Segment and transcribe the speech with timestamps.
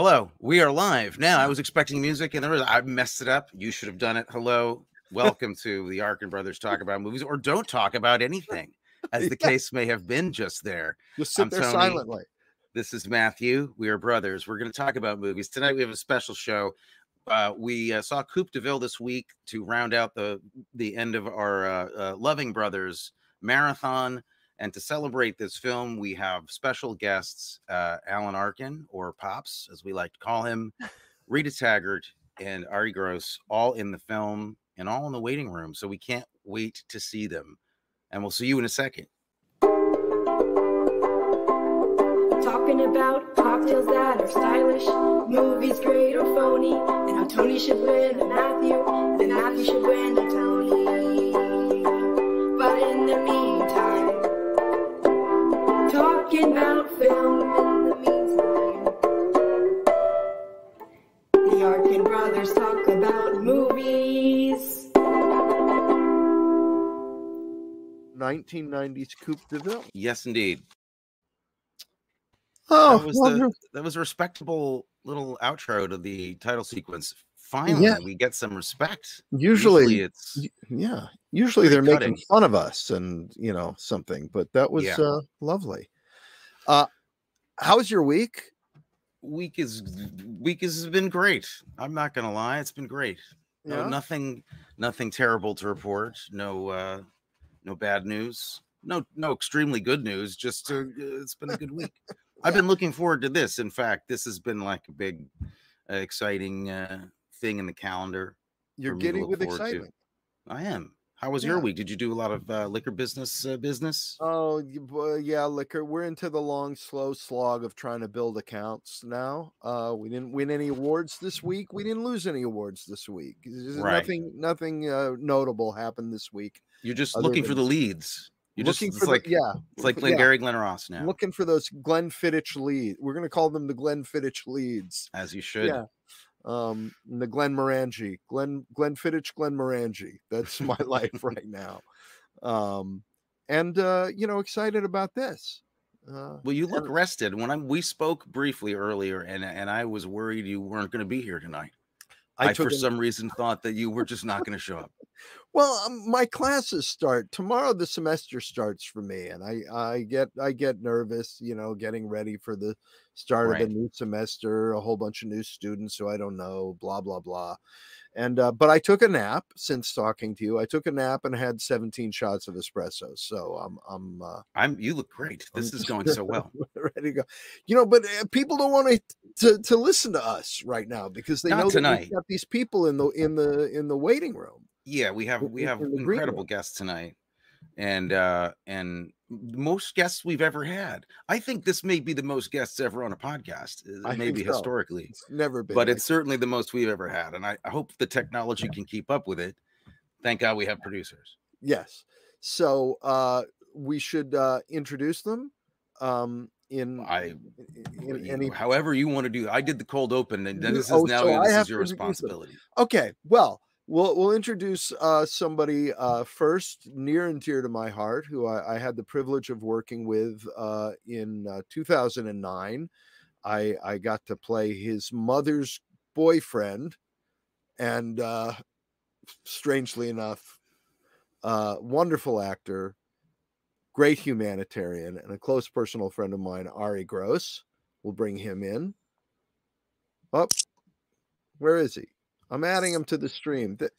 [0.00, 1.40] Hello, we are live now.
[1.40, 3.48] I was expecting music and there was I messed it up.
[3.52, 4.26] You should have done it.
[4.30, 8.70] Hello, welcome to the Arkin Brothers talk about movies or don't talk about anything,
[9.12, 10.96] as the case may have been just there.
[11.16, 11.72] Just sit I'm there Tony.
[11.72, 12.22] silently.
[12.74, 13.74] This is Matthew.
[13.76, 14.46] We are brothers.
[14.46, 15.74] We're going to talk about movies tonight.
[15.74, 16.76] We have a special show.
[17.26, 20.40] Uh, we uh, saw Coupe de Ville this week to round out the
[20.76, 23.10] the end of our uh, uh, Loving Brothers
[23.42, 24.22] marathon.
[24.60, 29.84] And to celebrate this film, we have special guests uh, Alan Arkin, or Pops, as
[29.84, 30.72] we like to call him,
[31.28, 32.06] Rita Taggart,
[32.40, 35.74] and Arye Gross, all in the film and all in the waiting room.
[35.74, 37.58] So we can't wait to see them.
[38.10, 39.06] And we'll see you in a second.
[42.42, 44.86] Talking about cocktails that are stylish,
[45.28, 48.82] movies great or phony, and how Tony should win Matthew,
[49.20, 51.32] and Matthew should win Tony.
[52.56, 53.37] But in the meantime,
[55.98, 58.84] talking about film in the meantime.
[61.32, 64.90] The Arkin brothers talk about movies.
[68.16, 69.84] 1990s Coupe de Ville.
[69.92, 70.62] Yes, indeed.
[72.70, 77.14] Oh, that was the that was a respectable little outro to the title sequence.
[77.48, 79.22] Finally, we get some respect.
[79.30, 81.06] usually, it's yeah.
[81.32, 84.96] Usually they're pretty making fun of us and you know something, but that was Yeah.
[85.00, 85.88] uh, lovely.
[86.66, 86.86] Uh,
[87.58, 88.42] how's your week?
[89.22, 89.82] week is
[90.38, 91.48] week has been great.
[91.78, 93.18] I'm not gonna lie, it's been great.
[93.64, 93.88] No, Yeah?
[93.88, 94.44] nothing
[94.76, 96.18] nothing terrible to report.
[96.30, 97.00] No uh
[97.64, 98.60] no bad news.
[98.84, 100.36] No no extremely good news.
[100.36, 101.92] Just uh, it's been a good week.
[102.44, 103.58] I've been looking forward to this.
[103.58, 105.24] In fact, this has been like a big
[105.90, 107.06] uh, exciting uh
[107.40, 108.36] thing in the calendar.
[108.76, 109.64] You're for me to giddy with forward to.
[109.64, 109.94] excitement.
[110.48, 110.92] I am.
[111.16, 111.74] How was your week?
[111.74, 114.16] Did you do a lot of uh, liquor business uh, business?
[114.20, 114.62] Oh,
[115.20, 115.84] yeah, liquor.
[115.84, 119.52] We're into the long, slow slog of trying to build accounts now.
[119.60, 121.72] Uh, we didn't win any awards this week.
[121.72, 123.36] We didn't lose any awards this week.
[123.44, 123.94] Right.
[123.94, 126.60] Nothing, nothing uh, notable happened this week.
[126.84, 128.30] You're just looking for the leads.
[128.54, 130.00] You're just looking it's for the- like yeah, it's like yeah.
[130.00, 132.98] Glengarry Glen Ross now, looking for those Glenfiddich leads.
[133.00, 135.10] We're gonna call them the Glenfiddich leads.
[135.14, 135.66] as you should.
[135.66, 135.84] Yeah.
[136.44, 140.18] Um, the Glenmorangie, Glenn Glenfiddich, Glenn Morangi.
[140.30, 141.80] That's my life right now.
[142.42, 143.02] Um,
[143.48, 145.62] and uh, you know, excited about this.
[146.10, 147.34] Uh, Well, you look And- rested.
[147.34, 151.06] When I we spoke briefly earlier, and and I was worried you weren't going to
[151.06, 151.72] be here tonight.
[152.38, 154.92] I, for an- some reason thought that you were just not going to show up.
[155.54, 157.72] Well, um, my classes start tomorrow.
[157.72, 162.06] The semester starts for me, and I I get I get nervous, you know, getting
[162.08, 162.76] ready for the
[163.14, 163.58] start of Right.
[163.58, 164.72] the new semester.
[164.72, 167.56] A whole bunch of new students who I don't know, blah blah blah.
[168.14, 170.58] And uh, but I took a nap since talking to you.
[170.60, 173.18] I took a nap and had 17 shots of espresso.
[173.18, 174.78] So I'm I'm uh, I'm.
[174.80, 175.48] You look great.
[175.54, 176.52] This I'm is going so well.
[176.76, 177.22] ready to go.
[177.66, 179.00] You know, but uh, people don't want
[179.38, 182.44] to to listen to us right now because they Not know that we've got these
[182.44, 184.67] people in the in the in the waiting room.
[184.88, 187.14] Yeah, we have we have in incredible guests tonight,
[187.76, 191.04] and uh and most guests we've ever had.
[191.28, 193.86] I think this may be the most guests ever on a podcast.
[193.86, 194.52] uh, I Maybe so.
[194.52, 195.04] historically.
[195.10, 195.74] It's never been.
[195.74, 198.84] but it's certainly the most we've ever had and I, I hope the technology can
[198.84, 199.56] keep up with it
[200.22, 202.04] thank god we have producers Yes.
[202.40, 203.42] So uh
[203.74, 205.52] we should uh introduce them
[206.00, 207.34] um in I-
[207.74, 210.72] in, You- any however you want to do i did the cold open and then
[210.74, 212.06] this is oh, now so this is your introduce them.
[212.08, 213.12] responsibility Okay.
[213.24, 218.46] Well, we'll we'll introduce uh somebody uh first near and dear to my heart who
[218.46, 222.88] I, I had the privilege of working with uh in uh, 2009.
[223.44, 225.80] I I got to play his mother's
[226.14, 226.96] boyfriend
[227.78, 228.52] and uh
[229.44, 230.58] strangely enough
[231.42, 232.94] uh wonderful actor
[233.94, 237.64] great humanitarian and a close personal friend of mine Arye Gross.
[238.02, 238.94] We'll bring him in.
[240.32, 240.50] Up
[241.58, 242.04] where is he
[242.50, 243.76] i'm adding him to the stream.
[243.76, 243.90] Th-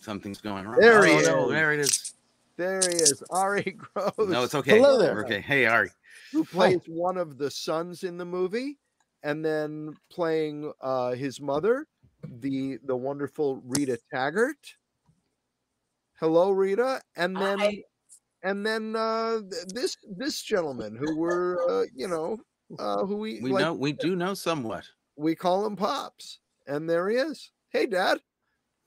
[0.00, 0.80] something's going wrong.
[0.80, 1.50] There he oh, is.
[1.50, 2.14] there it is.
[2.56, 3.22] There he is.
[3.30, 4.12] Arye gross.
[4.18, 4.78] No it's okay.
[4.78, 5.24] Hello there.
[5.24, 5.40] okay.
[5.40, 5.90] Hey Arye.
[6.32, 8.78] Who plays one of the sons in the movie
[9.22, 11.86] and then playing uh his mother
[12.40, 14.74] the the wonderful rita taggart.
[16.20, 17.00] Hello rita.
[17.16, 17.82] And then Hi.
[18.42, 22.38] and then uh this this gentleman who we're uh, you know
[22.78, 24.84] uh who we we like, know we do know somewhat.
[25.16, 27.50] We call him pops and there he is.
[27.70, 28.20] Hey dad.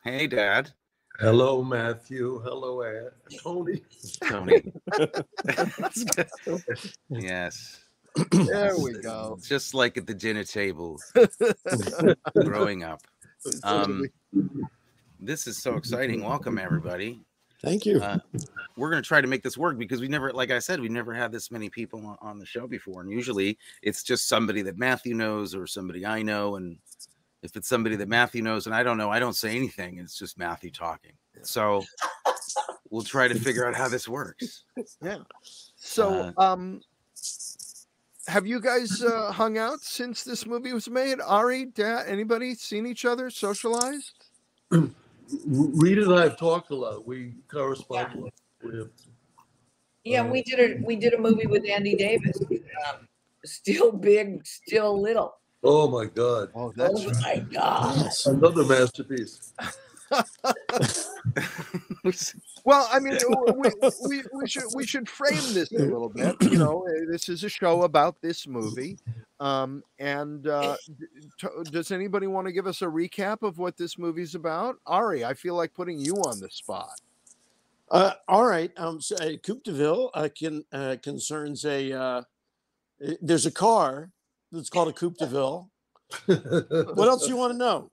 [0.03, 0.71] Hey dad.
[1.19, 2.41] Hello, Matthew.
[2.43, 3.11] Hello, Ed.
[3.41, 3.81] Tony.
[4.23, 4.73] tony.
[7.09, 7.79] Yes.
[8.31, 9.37] There we go.
[9.41, 10.99] just like at the dinner table
[12.43, 13.01] growing up.
[13.63, 14.05] Um
[15.19, 16.23] this is so exciting.
[16.23, 17.21] Welcome everybody.
[17.61, 18.01] Thank you.
[18.01, 18.19] Uh,
[18.77, 20.89] we're going to try to make this work because we never, like I said, we
[20.89, 24.61] never had this many people on, on the show before, and usually it's just somebody
[24.63, 26.77] that Matthew knows or somebody I know, and
[27.45, 29.99] if it's somebody that Matthew knows and I don't know, I don't say anything.
[29.99, 31.13] It's just Matthew talking.
[31.43, 31.83] So
[32.89, 34.63] we'll try to figure out how this works.
[35.01, 35.19] Yeah.
[35.75, 36.81] So, Uh, um,
[38.27, 41.19] have you guys uh, hung out since this movie was made?
[41.19, 44.25] Arye, Dad, anybody seen each other, socialized?
[44.71, 44.89] R-
[45.47, 47.05] Rita and I have talked a lot.
[47.07, 48.15] We correspond.
[48.15, 48.33] a lot.
[48.63, 48.89] We have-
[50.03, 52.37] Yeah, we did a we did a movie with Andy Davis.
[52.89, 53.07] Um,
[53.45, 55.35] still big, still little.
[55.67, 56.49] Oh my God!
[56.55, 58.09] Oh, oh my God!
[58.25, 59.53] Another masterpiece.
[62.65, 63.17] Well, I mean,
[63.57, 63.69] we,
[64.09, 66.35] we, we should we should frame this a little bit.
[66.41, 68.97] You know, uh, this is a show about this movie,
[69.39, 71.05] um, and uh, d-
[71.39, 74.77] t- does anybody want to give us a recap of what this movie's about?
[74.87, 76.99] Arye, I feel like putting you on the spot.
[77.91, 78.71] Uh, all right.
[78.77, 81.91] Um, so, uh, Coupe de Ville uh, can, uh, concerns a.
[81.93, 82.21] Uh,
[83.05, 84.09] uh, there's a car
[84.55, 85.69] that's called a Coupe de Ville.
[86.27, 87.91] What else do you want to know?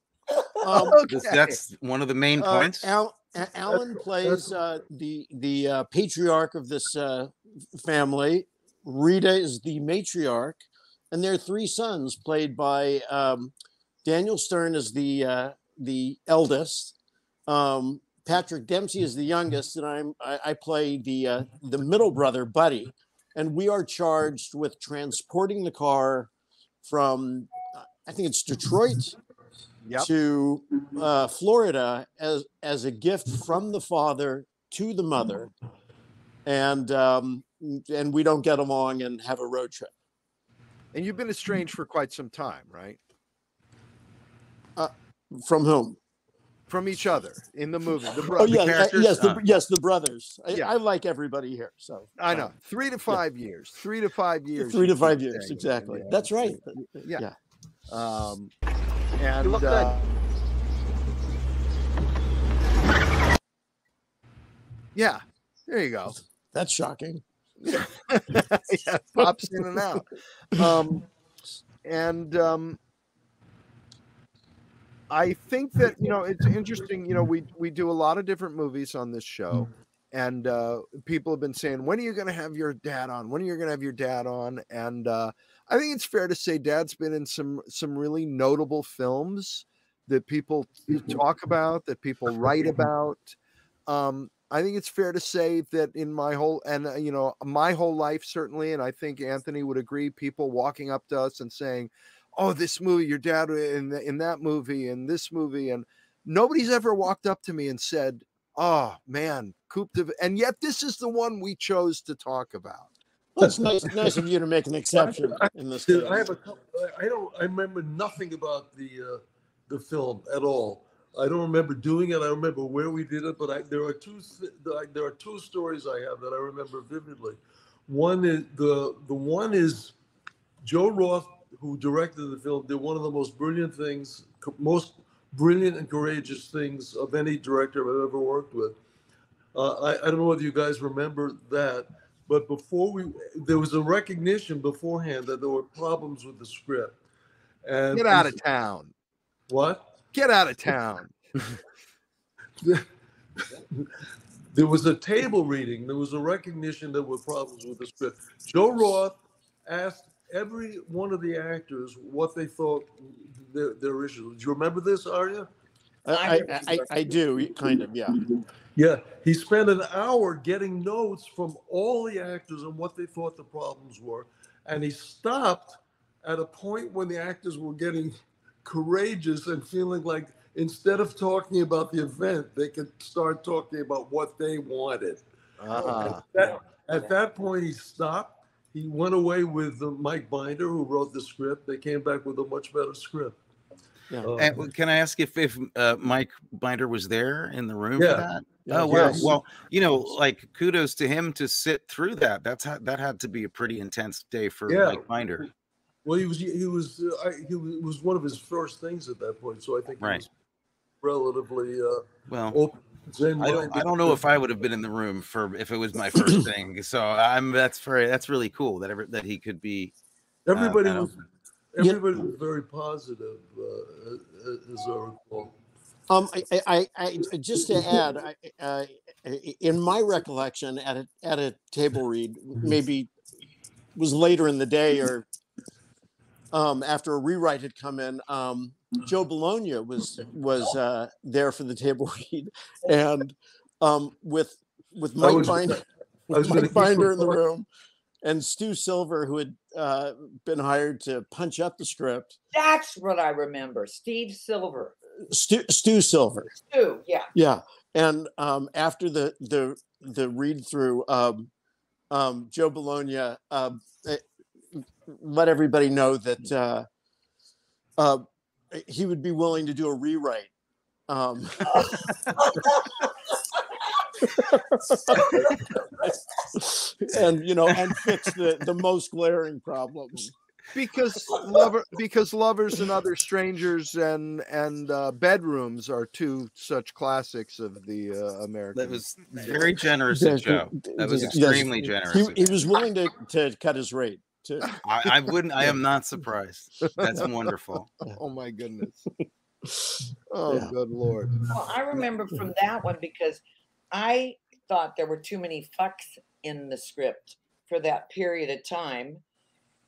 [0.64, 2.84] Um, This- that's one of the main uh, points.
[2.84, 7.28] Al, A- Alan plays uh, the the uh, patriarch of this uh,
[7.84, 8.46] family.
[8.84, 10.54] Rita is the matriarch,
[11.10, 13.52] and their three sons, played by um,
[14.04, 16.98] Daniel Stern, is the uh, the eldest.
[17.48, 22.10] Um, Patrick Dempsey is the youngest, and I'm I, I play the uh, the middle
[22.12, 22.92] brother, Buddy,
[23.36, 26.28] and we are charged with transporting the car
[26.82, 29.14] from uh, I think it's Detroit
[29.84, 30.04] Yep.
[30.04, 30.62] to
[31.00, 35.48] uh, Florida as as a gift from the father to the mother,
[36.46, 37.42] and um,
[37.88, 39.90] and we don't get along and have a road trip.
[40.94, 42.98] And you've been estranged for quite some time, right?
[45.46, 45.96] From whom?
[46.72, 48.06] From each other in the movie.
[48.06, 48.48] The Oh brother.
[48.48, 49.38] yeah, uh, yes, the, Ah.
[49.44, 50.40] yes, the brothers.
[50.46, 50.70] I, Yeah.
[50.70, 51.72] I like everybody here.
[51.76, 52.50] So I know.
[52.62, 53.68] Three to five years.
[53.68, 54.72] Three to five years.
[54.72, 55.52] three to five years, saying.
[55.52, 55.98] exactly.
[55.98, 56.06] Yeah.
[56.10, 56.56] That's right.
[57.06, 57.18] Yeah.
[57.20, 57.34] Yeah.
[57.92, 58.48] Um,
[59.20, 60.00] and look uh,
[64.94, 65.20] yeah,
[65.68, 66.14] there you go.
[66.54, 67.22] That's shocking.
[67.60, 70.06] yeah, it pops in and out.
[70.58, 71.02] Um,
[71.84, 72.78] and um,
[75.12, 77.04] I think that you know it's interesting.
[77.06, 79.68] You know, we we do a lot of different movies on this show,
[80.12, 83.28] and uh, people have been saying, "When are you going to have your dad on?
[83.28, 85.32] When are you going to have your dad on?" And uh,
[85.68, 89.66] I think it's fair to say, Dad's been in some some really notable films
[90.08, 90.66] that people
[91.10, 93.18] talk about, that people write about.
[93.86, 97.34] Um, I think it's fair to say that in my whole and uh, you know
[97.44, 100.08] my whole life certainly, and I think Anthony would agree.
[100.08, 101.90] People walking up to us and saying,
[102.38, 105.84] "Oh, this movie, your dad in in that movie, and this movie," and
[106.24, 108.22] nobody's ever walked up to me and said,
[108.56, 112.88] "Oh man, Coupe de," and yet this is the one we chose to talk about.
[113.34, 116.02] Well, it's nice, nice of you to make an exception in this case.
[116.08, 119.18] I have a couple, I- I don't, I remember nothing about the, uh,
[119.68, 120.84] the film at all.
[121.18, 122.16] I don't remember doing it.
[122.16, 124.52] I don't remember where we did it, but I, there are two, th-
[124.92, 127.34] there are two stories I have that I remember vividly.
[127.86, 129.92] One is the, the one is
[130.64, 131.26] Joe Roth,
[131.62, 134.24] who directed the film, did one of the most brilliant things,
[134.58, 134.94] most
[135.34, 138.72] brilliant and courageous things of any director I've ever worked with.
[139.54, 141.86] Uh, I, I don't know whether you guys remember that,
[142.28, 143.04] but before we,
[143.46, 146.98] there was a recognition beforehand that there were problems with the script.
[147.68, 148.92] And Get out of town.
[149.50, 150.00] what?
[150.12, 151.10] Get out of town.
[154.54, 155.86] there was a table reading.
[155.86, 158.18] There was a recognition there were problems with the script.
[158.44, 159.14] Joe Roth
[159.68, 162.84] asked every one of the actors what they thought
[163.52, 164.38] their, their issues.
[164.38, 165.46] Do you remember this, Arye?
[166.06, 168.08] I, I, I, I do kind of, yeah.
[168.74, 173.36] Yeah, he spent an hour getting notes from all the actors on what they thought
[173.36, 174.26] the problems were,
[174.66, 175.76] and he stopped
[176.26, 178.12] at a point when the actors were getting
[178.64, 184.10] courageous and feeling like instead of talking about the event, they could start talking about
[184.10, 185.18] what they wanted.
[185.60, 186.16] Uh-huh.
[186.16, 188.41] At, that, at that point, he stopped.
[188.72, 191.66] He went away with uh, Mike Binder, who wrote the script.
[191.66, 193.38] They came back with a much better script.
[194.10, 194.20] Yeah.
[194.24, 198.00] Uh, And can I ask if if uh, Mike Binder was there in the room
[198.02, 198.14] Yeah.
[198.14, 198.44] for that?
[198.64, 198.94] Yeah, Oh wow!
[199.06, 199.22] yes.
[199.24, 202.44] Well, you know, like kudos to him to sit through that.
[202.44, 204.84] That's ha- that had to be a pretty intense day for Yeah.
[204.86, 205.48] Mike Binder.
[206.04, 209.08] Well, he was he was uh, I, he was, was one of his first things
[209.08, 210.16] at that point, so I think he Right.
[210.18, 210.30] was
[211.02, 212.80] relatively uh, Well, open.
[213.14, 215.54] Zen I don't I don't know if I would have been in the room for
[215.56, 216.82] if it was my first thing.
[216.82, 219.92] So I'm that's very that's really cool that ever that he could be.
[220.48, 221.26] uh, everybody that was open.
[221.76, 221.92] Yeah.
[221.92, 225.54] everybody was very positive, uh, as I recall.
[226.10, 228.84] Um, I, I, I, I just to add, I, uh,
[229.60, 233.08] in my recollection, at a at a table read, maybe
[233.96, 235.26] was later in the day or
[236.52, 238.20] um, after a rewrite had come in.
[238.28, 238.72] Um,
[239.06, 242.48] Joe Bologna was was uh, there for the table read,
[242.88, 243.34] and
[243.80, 244.56] um, with
[244.94, 245.78] with Mike was- Binder,
[246.28, 247.66] with Mike Binder in the room,
[248.22, 250.12] and Stu Silver, who had uh,
[250.44, 252.38] been hired to punch up the script.
[252.52, 253.86] That's what I remember.
[253.86, 254.94] Steve Silver.
[255.30, 257.22] Stu, Stu Silver, Stu, yeah.
[257.34, 257.60] yeah,
[257.94, 261.50] and um, after the the the read through, um,
[262.10, 264.16] um, Joe Bologna um, eh,
[265.20, 266.84] let everybody know that uh,
[267.98, 268.18] uh,
[268.86, 270.48] he would be willing to do a rewrite.
[271.08, 271.48] Um,
[277.18, 280.32] and you know, and fix the the most glaring problems.
[280.74, 287.58] because lover because lovers and other strangers and and uh, bedrooms are two such classics
[287.58, 288.82] of the uh, American.
[288.82, 290.70] That was very generous of Joe.
[290.96, 292.28] That was yes, extremely he- generous.
[292.28, 294.20] He, he was willing to, to cut his rate.
[294.44, 295.52] To, I, I wouldn't.
[295.52, 296.82] I am not surprised.
[296.96, 297.90] That's wonderful.
[298.20, 299.06] oh my goodness.
[300.32, 300.68] Oh Yeah.
[300.72, 301.30] good lord.
[301.54, 303.40] Well, I remember from that one because
[303.92, 304.34] I
[304.68, 307.36] thought there were too many fucks in the script
[307.68, 309.18] for that period of time.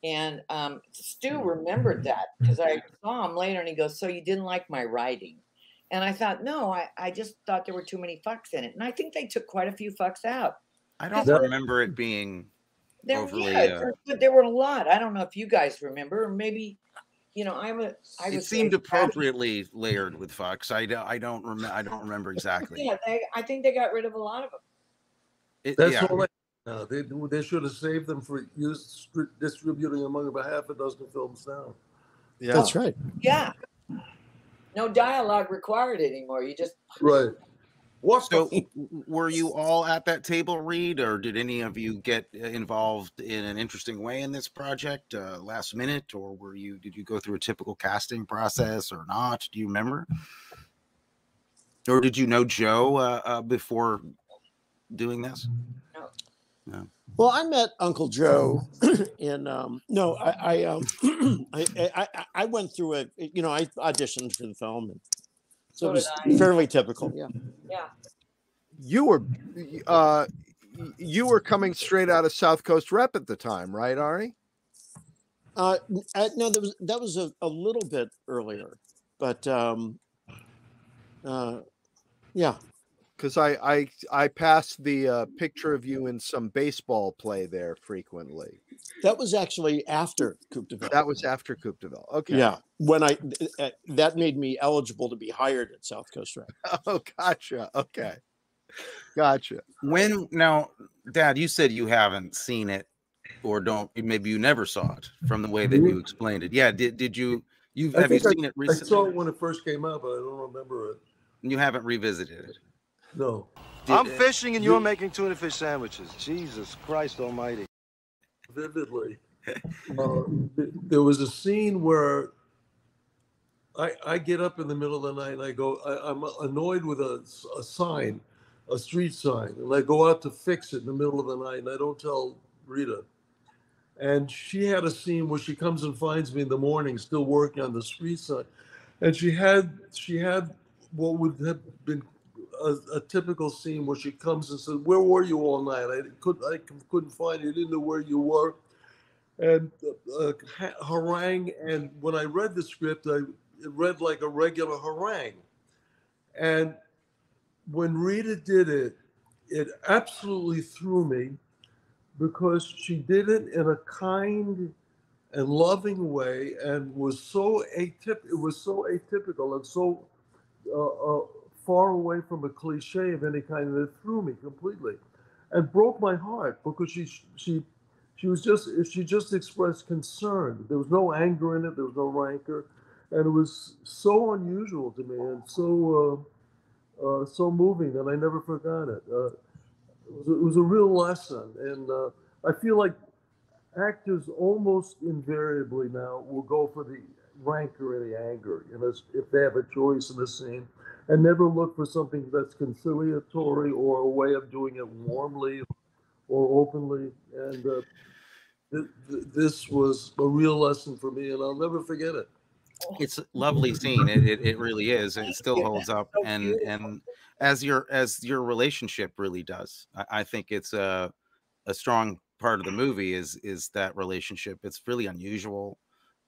[0.03, 4.23] And um, Stu remembered that because I saw him later and he goes, So you
[4.23, 5.39] didn't like my writing?
[5.91, 8.73] And I thought, No, I, I just thought there were too many fucks in it.
[8.75, 10.53] And I think they took quite a few fucks out.
[10.99, 12.45] I don't remember it being.
[13.05, 14.87] There, Overly, yeah, uh, there, but there were a lot.
[14.87, 16.79] I don't know if you guys remember, or maybe,
[17.35, 17.93] you know, I'm a.
[18.19, 20.71] I It was seemed like, "How do appropriately layered with Fox.
[20.71, 21.07] I don't.
[21.07, 21.73] I don't remember.
[21.73, 22.83] I don't remember exactly.
[22.83, 24.59] Yeah, they, I think they got rid of a lot of them.
[25.63, 26.05] It, That's yeah.
[26.05, 26.23] all.
[26.23, 26.25] I,
[26.67, 30.73] uh, they they should have saved them for use stri- distributing among about half a
[30.73, 31.75] dozen films now.
[32.39, 32.53] Yeah.
[32.53, 32.95] That's right.
[33.21, 33.51] Yeah.
[34.75, 36.43] No dialogue required anymore.
[36.43, 37.29] You just Right.
[38.05, 38.65] What So, the?
[39.07, 43.19] were you all at that table read, or did any of you get uh, involved
[43.19, 46.77] in an interesting way in this project uh, last minute, or were you?
[46.77, 49.47] Did you go through a typical casting process or not?
[49.51, 50.05] Do you remember?
[51.89, 54.01] Or did you know Joe uh, uh, before
[54.95, 55.47] doing this?
[56.67, 56.87] No.
[57.17, 58.67] Well, I met Uncle Joe
[59.19, 60.83] and um, no, I I, um,
[61.53, 63.11] I I I- I went through it.
[63.17, 64.99] You know, I auditioned for the film, and
[65.75, 67.13] so So it was fairly typical.
[67.15, 67.27] Yeah.
[67.69, 67.85] yeah.
[68.79, 69.23] You were
[69.87, 70.25] uh
[70.97, 74.33] you were coming straight out of South Coast Rep at the time, right, Arye?
[75.55, 78.77] Uh, n- uh, no, that was that was a, a little bit earlier,
[79.19, 79.99] but um,
[81.23, 81.59] uh,
[82.33, 82.55] yeah.
[83.15, 87.75] Because I, I I passed the uh, picture of you in some baseball play there
[87.81, 88.59] frequently.
[89.03, 90.89] That was actually after Coupe de Ville.
[90.91, 92.07] That was after Coupe de Ville.
[92.13, 92.37] Okay.
[92.37, 93.17] Yeah, when I
[93.59, 96.51] uh, that made me eligible to be hired at South Coast Rep.
[96.85, 97.69] Oh, gotcha.
[97.73, 98.15] Okay.
[99.15, 99.61] Gotcha.
[99.81, 100.71] When now,
[101.11, 102.87] Dad, you said you haven't seen it,
[103.43, 103.89] or don't.
[103.95, 106.51] Maybe you never saw it from the way that you explained it.
[106.51, 106.71] Yeah.
[106.71, 107.43] Did Did you?
[107.75, 108.85] You I have you think seen it recently?
[108.85, 110.97] I saw it when it first came out, but I don't remember it.
[111.41, 112.57] You haven't revisited it.
[113.15, 113.47] No.
[113.87, 116.09] I'm fishing and you're you- making tuna fish sandwiches.
[116.17, 117.65] Jesus Christ Almighty.
[118.53, 119.17] vividly.
[119.99, 120.23] Uh,
[120.87, 122.31] there was a scene where
[123.77, 126.23] I, I get up in the middle of the night and I go, I, I'm
[126.41, 127.23] annoyed with a,
[127.59, 128.19] a sign,
[128.71, 131.35] a street sign, and I go out to fix it in the middle of the
[131.37, 133.03] night and I don't tell Rita.
[133.99, 137.25] And she had a scene where she comes and finds me in the morning still
[137.25, 138.45] working on the street sign.
[139.01, 140.55] And she had she had
[140.95, 142.01] what would have been
[142.63, 145.85] a, a typical scene where she comes and says, "Where were you all night?
[145.91, 146.59] I could I
[146.89, 147.49] couldn't find you.
[147.51, 148.55] I Didn't know where you were."
[149.39, 149.71] And
[150.19, 151.51] uh, ha- harangue.
[151.63, 153.19] And when I read the script, I
[153.67, 155.35] read like a regular harangue.
[156.39, 156.75] And
[157.71, 158.97] when Rita did it,
[159.49, 161.31] it absolutely threw me
[162.19, 164.73] because she did it in a kind
[165.33, 170.05] and loving way and was so atyp- it was so atypical and so
[170.73, 171.21] uh, uh,
[171.65, 174.95] far away from a cliche of any kind that threw me completely
[175.51, 177.05] and broke my heart because she
[177.35, 177.63] she
[178.15, 180.65] she was just she just expressed concern.
[180.69, 181.75] There was no anger in it.
[181.75, 182.65] There was no rancor.
[183.11, 186.25] And it was so unusual to me and so
[187.01, 189.03] uh, uh, so moving that I never forgot it.
[189.11, 189.27] Uh,
[190.07, 192.09] it, was a, it was a real lesson, and uh,
[192.47, 192.93] I feel like
[193.77, 197.01] actors almost invariably now will go for the
[197.43, 200.67] rancor and the anger, you know, if they have a choice in the scene,
[201.07, 205.61] and never look for something that's conciliatory or a way of doing it warmly
[206.27, 207.11] or openly.
[207.35, 207.81] And uh,
[208.71, 212.29] th- th- this was a real lesson for me, and I'll never forget it.
[212.99, 214.07] it's a lovely scene.
[214.07, 215.17] It, it it really is.
[215.17, 217.01] and It still holds up, and and
[217.39, 219.87] as your as your relationship really does.
[219.95, 221.13] I, I think it's a
[221.65, 224.59] a strong part of the movie is is that relationship.
[224.63, 225.77] It's really unusual.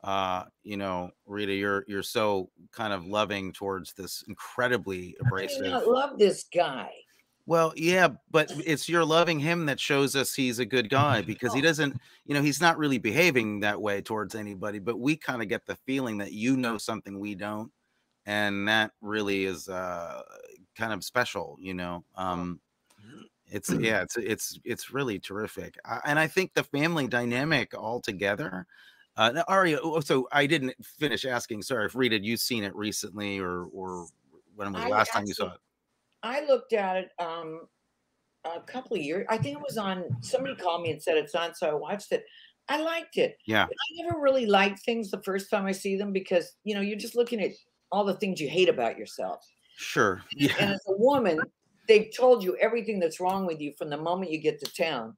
[0.08, 5.66] Uh, you know, Rita, you're you're so kind of loving towards this incredibly I abrasive.
[5.66, 6.90] not love this guy.
[7.46, 11.54] Well, yeah, but it's your loving him that shows us he's a good guy because
[11.54, 15.42] he doesn't, you know, he's not really behaving that way towards anybody, but we kind
[15.42, 17.70] of get the feeling that you know something we don't.
[18.26, 20.22] And that really is uh
[20.78, 22.06] kind of special, you know.
[22.16, 22.62] Um
[23.52, 25.76] it's yeah, it's it's it's really terrific.
[25.84, 28.68] I, and I think the family dynamic altogether
[29.18, 32.76] uh now, Arye, oh, so I didn't finish asking, sorry if Rita, you seen it
[32.76, 34.08] recently or or
[34.56, 35.60] when was the I last time you saw it?
[36.24, 37.62] I looked at it um
[38.46, 39.26] a couple of years.
[39.30, 40.06] I think it was on.
[40.22, 42.26] Somebody called me and said it's on, so I watched it.
[42.70, 43.38] I liked it.
[43.46, 43.66] Yeah.
[43.66, 46.82] But I never really like things the first time I see them because you know
[46.82, 47.52] you're just looking at
[47.92, 49.46] all the things you hate about yourself.
[49.78, 50.22] Sure.
[50.36, 50.54] Yeah.
[50.60, 51.40] And as a woman,
[51.88, 55.16] they've told you everything that's wrong with you from the moment you get to town.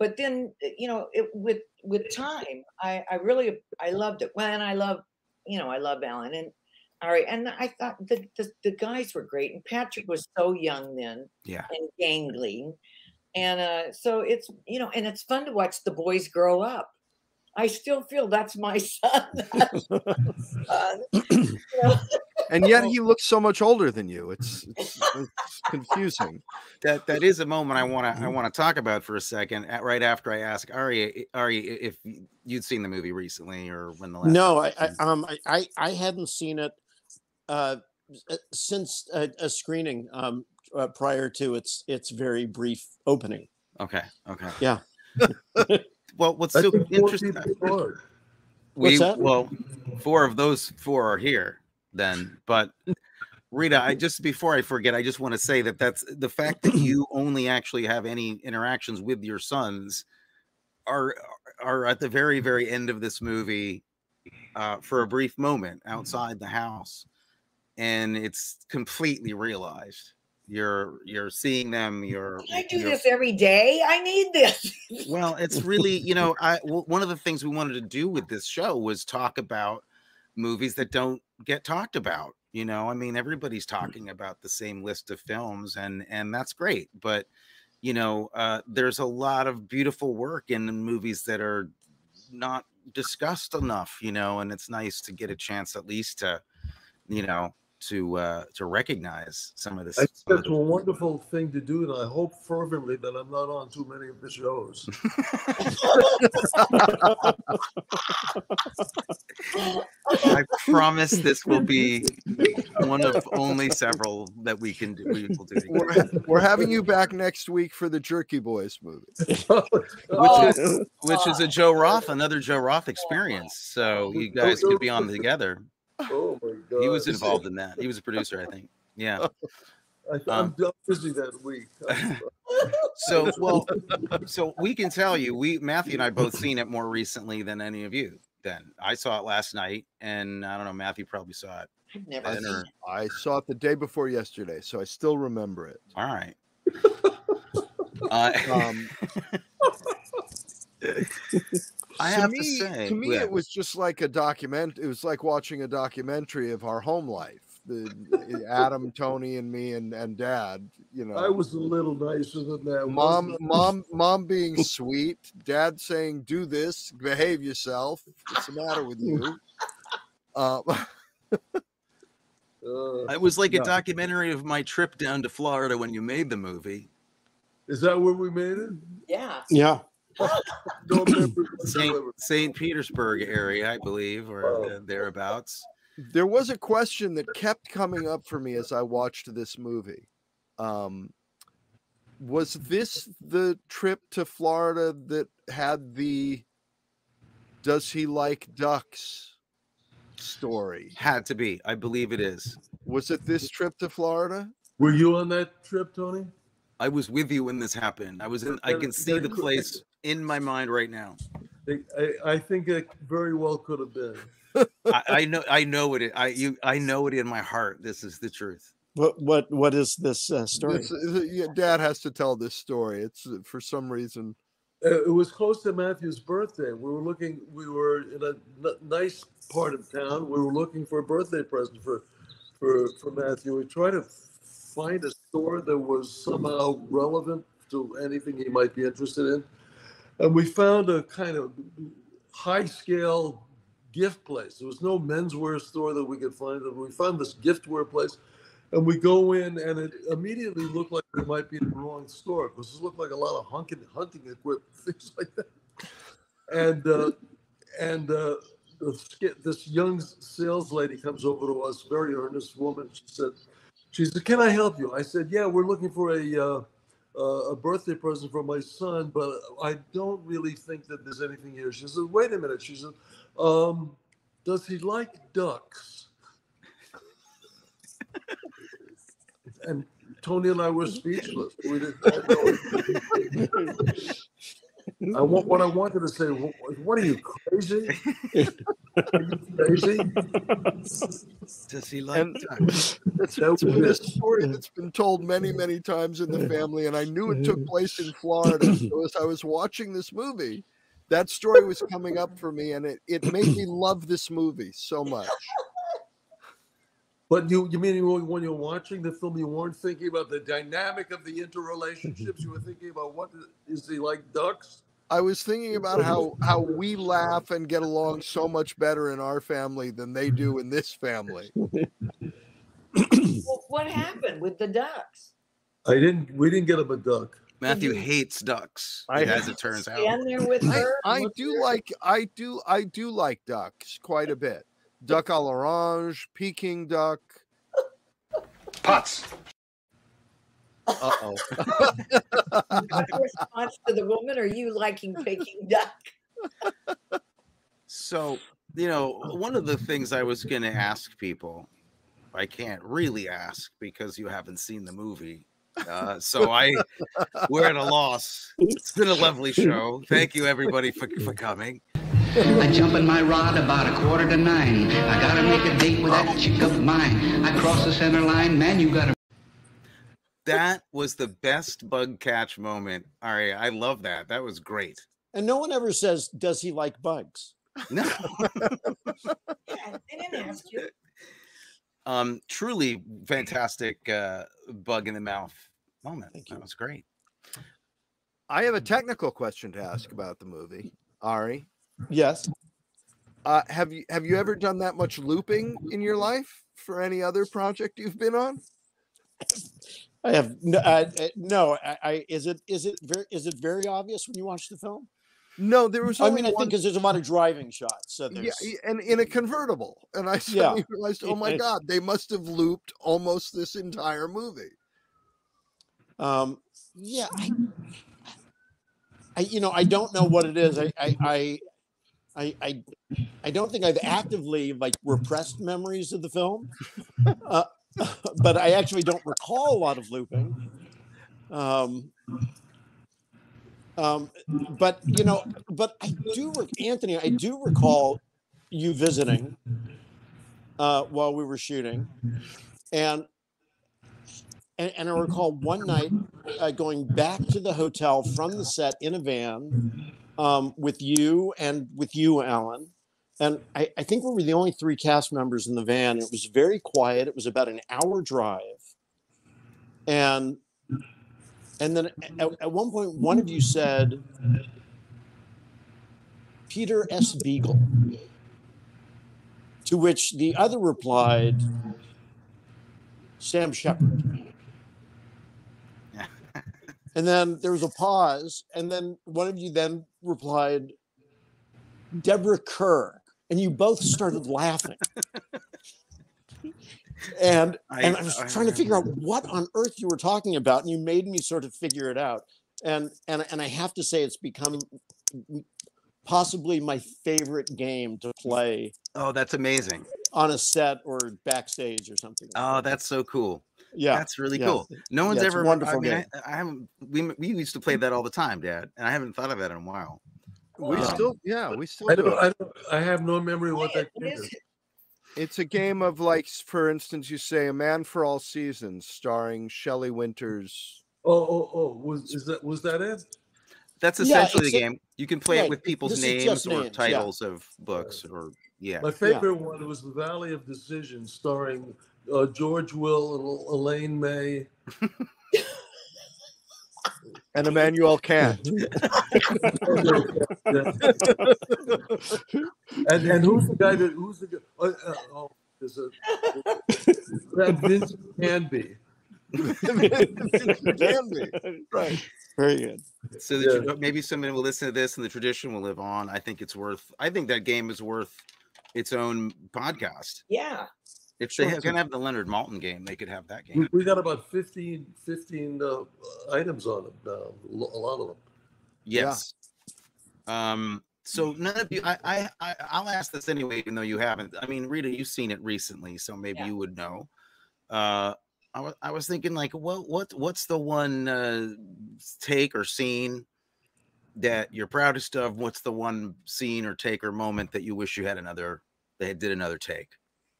[0.00, 4.32] But then, uh, you know, it, with with time, I I really I loved it.
[4.34, 5.00] Well, and I love,
[5.46, 6.50] you know, I love Alan and
[7.02, 10.96] Ari, and I thought the, the the guys were great, and Patrick was so young
[10.96, 11.66] then Yeah.
[11.70, 12.72] and gangly,
[13.36, 16.90] and uh, so it's you know, and it's fun to watch the boys grow up.
[17.54, 19.26] I still feel that's my son.
[19.52, 20.00] That's my
[20.66, 21.00] son.
[21.72, 21.96] You know?
[22.50, 24.32] And yet he looks so much older than you.
[24.32, 26.42] It's it's, it's confusing.
[26.82, 29.20] that that is a moment I want to I want to talk about for a
[29.20, 29.66] second.
[29.66, 31.96] At, right after I ask Arye, Arye, if
[32.44, 35.38] you'd seen the movie recently or when the last No, time I, I um I,
[35.46, 36.72] I I hadn't seen it
[37.48, 37.76] uh,
[38.52, 43.46] since a, a screening um, uh, prior to its its very brief opening.
[43.78, 44.78] okay, okay, Yeah.
[46.16, 47.32] well, what's I so interesting?
[47.32, 47.94] people saw it.
[48.74, 49.18] We What's that?
[49.18, 49.50] well,
[50.00, 51.59] four of those four are here
[51.92, 52.70] then, but.
[53.52, 56.62] Rita, I just before I forget, I just want to say that that's the fact
[56.62, 60.04] that you only actually have any interactions with your sons
[60.86, 61.14] are
[61.62, 63.82] are at the very very end of this movie
[64.54, 67.04] uh, for a brief moment outside the house,
[67.76, 70.12] and it's completely realized.
[70.46, 72.04] You're you're seeing them.
[72.04, 73.82] You're I do you're- this every day.
[73.84, 74.72] I need this.
[75.08, 78.08] well, it's really, you know, I w- one of the things we wanted to do
[78.08, 79.82] with this show was talk about
[80.36, 82.34] movies that don't get talked about.
[82.52, 86.52] You know, I mean, everybody's talking about the same list of films, and and that's
[86.52, 86.90] great.
[87.00, 87.26] But
[87.80, 91.70] you know, uh, there's a lot of beautiful work in the movies that are
[92.30, 93.98] not discussed enough.
[94.02, 96.42] You know, and it's nice to get a chance at least to,
[97.08, 97.54] you know,
[97.88, 99.98] to uh to recognize some of this.
[99.98, 103.48] I think that's a wonderful thing to do, and I hope fervently that I'm not
[103.48, 104.88] on too many of the shows.
[110.24, 112.04] I promise this will be
[112.80, 115.04] one of only several that we can do.
[115.06, 115.56] We will do.
[115.68, 119.06] We're, we're having you back next week for the Jerky Boys movie.
[120.12, 123.56] Oh, Which is which is a Joe Roth, another Joe Roth experience.
[123.56, 125.62] So you guys could be on together.
[126.10, 126.80] Oh my god!
[126.82, 127.80] He was involved in that.
[127.80, 128.68] He was a producer, I think.
[128.96, 129.26] Yeah.
[130.12, 131.68] I, I'm, um, busy that week.
[132.96, 133.64] So well,
[134.26, 137.60] so we can tell you, we Matthew and I both seen it more recently than
[137.60, 138.18] any of you.
[138.42, 141.70] Then I saw it last night, and I don't know, Matthew probably saw it.
[141.94, 142.66] I've never I seen it.
[142.86, 145.80] I saw it the day before yesterday, so I still remember it.
[145.94, 146.34] All right.
[148.10, 148.88] Uh, Um,
[152.00, 153.22] I to have me, to say, to me, yeah.
[153.22, 154.78] it was just like a document.
[154.78, 157.60] It was like watching a documentary of our home life.
[157.66, 160.68] The Adam, Tony, and me, and and Dad.
[160.94, 162.88] You know, I was a little nicer than that.
[162.88, 165.18] mom, mom, mom being sweet.
[165.44, 169.38] Dad saying, "Do this, behave yourself." What's the matter with you?
[170.34, 170.62] Uh,
[172.64, 176.28] Uh, It was like a documentary of my trip down to Florida when you made
[176.30, 176.90] the movie.
[177.68, 178.70] is that where we made it?
[179.08, 179.42] Yeah.
[179.48, 179.78] Yeah.
[180.86, 181.44] Don't remember.
[181.60, 181.96] Saint.
[182.18, 185.64] Saint Petersburg area, I believe, or uh, thereabouts.
[186.12, 190.08] there was a question that kept coming up for me as I watched this movie.
[190.58, 191.10] Um,
[192.18, 196.42] was this the trip to Florida that had the
[197.62, 199.36] "Does he like ducks?"
[200.16, 200.92] story?
[200.96, 201.60] Had to be.
[201.64, 202.56] I believe it is.
[202.84, 204.48] Was it this trip to Florida?
[204.78, 206.26] Were you on that trip, Tony?
[206.78, 208.22] I was with you when this happened.
[208.22, 208.58] I was in.
[208.62, 211.16] I can see the place in my mind right now.
[211.68, 214.16] I, I, I think it very well could have been.
[214.86, 215.44] I, I know.
[215.48, 216.12] I know it.
[216.14, 216.56] I you.
[216.62, 217.82] I know it in my heart.
[217.82, 218.72] This is the truth.
[218.94, 220.78] What what what is this uh, story?
[220.78, 223.02] This- uh, yeah, Dad has to tell this story.
[223.02, 224.34] It's uh, for some reason
[224.84, 226.72] Uh, it was close to Matthew's birthday.
[226.72, 227.40] We were looking.
[227.52, 228.32] We were in a
[228.68, 230.28] n- nice part of town.
[230.28, 232.02] We were looking for a birthday present for
[232.58, 233.56] for for Matthew.
[233.56, 234.04] We tried to
[234.74, 239.44] find a store that was somehow relevant to anything he might be interested in,
[240.20, 241.52] and we found a kind of
[242.32, 243.42] high scale
[243.92, 244.58] gift place.
[244.58, 246.62] There was no menswear store that we could find.
[246.76, 248.18] We found this giftware place,
[248.72, 252.06] and we go in, and it immediately looked like we might be in the wrong
[252.06, 255.46] store because it looked like a lot of hunting, hunting equipment, things like that.
[256.52, 257.12] And uh,
[257.80, 258.36] and uh,
[259.42, 262.90] this young sales lady comes over to us, very earnest woman.
[262.92, 263.30] She said,
[263.90, 266.62] "She said, can I help you?" I said, "Yeah, we're looking for a." Uh,
[267.18, 271.52] uh, a birthday present for my son, but I don't really think that there's anything
[271.52, 271.72] here.
[271.72, 272.92] She said, "Wait a minute." She said,
[273.38, 273.96] um,
[274.44, 276.08] "Does he like ducks?"
[279.64, 279.84] and
[280.22, 281.54] Tony and I were speechless.
[281.64, 281.96] We didn't
[282.28, 283.78] know.
[285.16, 286.26] I want what I wanted to say.
[286.30, 286.52] What,
[286.84, 287.88] what are you crazy?
[288.96, 289.98] Are you crazy?
[291.68, 295.80] Does he like And- That it's been a was story that's been told many, many
[295.80, 298.74] times in the family, and I knew it took place in Florida.
[298.76, 300.64] So as I was watching this movie,
[301.08, 304.70] that story was coming up for me, and it, it made me love this movie
[304.72, 305.28] so much.
[307.30, 311.12] But you, you mean when you're watching the film, you weren't thinking about the dynamic
[311.12, 312.40] of the interrelationships.
[312.40, 313.30] You were thinking about what
[313.68, 314.82] is he like ducks?
[315.10, 319.20] I was thinking about how how we laugh and get along so much better in
[319.20, 321.52] our family than they do in this family.
[321.54, 321.70] Well,
[323.68, 325.34] what happened with the ducks?
[325.86, 326.34] I didn't.
[326.34, 327.38] We didn't get him a duck.
[327.60, 330.00] Matthew hates ducks, I- as it turns out.
[330.00, 330.94] Stand there with I, her.
[331.04, 331.60] I look do there?
[331.60, 334.66] like I do I do like ducks quite a bit.
[335.04, 337.20] Duck à l'orange, Peking duck.
[338.82, 339.24] Pots.
[340.86, 341.36] Uh oh.
[343.20, 347.22] response to the woman are you liking Peking duck?
[347.86, 348.38] So,
[348.74, 351.68] you know, one of the things I was going to ask people,
[352.34, 355.46] I can't really ask because you haven't seen the movie.
[355.88, 356.72] Uh, so I,
[357.48, 358.52] we're at a loss.
[358.58, 360.02] It's been a lovely show.
[360.08, 361.80] Thank you, everybody, for, for coming.
[362.36, 364.86] I jump in my rod about a quarter to nine.
[364.90, 367.44] I gotta make a date with that chick of mine.
[367.44, 369.14] I cross the center line, man, you gotta.
[370.46, 373.06] That was the best bug catch moment.
[373.22, 374.28] All right, I love that.
[374.28, 375.00] That was great.
[375.34, 377.54] And no one ever says, "Does he like bugs?"
[377.90, 380.88] No, Yeah, they didn't ask you.
[382.06, 384.44] um, truly fantastic uh,
[384.84, 385.54] bug in the mouth
[386.04, 386.32] moment.
[386.32, 386.56] Thank you.
[386.56, 387.04] That was great.
[388.48, 390.92] I have a technical question to ask about the movie.
[391.22, 391.66] Arye,
[392.08, 392.48] Yes.
[393.44, 397.22] uh, have you have you ever done that much looping in your life for any
[397.22, 398.60] other project you've been on?
[400.22, 400.78] I have no.
[400.78, 401.78] Uh, uh, no.
[401.82, 404.76] I, I is it is it very is it very obvious when you watch the
[404.76, 405.08] film?
[405.58, 406.20] No, there was.
[406.20, 408.16] I mean, I one, think because there's a lot of driving shots.
[408.16, 410.70] So yeah, there's, y- and in a convertible, and I Yeah.
[410.70, 414.70] suddenly realized, oh my god, they must have looped almost this entire movie.
[416.18, 416.60] Um,
[416.94, 417.50] yeah, I,
[419.36, 420.78] I, you know, I don't know what it is.
[420.78, 421.58] I, I, I,
[422.40, 422.82] I, I,
[423.44, 426.70] I don't think I've actively like repressed memories of the film,
[427.44, 427.64] uh,
[428.36, 430.70] but I actually don't recall a lot of looping.
[431.50, 432.10] Um,
[433.98, 434.30] um,
[434.70, 438.20] but you know, but I do, Anthony, I do recall
[438.70, 439.58] you visiting
[440.78, 442.08] uh, while we were shooting,
[442.90, 443.26] and
[444.78, 446.12] and, and I recall one night
[446.58, 451.52] uh, going back to the hotel from the set in a van um, with you
[451.58, 452.88] and with you, Alan.
[453.40, 456.16] And I, I think we were the only three cast members in the van.
[456.16, 457.28] It was very quiet.
[457.28, 458.60] It was about an hour drive.
[460.06, 460.56] And
[461.78, 464.22] and then at, at one point, one of you said,
[466.68, 467.34] Peter S.
[467.34, 467.78] Beagle.
[469.86, 471.56] To which the other replied,
[473.38, 474.49] Sam Shepard.
[477.14, 480.92] And then there was a pause, and then one of you then replied,
[482.20, 483.20] Deborah Kerr,
[483.50, 484.96] and you both started laughing.
[487.40, 490.16] and I- and I was I trying to figure out what on earth you were
[490.16, 492.42] talking about, and you made me sort of figure it out.
[492.84, 494.78] And and and I have to say, it's become
[496.26, 500.04] possibly my favorite game to play Oh, that's amazing.
[500.32, 502.48] on a set or backstage or something.
[502.54, 502.84] like Oh, that.
[502.84, 503.64] that's so cool.
[503.94, 504.16] Yeah.
[504.16, 504.66] That's really yeah.
[504.66, 504.88] cool.
[505.10, 505.64] No one's Yeah, it's a ever.
[505.66, 506.26] I wonderful mean, I, game.
[506.46, 506.88] I haven't.
[507.08, 509.58] We we used to play that all the time, Dad, and I haven't thought of
[509.58, 510.20] that in a while.
[510.78, 511.02] We Wow.
[511.14, 512.38] still, yeah, we still I do don't.
[512.38, 512.72] I don't.
[512.90, 514.54] I have no memory of what that game is is.
[515.36, 519.68] It's a game of like, for instance, you say "A Man for All Seasons," starring
[519.68, 521.04] Shelley Winters.
[521.24, 522.00] Oh, oh, oh.
[522.02, 523.24] Was is that was that it?
[524.00, 525.00] That's Yeah, essentially the a- game.
[525.18, 526.90] You can play it with people's names or names, yeah.
[526.90, 529.00] titles of books or yeah.
[529.02, 531.94] My favorite one was The Valley of Decision, starring
[532.32, 534.66] uh, George Will and Elaine May.
[537.54, 538.60] And Immanuel Kant.
[538.68, 538.76] and
[543.08, 544.58] and who's the guy that who's the guy?
[544.78, 546.10] Uh, uh, oh, there's a
[547.56, 548.96] that Vince Canby.
[549.84, 551.50] Can be.
[551.92, 552.24] Right.
[552.56, 553.00] Very good.
[553.40, 556.30] So that you- maybe somebody will listen to this and the tradition will live on.
[556.30, 557.10] I think it's worth.
[557.18, 558.36] I think that game is worth
[558.94, 560.44] its own podcast.
[560.48, 560.86] Yeah.
[561.40, 561.70] If they Sure.
[561.70, 563.88] have, can have the Leonard Maltin game, they could have that game.
[563.92, 566.04] we got about 15, 15 uh,
[566.52, 567.54] items on them now.
[567.72, 568.36] A lot of them.
[569.04, 569.54] Yes.
[570.46, 571.02] Um.
[571.24, 572.02] So none of you.
[572.04, 572.18] I.
[572.24, 572.48] I.
[572.60, 574.54] I I'll ask this anyway, even though you haven't.
[574.60, 576.66] I mean, Rita, you've seen it recently, so maybe Yeah.
[576.66, 577.28] you would know.
[577.88, 578.34] Uh.
[578.74, 578.94] I was.
[579.02, 580.08] I was thinking like, what.
[580.08, 580.32] What.
[580.34, 581.68] What's the one uh,
[582.40, 583.46] take or scene
[584.36, 585.56] that you're proudest of?
[585.56, 588.82] What's the one scene or take or moment that you wish you had another?
[589.18, 590.08] They did another take.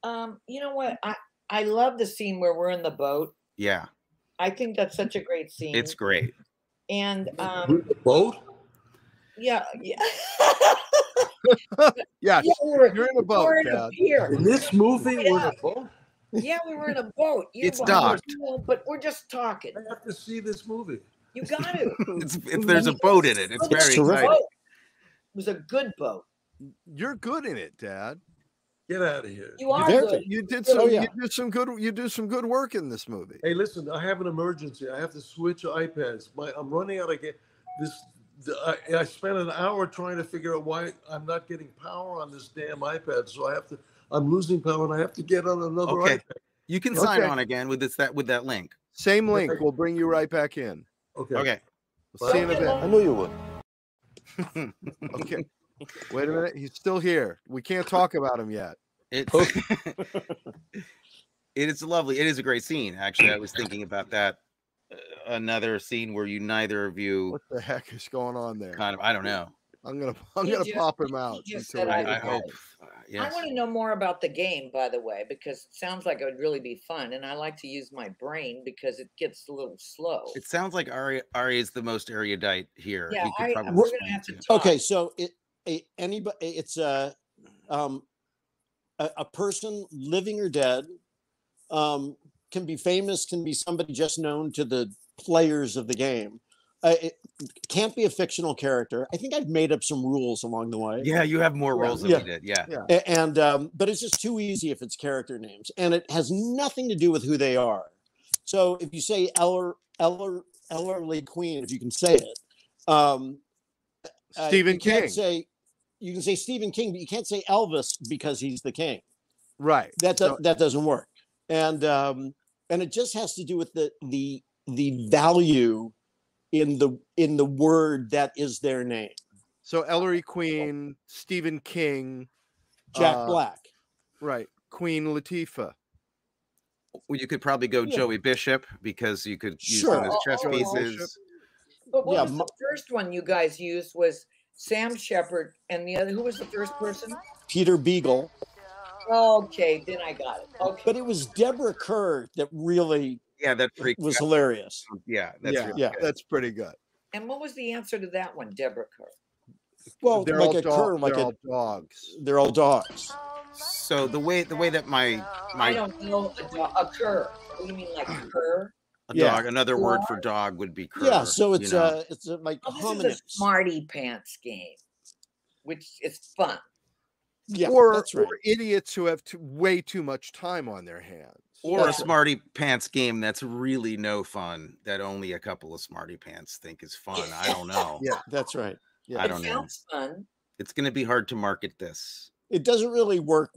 [0.02, 0.98] Um, you know what?
[1.02, 1.14] I
[1.50, 3.34] I love the scene where we're in the boat.
[3.56, 3.86] Yeah,
[4.38, 5.74] I think that's such a great scene.
[5.74, 6.34] it's great.
[6.88, 8.36] and um, the boat?
[9.38, 9.96] yeah, yeah.
[12.20, 12.44] Yes.
[12.44, 13.90] yeah, we were, You're in a boat, we're in a Dad.
[13.92, 14.26] pier.
[14.34, 15.32] In this movie, Yeah.
[15.32, 15.88] with a boat?
[16.32, 17.46] Yeah, we were in a boat.
[17.54, 18.24] You It's docked.
[18.28, 19.72] you but we're just talking.
[19.76, 20.98] I have to see this movie.
[21.34, 21.94] You got to.
[22.20, 24.24] It's, if there's a boat in it, it's Look, very terrific.
[24.24, 24.46] exciting.
[25.34, 26.24] It was a good boat.
[26.94, 28.20] You're good in it, Dad.
[28.90, 29.54] Get out of here.
[29.60, 30.22] You are Very good.
[30.26, 31.02] You did Oh, some yeah.
[31.02, 33.38] you did some good you do some good work in this movie.
[33.44, 34.88] Hey, listen, I have an emergency.
[34.90, 36.30] I have to switch iPads.
[36.36, 37.34] My, I'm running out of ga-
[37.80, 38.02] this.
[38.44, 38.56] the-
[38.90, 42.32] I, I spent an hour trying to figure out why I'm not getting power on
[42.32, 43.28] this damn iPad.
[43.28, 43.78] So I have to.
[44.10, 46.16] I'm losing power, and I have to get on another Okay.
[46.16, 46.22] iPad.
[46.66, 48.72] You can sign on again with this that with that link.
[48.92, 49.52] Same link.
[49.60, 50.84] We'll bring you right back in.
[51.16, 51.36] Okay.
[51.36, 51.60] Okay.
[52.20, 52.68] We'll see you in a bit.
[52.68, 54.72] I knew you would.
[55.14, 55.44] Okay.
[56.12, 56.56] Wait a minute.
[56.56, 57.40] He's still here.
[57.48, 58.74] We can't talk about him yet.
[59.10, 59.32] It's
[60.74, 62.18] it is lovely.
[62.18, 62.96] It is a great scene.
[62.98, 64.36] Actually, I was thinking about that.
[64.92, 64.96] Uh,
[65.28, 68.72] another scene where you neither of you What the heck is going on there?
[68.74, 69.48] kind of I don't know.
[69.84, 71.44] I'm gonna I'm He gonna just- pop him out.
[71.44, 72.44] just until I, I I hope.
[72.82, 76.04] uh, I want to know more about the game, by the way, because it sounds
[76.06, 79.08] like it would really be fun, and I like to use my brain because it
[79.18, 80.22] gets a little slow.
[80.34, 83.10] It sounds like Arye Arye is the most erudite here.
[83.12, 84.60] yeah, He could I, probably we're gonna have to talk.
[84.66, 85.30] Okay, so it
[85.68, 87.14] a, anybody it's a
[87.68, 88.02] um
[88.98, 90.84] a, a person living or dead
[91.70, 92.16] um
[92.50, 96.40] can be famous can be somebody just known to the players of the game
[96.82, 97.18] uh, it
[97.68, 101.00] can't be a fictional character i think i've made up some rules along the way
[101.04, 101.82] Yeah, you have more Yeah.
[101.88, 102.18] roles than Yeah.
[102.18, 102.42] we did.
[102.44, 102.66] Yeah.
[102.88, 106.30] A- and um, but it's just too easy if it's character names and it has
[106.30, 107.84] nothing to do with who they are
[108.44, 112.38] so if you say eller eller ellerly queen if you can say it
[112.88, 113.38] um
[114.36, 115.08] uh, Stephen you can't King.
[115.10, 115.46] say
[116.00, 119.00] you can say Stephen King, but you can't say Elvis because he's the king.
[119.58, 119.92] Right.
[120.00, 121.08] That do- So- that doesn't work.
[121.48, 122.34] And um,
[122.70, 125.92] and it just has to do with the the the value
[126.52, 129.10] in the in the word that is their name.
[129.62, 132.28] So Ellery Queen, Stephen King,
[132.96, 133.58] Jack Uh, Black.
[134.20, 134.46] right?
[134.70, 135.72] Queen Latifah.
[137.08, 137.96] Well, you could probably go Yeah.
[137.96, 139.96] Joey Bishop because you could use Sure.
[139.96, 141.18] them as Oh, chess oh, oh, pieces.
[141.92, 144.24] But what Yeah, was mo- the first one you guys used was
[144.62, 147.10] Sam Shepard, and the other who was the first person?
[147.48, 148.30] Peter Beagle.
[149.10, 150.48] Okay, then I got it.
[150.60, 154.24] Okay, But it was Deborah Kerr that really Yeah, that freaked was out.
[154.24, 154.84] hilarious.
[155.06, 155.90] Yeah, that's yeah, really yeah.
[155.92, 156.02] good.
[156.02, 156.74] that's pretty good.
[157.14, 159.08] and what was the answer to that one, Deborah Kerr?
[160.02, 162.16] Well, they're like all a dog- cur, like they're a all dogs.
[162.20, 163.10] they're all dogs.
[163.54, 167.30] So the way the way that my I my don't know a, do- a cur.
[167.56, 168.74] What do you mean, like a cur?
[169.10, 169.34] A Yeah.
[169.36, 171.78] dog another word for dog would be cur, Yeah, so you it's know?
[171.78, 173.10] uh it's uh like Oh, this homonyms.
[173.10, 174.76] is a smarty pants game,
[175.62, 176.58] which is fun.
[177.48, 178.24] Yeah, or, that's right.
[178.26, 181.34] or idiots who have too, way too much time on their hands.
[181.62, 181.88] or Yeah.
[181.90, 186.56] a smarty pants game that's really no fun that only a couple of smarty pants
[186.56, 187.20] think is fun.
[187.34, 187.98] I don't know.
[188.02, 188.20] Yeah.
[188.28, 188.78] That's right.
[189.18, 189.48] I don't know.
[189.50, 190.26] sounds fun.
[190.58, 192.30] It's going to be hard to market this.
[192.48, 193.52] It doesn't really work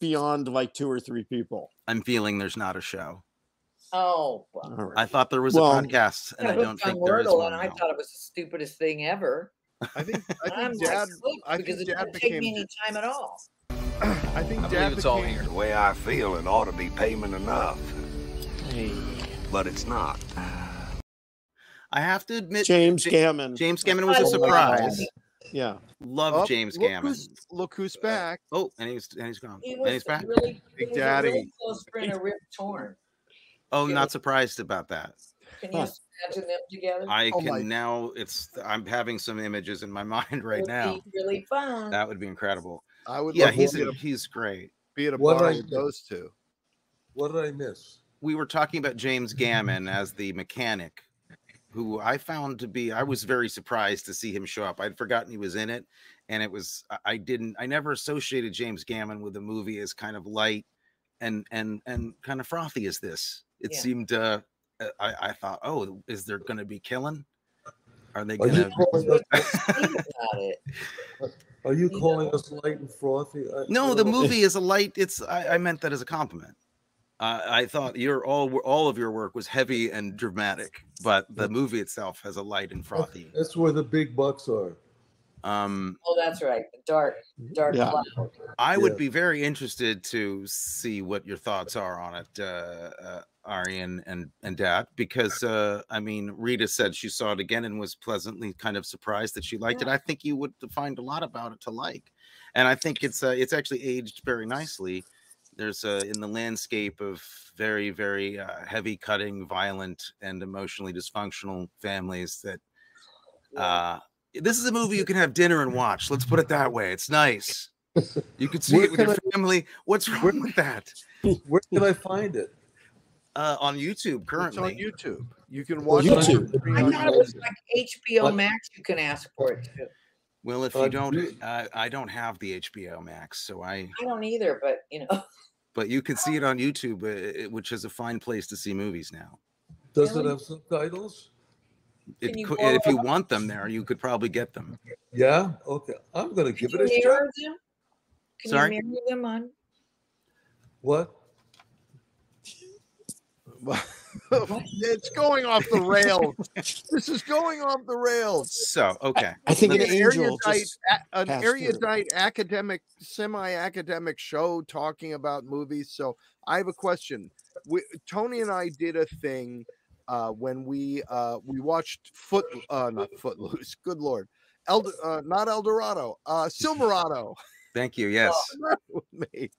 [0.00, 1.70] beyond like two or three people.
[1.88, 3.22] I'm feeling there's not a show.
[3.92, 4.92] Oh, well.
[4.96, 7.38] I thought there was Well- a podcast, and I I don't think there is Wordle,
[7.38, 7.52] one.
[7.52, 9.52] and I thought it was the stupidest thing ever.
[9.94, 11.08] I think I I'm think like Dad.
[11.22, 13.40] hooked I because think it Dad didn't take me any time at all.
[14.00, 15.42] I think I Dad believe it's all here.
[15.44, 17.78] The way I feel, it ought to be payment enough,
[18.70, 18.92] Hey,
[19.52, 20.18] but it's not.
[21.92, 23.56] I have to admit, James Ja- Gammon.
[23.56, 24.96] James Gammon was I a surprise.
[24.96, 25.08] Jamie.
[25.52, 25.76] Yeah.
[26.00, 27.08] Love Oh, James look Gammon.
[27.12, 28.40] Who's, look who's uh, back.
[28.52, 29.60] Oh, and he's and he's gone.
[29.62, 30.24] He And was he's back.
[30.26, 31.28] really, Big he was a Daddy.
[31.28, 32.96] really close friend of Rip Torn.
[33.72, 33.94] Oh, yeah.
[33.94, 35.14] not surprised about that.
[35.60, 35.86] Can you Huh.
[36.24, 37.06] imagine them together?
[37.08, 38.10] I Oh can my- now.
[38.16, 41.02] It's I'm having some images in my mind right Would now.
[41.14, 41.90] really fun.
[41.90, 42.84] That would be incredible.
[43.06, 44.72] I would Yeah, love he's to be at a, he's great.
[44.94, 46.30] be at a What bar with those two.
[47.14, 47.98] What did I miss?
[48.20, 51.02] We were talking about James Gammon as the mechanic,
[51.70, 52.92] who I found to be.
[52.92, 54.80] I was very surprised to see him show up.
[54.80, 55.86] I'd forgotten he was in it,
[56.28, 56.84] and it was.
[56.90, 57.56] I- I didn't.
[57.58, 60.66] I never associated James Gammon with a movie as kind of light
[61.20, 63.44] and and and kind of frothy as this.
[63.60, 63.80] It Yeah.
[63.80, 64.12] seemed.
[64.12, 64.40] uh
[64.78, 67.24] uh, I, I thought, oh, is there going to be killing?
[68.14, 68.76] Are they Are you going to?
[68.76, 69.20] calling us,
[69.74, 70.58] Think about it.
[71.64, 73.44] are you You calling us light and frothy?
[73.50, 74.10] I- I No, the know.
[74.10, 74.92] movie is a light.
[74.96, 76.56] It's I, I meant that as a compliment.
[77.18, 81.48] Uh, I thought your all all of your work was heavy and dramatic, but the
[81.48, 83.30] movie itself has a light and frothy.
[83.34, 84.76] That's where the big bucks are.
[85.46, 86.64] Um, Oh, that's right.
[86.72, 87.16] The dark,
[87.52, 87.90] dark Yeah.
[87.90, 88.04] cloud.
[88.58, 88.98] I would Yeah.
[88.98, 94.02] be very interested to see what your thoughts are on it, uh, uh, Arye and
[94.06, 97.94] and and Dad, because uh, I mean, Rita said she saw it again and was
[97.94, 99.88] pleasantly kind of surprised that she liked it.
[99.88, 102.12] I think you would find a lot about it to like,
[102.54, 105.04] and I think it's uh, it's actually aged very nicely.
[105.54, 107.22] There's uh, in the landscape of
[107.56, 112.60] very very uh, heavy cutting, violent, and emotionally dysfunctional families that.
[113.56, 114.00] Uh,
[114.40, 116.10] this is a movie you can have dinner and watch.
[116.10, 116.92] Let's put it that way.
[116.92, 117.70] It's nice.
[118.38, 119.66] You could see it with your can family.
[119.84, 120.92] What's wrong with that?
[121.48, 122.54] Where can I find it?
[123.34, 124.74] Uh, on YouTube currently.
[124.74, 125.14] It's currently.
[125.14, 125.26] on YouTube.
[125.48, 126.58] You can Well, watch it on YouTube.
[126.58, 127.52] stream I thought it was like
[128.10, 128.34] HBO What?
[128.34, 128.70] Max.
[128.76, 129.86] You can ask for it too.
[130.42, 133.74] Well, if Uh, you don't, uh, I don't have the HBO Max, so I.
[134.00, 135.24] I don't either, but you know,
[135.74, 138.72] But you can see it on YouTube, uh, which is a fine place to see
[138.72, 139.38] movies now.
[139.92, 141.30] Does it have subtitles?
[142.20, 144.78] It, you cou- borrow if you want them there, you could probably get them.
[145.12, 145.52] Yeah.
[145.66, 145.94] Okay.
[146.14, 147.18] I'm gonna can give you it a shot.
[147.36, 147.56] them?
[148.40, 148.76] Can Sorry?
[148.76, 149.50] you mirror them on?
[150.82, 151.12] What?
[154.30, 156.34] it's going off the rails.
[156.54, 158.68] this is going off the rails.
[158.70, 161.60] So okay, I think an An angel erudite, just a- an passed through.
[161.62, 165.90] erudite academic, semi-academic show talking about movies.
[165.92, 166.16] So
[166.46, 167.30] I have a question.
[167.66, 169.64] We, Tony and I did a thing
[170.08, 173.74] uh, when we uh, we watched Foot, uh, not Footloose.
[173.84, 174.28] Good lord,
[174.68, 177.34] El, uh, not El Dorado, uh, Silverado.
[177.74, 178.08] thank you.
[178.08, 178.34] Yes,
[178.88, 179.50] with me.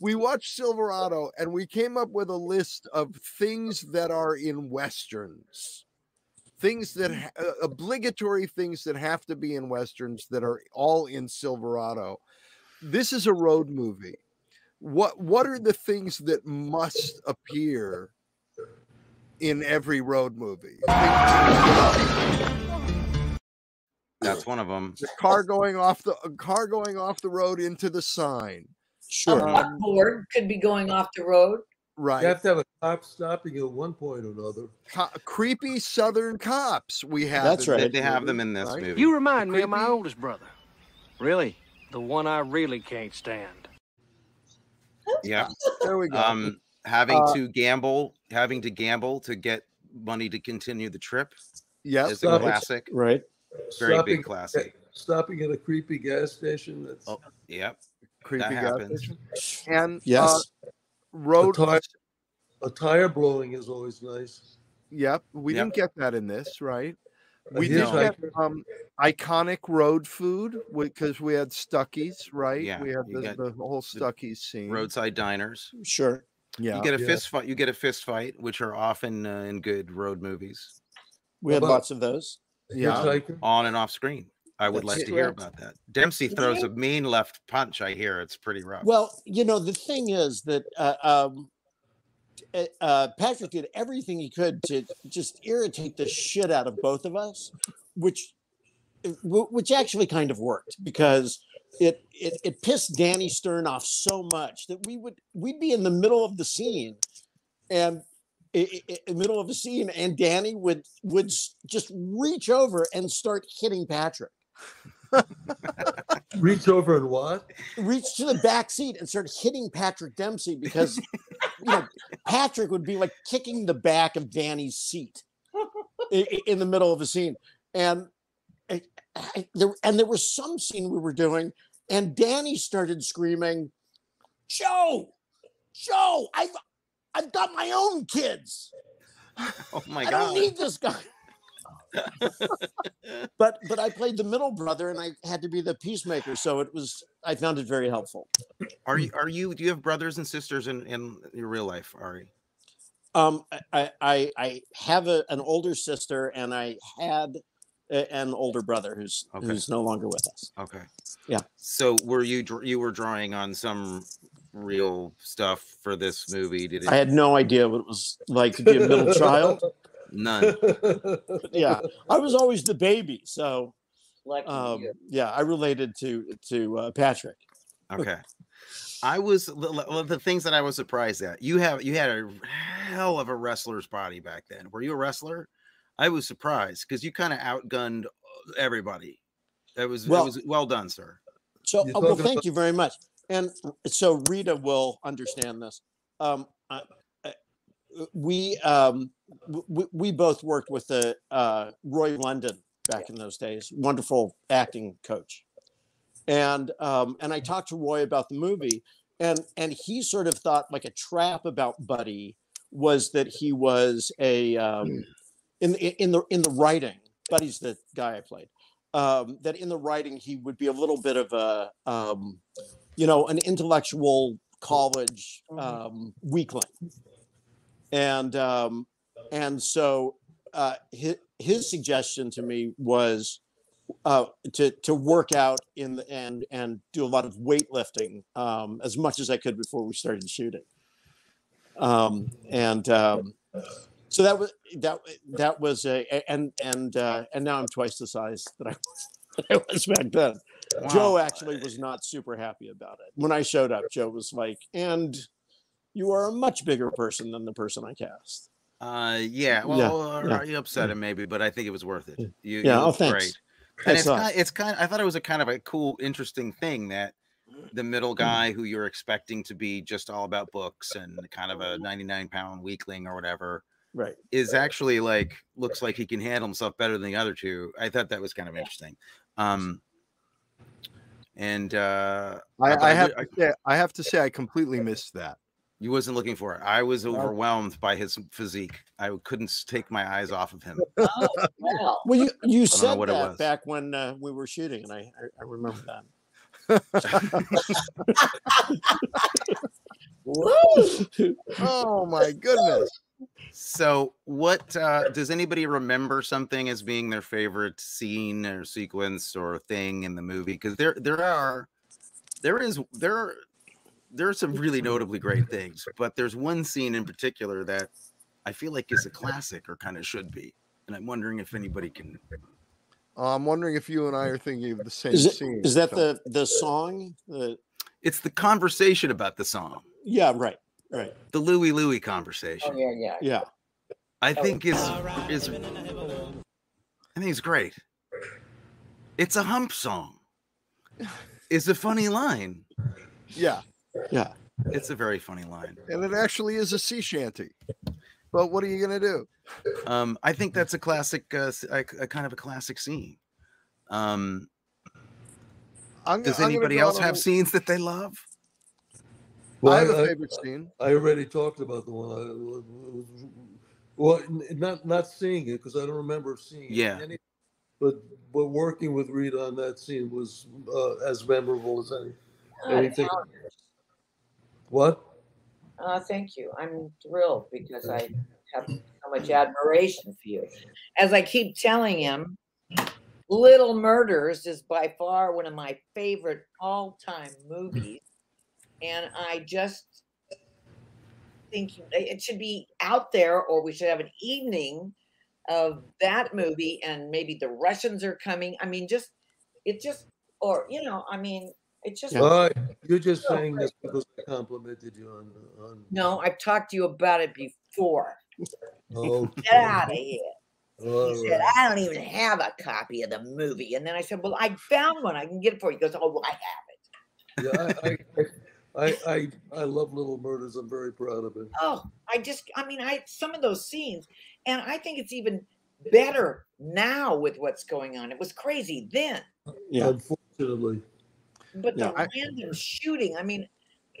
[0.00, 4.70] We watched Silverado and we came up with a list of things that are in
[4.70, 5.84] westerns.
[6.60, 11.06] Things that ha- uh, obligatory things that have to be in westerns that are all
[11.06, 12.20] in Silverado.
[12.82, 14.18] This is a road movie.
[14.80, 18.10] What what are the things that must appear
[19.40, 20.78] in every road movie?
[24.20, 24.94] that's one of them.
[25.00, 28.66] The car going off the a car going off the road into the sign.
[28.68, 29.48] A sure.
[29.48, 31.60] Um, buckboard could be going off the road.
[31.96, 32.22] Right.
[32.22, 34.68] You have to have a cop stopping you at one point or another.
[34.92, 37.80] co- creepy southern cops we have That's right.
[37.80, 38.82] this They have them in this right?
[38.82, 39.00] movie.
[39.00, 40.46] You remind me of my oldest brother.
[41.18, 41.56] Really?
[41.90, 43.66] The one I really can't stand.
[45.24, 45.48] yeah.
[45.82, 49.62] there we go Um, having Uh, to gamble, having to gamble to get
[50.04, 51.34] money to continue the trip
[51.84, 52.44] yes is a Stop it.
[52.44, 52.88] classic.
[52.92, 53.22] Right.
[53.78, 54.74] Very stopping, big classic.
[54.92, 56.84] Stopping at a creepy gas station.
[56.84, 57.78] That's Oh, Yep.
[58.22, 59.02] creepy that gas happens.
[59.02, 59.18] station.
[59.68, 60.30] and Yes.
[60.64, 60.68] uh,
[61.12, 61.80] road A tire,
[62.62, 64.58] a tire blowing is always nice.
[64.90, 65.64] yep we Yep.
[65.64, 66.96] didn't get that in this right
[67.50, 68.64] A we did get um
[69.00, 74.40] iconic road food because we had Stuckey's right Yeah, we had the, the whole Stuckey's
[74.42, 75.70] scene Roadside diners.
[75.84, 76.24] Sure.
[76.58, 77.06] Yeah You get a Yeah.
[77.06, 77.46] fist fight.
[77.46, 80.80] You get a fist fight, which are often uh, in good road movies,
[81.42, 82.38] We had lots of those.
[82.70, 83.38] yeah Hitchhiker.
[83.42, 84.26] on and off screen.
[84.60, 85.74] I would That's like to hear about that.
[85.92, 87.80] Dempsey throws a mean left punch.
[87.80, 88.82] I hear it's pretty rough.
[88.84, 91.48] Well, you know, the thing is that uh, um,
[92.52, 97.04] uh, uh, Patrick did everything he could to just irritate the shit out of both
[97.04, 97.52] of us,
[97.94, 98.34] which
[99.04, 101.38] uh, which actually kind of worked because
[101.80, 105.82] it, it it pissed Danny Stern off so much that we would we'd be in
[105.82, 106.96] the middle of the scene
[107.70, 108.02] and
[108.54, 111.30] i- i- i- in the middle of the scene and Danny would would
[111.66, 114.30] just reach over and start hitting Patrick
[116.36, 117.50] Reach over and what?
[117.78, 121.86] reach to the back seat and start hitting Patrick Dempsey because you know
[122.26, 125.22] Patrick would be like kicking the back of Danny's seat
[126.12, 127.34] i- i- in the middle of a scene,
[127.74, 128.06] and
[128.70, 128.82] I-
[129.16, 131.52] I- there and there was some scene we were doing,
[131.90, 133.70] and Danny started screaming,
[134.48, 135.14] "Joe,
[135.74, 136.50] Joe, I've
[137.14, 138.72] I've got my own kids.
[139.72, 140.10] oh my I god!
[140.10, 140.94] don't need this guy."
[143.38, 146.60] but but I played the middle brother, and I had to be the peacemaker, so
[146.60, 148.28] it was I found it very helpful.
[148.86, 149.10] Are you?
[149.14, 149.54] Are you?
[149.54, 152.26] Do you have brothers and sisters in in your real life, Arye?
[153.14, 157.38] Um, I, I I have a, an older sister, and I had
[157.90, 159.46] an older brother who's Okay.
[159.46, 160.52] who's no longer with us.
[160.58, 160.82] Okay.
[161.28, 161.40] Yeah.
[161.56, 164.04] So were you you were drawing on some
[164.52, 166.68] real stuff for this movie?
[166.68, 166.88] Did it?
[166.88, 169.62] I had no idea what it was like to be a middle child.
[170.12, 170.54] None.
[171.52, 173.74] Yeah, I was always the baby, so
[174.46, 177.36] um, yeah, I related to to uh, Patrick.
[177.92, 178.16] Okay.
[179.02, 181.42] I was the- the the things that I was surprised at.
[181.42, 182.28] You have you had a
[182.90, 184.68] hell of a wrestler's body back then.
[184.70, 185.48] Were you a wrestler?
[185.98, 189.20] I was surprised because you kind of outgunned uh, everybody.
[189.76, 191.18] That was Well- was well done, sir.
[191.64, 192.94] So, oh, well, thank you very much.
[193.28, 193.50] And
[193.86, 195.82] so Rita will understand this.
[196.18, 196.80] Um, I,
[197.24, 197.34] I,
[198.14, 199.10] we, um,
[199.46, 202.56] w- w- we both worked with the uh, Roy London
[202.90, 205.44] back in those days, wonderful acting coach.
[206.26, 208.82] And um, and I talked to Roy about the movie,
[209.20, 212.36] and and he sort of thought like a trap about Buddy
[212.70, 215.04] was that he was a um,
[215.60, 216.94] in the in the in the writing.
[217.30, 218.48] Buddy's the guy I played
[218.94, 222.38] um, that in the writing he would be a little bit of a um,
[222.96, 226.62] you know an intellectual college um, weakling
[227.92, 228.86] and um,
[229.30, 230.16] and so
[230.54, 233.40] uh, his, his suggestion to me was
[234.04, 238.80] uh, to to work out in the and and do a lot of weightlifting um,
[238.82, 240.64] as much as I could before we started shooting
[241.78, 243.34] um, and um,
[244.18, 244.98] so that was that
[245.34, 249.08] that was a and and uh, and now I'm twice the size that I was,
[249.36, 250.40] that I was back then.
[250.90, 253.12] Joe actually was not super happy about it.
[253.14, 255.16] When I showed up, Joe was like, "And
[255.94, 258.50] you are a much bigger person than the person I cast."
[258.80, 259.64] Uh, yeah.
[259.64, 260.42] Well, Yeah, yeah.
[260.42, 262.18] you upset him maybe, but I think it was worth it.
[262.42, 263.12] You, Yeah, you oh, thanks.
[263.12, 263.38] great.
[263.86, 264.76] And it's kind, it's kind.
[264.80, 267.14] I thought it was a kind of a cool, interesting thing that
[267.72, 268.18] the middle Mm.
[268.18, 272.28] guy who you're expecting to be just all about books and kind of a 99
[272.28, 273.62] pound weakling or whatever
[273.94, 274.14] Right.
[274.30, 277.72] is actually like looks like he can handle himself better than the other two.
[277.78, 278.96] I thought that was kind of interesting.
[279.36, 279.80] Um,
[281.36, 284.80] and uh, I, I I have would- to say, I have to say I completely
[284.80, 285.38] missed that.
[285.80, 286.62] you wasn't looking for it.
[286.64, 288.78] I was overwhelmed by his physique.
[288.98, 290.78] I couldn't take my eyes off of him.
[290.98, 291.28] Oh,
[291.58, 292.02] well.
[292.06, 293.38] Well, you you know said what it that was.
[293.38, 296.04] back when uh, we were shooting, and I I, I remember that.
[301.60, 303.00] Oh my goodness.
[303.52, 309.58] So, what uh, does anybody remember something as being their favorite scene or sequence or
[309.58, 310.52] thing in the movie?
[310.52, 311.68] Because there, there are,
[312.42, 313.34] there is, there are,
[314.10, 317.88] there are some really notably great things, but there's one scene in particular that
[318.46, 320.54] I feel like is a classic or kind of should be,
[320.86, 322.18] and I'm wondering if anybody can.
[323.16, 325.60] Uh, I'm wondering if you and I are thinking of the same Is it scene.
[325.64, 327.14] is that so- the the song?
[327.26, 327.58] The
[328.02, 330.56] It's the conversation about the song, yeah, right,
[330.90, 332.76] right, the Louie Louie Oh, conversation.
[332.78, 333.16] yeah, yeah.
[333.20, 333.40] yeah.
[334.22, 334.76] I think is
[335.28, 337.74] is I think it's great.
[339.16, 340.18] It's a hump song.
[341.50, 342.64] It's a funny line.
[343.28, 343.62] Yeah,
[344.10, 344.32] Yeah.
[344.72, 345.76] It's a very funny line.
[345.88, 347.50] and it actually is a sea shanty.
[348.32, 349.26] But what are you gonna do?
[349.86, 353.16] Um, I think that's a classic, uh, s- a, a kind of a classic scene.
[353.90, 354.48] Um,
[356.04, 358.14] I'm, does I'm anybody else have little- scenes that they love?
[359.66, 360.70] I have I- a I- favorite scene.
[360.80, 362.10] I already talked about the one.
[362.16, 363.64] I,
[363.96, 367.00] well, not not seeing it because I don't remember seeing Yeah.
[367.02, 367.18] any.
[367.80, 368.02] But
[368.32, 372.12] but working with Rita on that scene was uh, as memorable as any
[372.64, 373.06] Ah, anything.
[373.06, 373.28] Italian.
[374.70, 375.04] What?
[375.78, 376.50] Uh, thank you.
[376.58, 378.08] I'm thrilled because I
[378.52, 380.46] have so much admiration for you.
[380.98, 382.36] As I keep telling him,
[383.28, 388.00] Little Murders is by far one of my favorite all time movies.
[388.82, 390.04] And I just
[391.50, 394.94] think it should be out there, or we should have an evening
[395.48, 396.80] of that movie.
[396.84, 398.56] And maybe the Russians are coming.
[398.60, 399.10] I mean, just,
[399.64, 400.06] it just,
[400.40, 401.52] or, you know, I mean,
[401.84, 402.50] it just, Uh,
[402.86, 405.30] you're just saying this because I complimented you on
[405.64, 405.84] on.
[405.90, 408.16] no, I've talked to you about it before.
[408.94, 410.20] Oh, Get out of here.
[410.84, 411.52] all He said, right.
[411.56, 413.74] I don't even have a copy of the movie.
[413.74, 415.16] And then I said, Well, I found one.
[415.16, 415.78] I can get it for you.
[415.78, 417.78] He goes, Oh, well, I have it.
[417.84, 418.24] Yeah, I, I,
[418.76, 420.56] I, I, I love Little Murders.
[420.56, 421.48] I'm very proud of it.
[421.60, 424.06] Oh, I just, I mean, I some of those scenes,
[424.46, 425.44] and I think it's even
[425.90, 428.12] better now with what's going on.
[428.12, 429.22] It was crazy then,
[429.70, 429.88] Yeah.
[429.88, 430.82] Unfortunately,
[431.56, 433.16] but Yeah, the I- random shooting.
[433.16, 433.48] I mean,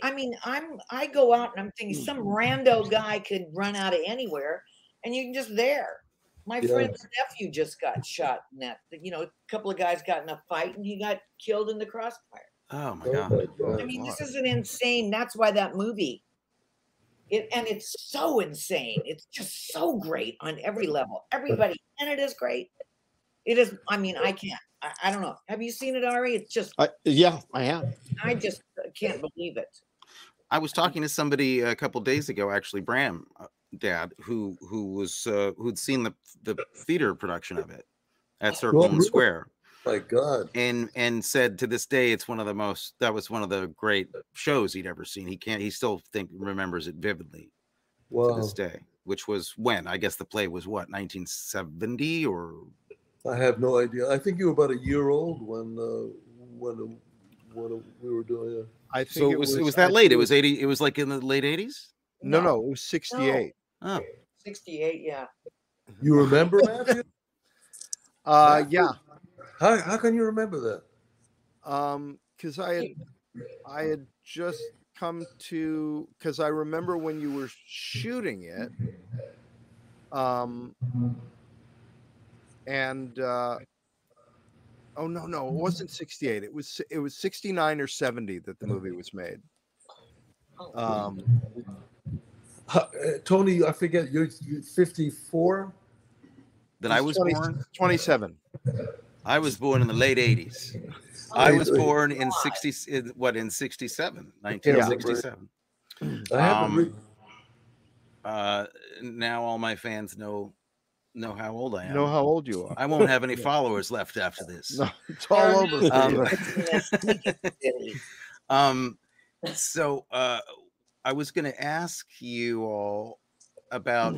[0.02, 3.94] I mean, I'm I go out and I'm thinking some rando guy could run out
[3.94, 4.62] of anywhere,
[5.04, 6.00] and you're just there.
[6.46, 6.72] My Yeah.
[6.74, 8.78] friend's nephew just got shot in that.
[8.92, 11.78] You know, a couple of guys got in a fight, and he got killed in
[11.78, 12.47] the crossfire.
[12.70, 13.48] Oh my Oh god!
[13.58, 15.10] my I mean, this is an insane.
[15.10, 16.22] That's why that movie
[17.30, 19.00] It and it's so insane.
[19.04, 21.26] It's just so great on every level.
[21.32, 22.70] Everybody in it is great.
[23.44, 23.74] It is.
[23.88, 24.60] I mean, I can't.
[24.82, 25.36] I, I don't know.
[25.48, 26.34] Have you seen it, Arye?
[26.34, 26.72] It's just.
[26.78, 27.92] I, yeah, I am.
[28.22, 28.62] I just
[28.98, 29.68] can't believe it.
[30.50, 33.46] I was talking to somebody a couple days ago, actually, Bram, uh,
[33.78, 36.56] Dad, who who was uh, who'd seen the the
[36.86, 37.84] theater production of it
[38.40, 39.06] at Circle Well, and really?
[39.06, 39.48] Square,
[39.86, 40.50] My God.
[40.54, 43.48] and and said to this day it's one of the most that was one of
[43.48, 45.26] the great shows he'd ever seen.
[45.26, 47.50] He can't he still think remembers it vividly
[48.12, 48.80] to this day.
[49.04, 52.54] Which was when I guess the play was what 1970 or
[53.26, 54.10] I have no idea.
[54.10, 56.12] I think you were about a year old when uh,
[56.58, 56.98] when
[57.54, 58.68] when we were doing it.
[58.92, 60.12] I think so it was, it was that I late.
[60.12, 60.60] It was 80.
[60.60, 61.88] It was like in the late 80s.
[62.22, 63.52] no, no, it was 68.
[63.82, 64.00] Oh,
[64.44, 65.26] 68, yeah.
[66.00, 67.02] You remember Matthew?
[68.24, 68.88] Uh, yeah.
[69.58, 70.82] How how can you remember that?
[71.68, 72.86] um because i had
[73.66, 74.62] i had just
[74.98, 78.70] come to because i remember when you were shooting it
[80.16, 80.74] um
[82.66, 83.58] and uh
[84.96, 88.66] oh no no it wasn't 68 it was it was 69 or 70 that the
[88.66, 89.40] movie was made
[90.74, 91.22] um
[92.74, 92.84] uh,
[93.24, 94.12] Tony, I forget.
[94.12, 95.72] You're, you're 54.
[96.80, 97.64] that I was 20 born.
[97.74, 98.36] 27
[99.24, 100.76] I was born in the late 80s.
[101.34, 101.84] I was Wait, wait.
[101.84, 105.48] born in 60 in- what in 67, 1967.
[106.32, 106.94] I Um,
[108.24, 108.66] Uh
[109.02, 110.52] now all my fans know
[111.14, 111.94] know how old I am.
[111.94, 114.78] know how old you are I won't have any followers left after this.
[114.78, 116.26] no it's all over Um,
[118.48, 118.98] um
[119.54, 120.40] so uh
[121.04, 123.20] I was going to ask you all
[123.70, 124.14] about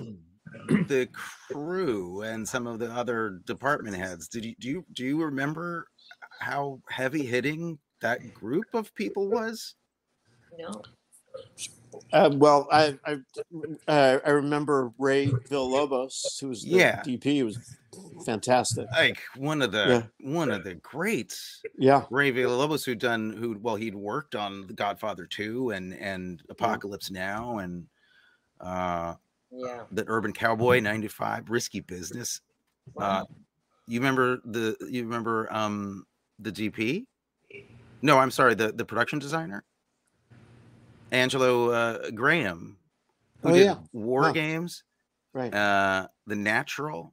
[0.66, 1.08] the
[1.50, 4.28] crew and some of the other department heads.
[4.28, 5.88] Did you do you do you remember
[6.38, 9.74] how heavy hitting that group of people was?
[10.58, 10.82] No.
[12.12, 13.18] Uh, well, I I,
[13.88, 17.02] uh, I remember Ray Villalobos, who was the Yeah.
[17.02, 17.24] DP.
[17.24, 17.58] He was
[18.24, 18.86] fantastic.
[18.92, 19.86] Like one of the
[20.22, 20.30] Yeah.
[20.32, 21.62] one of the greats.
[21.78, 26.42] Yeah, Ray Villalobos, who done who well he'd worked on The Godfather 2 and and
[26.48, 27.86] Apocalypse Now and
[28.60, 29.14] uh
[29.50, 29.82] Yeah.
[29.90, 32.40] the Urban Cowboy 95 Risky Business.
[32.96, 33.24] Uh
[33.86, 36.06] you remember the you remember um
[36.38, 37.06] the DP?
[38.02, 39.64] No, I'm sorry, the the production designer.
[41.12, 42.76] Angelo uh, Graham,
[43.42, 43.74] who Oh, did yeah.
[43.92, 44.32] War Huh.
[44.32, 44.84] Games,
[45.32, 45.52] right.
[45.52, 47.12] uh, The Natural,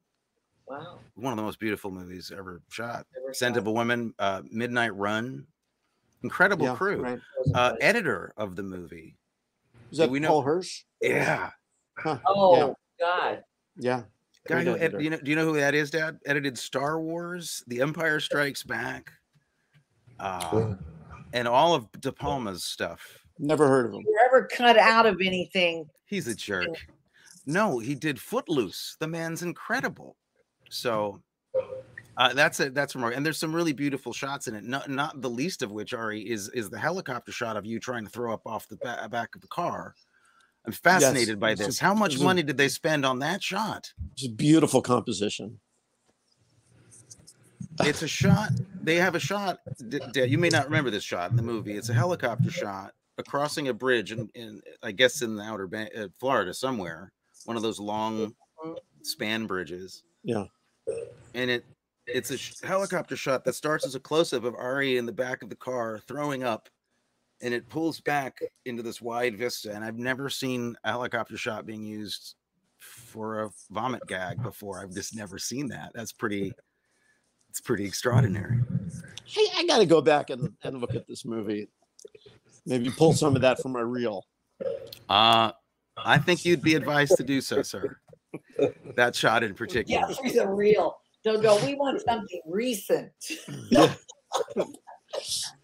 [0.68, 1.00] Wow.
[1.16, 3.08] one of the most beautiful movies ever shot.
[3.16, 5.48] Never Scent saw of a Woman, uh, Midnight Run,
[6.22, 7.02] incredible yeah, crew.
[7.02, 7.20] Right.
[7.56, 9.18] Uh, editor of the movie,
[9.92, 10.84] Is that we know- Paul Hirsch?
[11.02, 11.50] yeah,
[11.98, 12.20] Huh.
[12.28, 13.44] oh God.
[13.78, 14.04] Yeah.
[14.48, 16.20] guy who ed- do you know do you know who that is, Dad?
[16.26, 19.12] Edited Star Wars, The Empire Strikes Back,
[20.20, 20.74] uh,
[21.34, 23.20] and all of De Palma's stuff.
[23.40, 24.00] Never heard of him.
[24.02, 26.70] If you're ever cut out of anything, He's a jerk.
[27.46, 28.96] No, he did Footloose.
[29.00, 30.16] The man's incredible.
[30.70, 31.22] So
[32.18, 32.74] uh, that's it.
[32.74, 33.18] That's remarkable.
[33.18, 34.64] And there's some really beautiful shots in it.
[34.64, 38.04] Not not the least of which, Arye, is is the helicopter shot of you trying
[38.06, 39.94] to throw up off the ba- back of the car.
[40.68, 41.80] I'm fascinated by it's a- this.
[41.80, 43.92] How much a- money did they spend on that shot?
[44.14, 45.60] It's a beautiful composition.
[47.80, 48.50] It's a shot.
[48.82, 49.60] They have a shot.
[50.14, 51.74] You may not remember this shot in the movie.
[51.74, 52.94] It's a helicopter shot
[53.26, 57.12] crossing a bridge in, in I guess in the outer ba- uh, Florida somewhere.
[57.46, 58.36] One of those long
[59.04, 60.04] span bridges.
[60.24, 60.46] Yeah.
[61.34, 61.66] and it
[62.06, 65.42] it's a sh- helicopter shot that starts as a close-up of Arye in the back
[65.42, 66.70] of the car throwing up
[67.42, 71.66] and it pulls back into this wide vista and I've never seen a helicopter shot
[71.66, 72.36] being used
[72.80, 76.54] for a vomit gag before I've just never seen that that's pretty
[77.50, 78.60] it's pretty extraordinary
[79.26, 81.68] Hey, I got to go back and, and look at this movie.
[82.66, 84.26] Maybe pull some of that from my reel.
[85.10, 85.52] uh
[85.98, 87.98] I think you'd be advised to do so sir
[88.96, 90.98] that shot in particular yeah, she's a real.
[91.24, 91.64] Don't go.
[91.66, 93.12] We want something recent.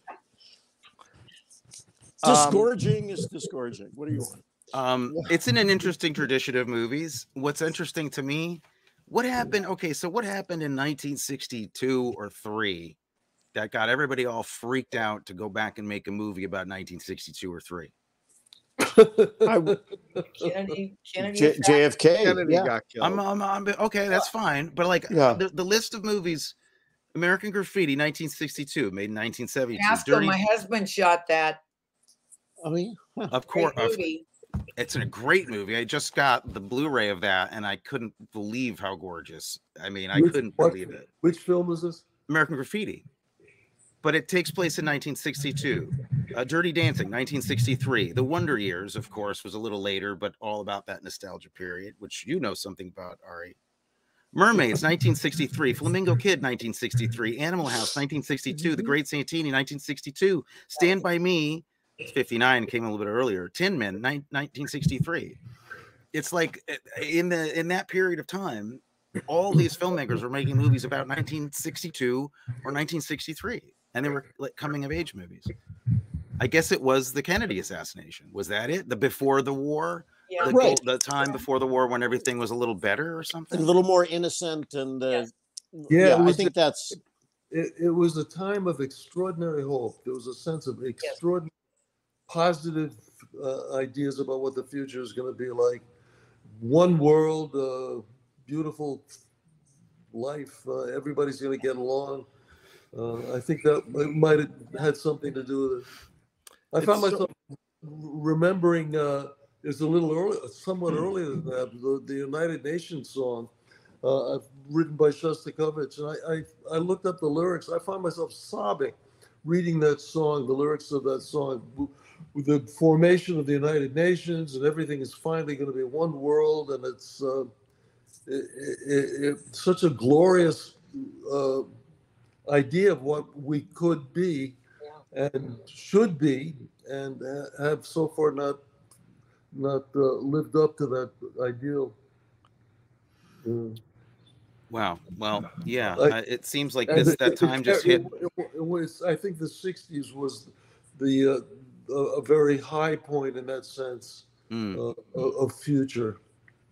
[2.24, 3.90] Um, Disgorging is disgorging.
[3.94, 4.44] What do you want?
[4.74, 7.28] Um, it's in an interesting tradition of movies.
[7.34, 8.62] What's interesting to me,
[9.06, 9.66] what happened?
[9.66, 12.98] Okay, so what happened in 1962 or three
[13.54, 17.54] that got everybody all freaked out to go back and make a movie about 1962
[17.54, 17.92] or three?
[18.80, 19.78] Kennedy,
[21.14, 21.40] Kennedy.
[21.40, 22.24] J- JFK.
[22.24, 22.66] Kennedy yeah.
[22.66, 23.06] got killed.
[23.06, 24.72] I'm, I'm, I'm okay, that's fine.
[24.74, 25.34] But like Yeah.
[25.34, 26.56] the, the list of movies,
[27.16, 29.84] American Graffiti, 1962, made in 1972.
[29.84, 31.62] Asco, Dirty, my husband shot that.
[32.64, 32.92] Oh yeah.
[33.18, 33.28] Huh.
[33.32, 34.26] of Great course, of, movie.
[34.78, 35.76] it's a great movie.
[35.76, 39.60] I just got the Blu-ray of that, and I couldn't believe how gorgeous.
[39.82, 41.10] I mean, I Which- couldn't what- believe it.
[41.22, 42.04] Which film is this?
[42.30, 43.06] American Graffiti.
[44.02, 45.90] but it takes place in 1962.
[46.36, 48.12] Uh, Dirty Dancing, 1963.
[48.12, 51.96] The Wonder Years, of course, was a little later, but all about that nostalgia period,
[52.00, 53.56] which you know something about, Arye.
[54.34, 55.74] Mermaids, 1963.
[55.74, 57.38] Flamingo Kid, 1963.
[57.38, 58.76] Animal House, 1962.
[58.76, 60.44] The Great Santini, 1962.
[60.68, 61.64] Stand By Me,
[62.14, 63.48] 59, came a little bit earlier.
[63.50, 65.38] Tin Men, nine- 1963.
[66.14, 68.80] It's like uh, in the in that period of time,
[69.28, 73.62] all these filmmakers were making movies about 1962 or 1963,
[73.94, 75.44] and they were like coming of age movies.
[76.40, 78.28] I guess it was the Kennedy assassination.
[78.32, 78.90] Was that it?
[78.90, 80.46] The before the war, Yeah.
[80.46, 80.80] the, Right.
[80.84, 83.84] the time before the war when everything was a little better or something, a little
[83.84, 85.32] more innocent and uh, Yes.
[85.90, 86.94] Yeah, it I was think that's
[87.50, 90.04] it, it was a time of extraordinary hope.
[90.06, 91.50] There was a sense of extraordinary
[92.28, 92.94] positive
[93.42, 95.82] uh, ideas about what the future is going to be like.
[96.60, 98.02] One world, uh,
[98.46, 99.04] beautiful
[100.14, 100.62] life.
[100.68, 102.26] Uh, everybody's going to get along.
[102.98, 105.86] Uh, I think that might have had something to do with it.
[106.74, 107.30] I It's found so- myself
[107.86, 109.28] remembering uh,
[109.64, 113.50] it's a little early, somewhat earlier than that, the, the United Nations song
[114.04, 115.98] uh, written by Shostakovich.
[116.00, 117.70] And I, I, I looked up the lyrics.
[117.70, 118.94] I found myself sobbing
[119.46, 121.90] reading that song, the lyrics of that song.
[122.34, 126.14] With the formation of the United Nations and everything is finally going to be one
[126.20, 127.42] world, and it's uh,
[128.26, 128.46] it,
[128.88, 130.76] it, it, such a glorious
[131.32, 131.62] uh,
[132.50, 134.56] idea of what we could be
[135.14, 136.56] and should be,
[136.90, 138.58] and uh, have so far not
[139.52, 141.12] not uh, lived up to that
[141.42, 141.94] ideal.
[143.48, 143.76] Uh,
[144.70, 144.98] Wow.
[145.20, 145.94] Well, yeah.
[145.94, 148.06] Like- uh, it seems like this that time it- just it- hit.
[148.20, 149.04] It, it was.
[149.04, 150.50] I think the '60s was
[151.00, 151.40] the uh,
[151.90, 156.22] a, a very high point in that sense Mm, uh, of of future.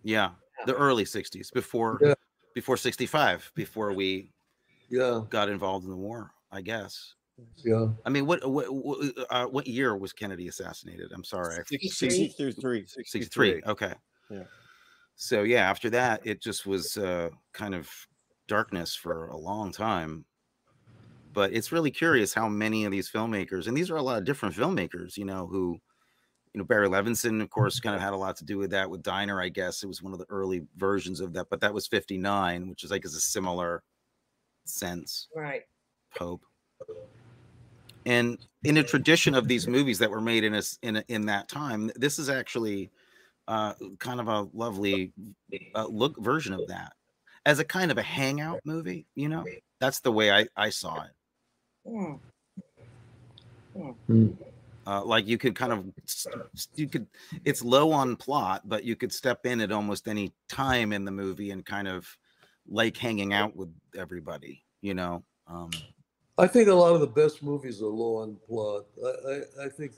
[0.02, 0.32] yeah,
[0.66, 2.14] the early '60s before Yeah.
[2.54, 4.30] before '65, before we
[4.88, 6.32] Yeah, got involved in the war.
[6.50, 7.14] I guess.
[7.64, 7.88] yeah.
[8.04, 11.12] I mean, what what what, uh, what year was Kennedy assassinated?
[11.12, 12.86] I'm sorry, I- 63.
[12.86, 13.62] 63.
[13.66, 13.94] Okay.
[14.30, 14.44] Yeah.
[15.14, 17.90] So yeah, after that, it just was uh, kind of
[18.48, 20.24] darkness for a long time.
[21.32, 24.24] But it's really curious how many of these filmmakers, and these are a lot of
[24.24, 25.78] different filmmakers, you know, who,
[26.52, 28.90] you know, Barry Levinson, of course, kind of had a lot to do with that
[28.90, 29.82] with Diner, I guess.
[29.82, 32.90] It was one of the early versions of that, but that was 59, which is
[32.90, 33.82] like is a similar
[34.64, 35.28] sense.
[35.34, 35.62] Right.
[36.14, 36.42] Pope.
[38.04, 41.26] And in a tradition of these movies that were made in us in a, in
[41.26, 42.90] that time, this is actually
[43.48, 45.12] uh, kind of a lovely
[45.74, 46.92] uh, look version of that
[47.46, 49.06] as a kind of a hangout movie.
[49.14, 49.44] You know,
[49.80, 51.10] that's the way I I saw it.
[51.84, 52.14] Hmm.
[54.86, 57.06] Uh, like you could kind of s- s- you could
[57.44, 61.10] it's low on plot, but you could step in at almost any time in the
[61.10, 62.06] movie and kind of
[62.68, 64.64] like hanging out with everybody.
[64.80, 65.22] You know.
[65.46, 65.70] Um,
[66.38, 68.86] I think a lot of the best movies are low on plot.
[69.04, 69.92] I, I, I think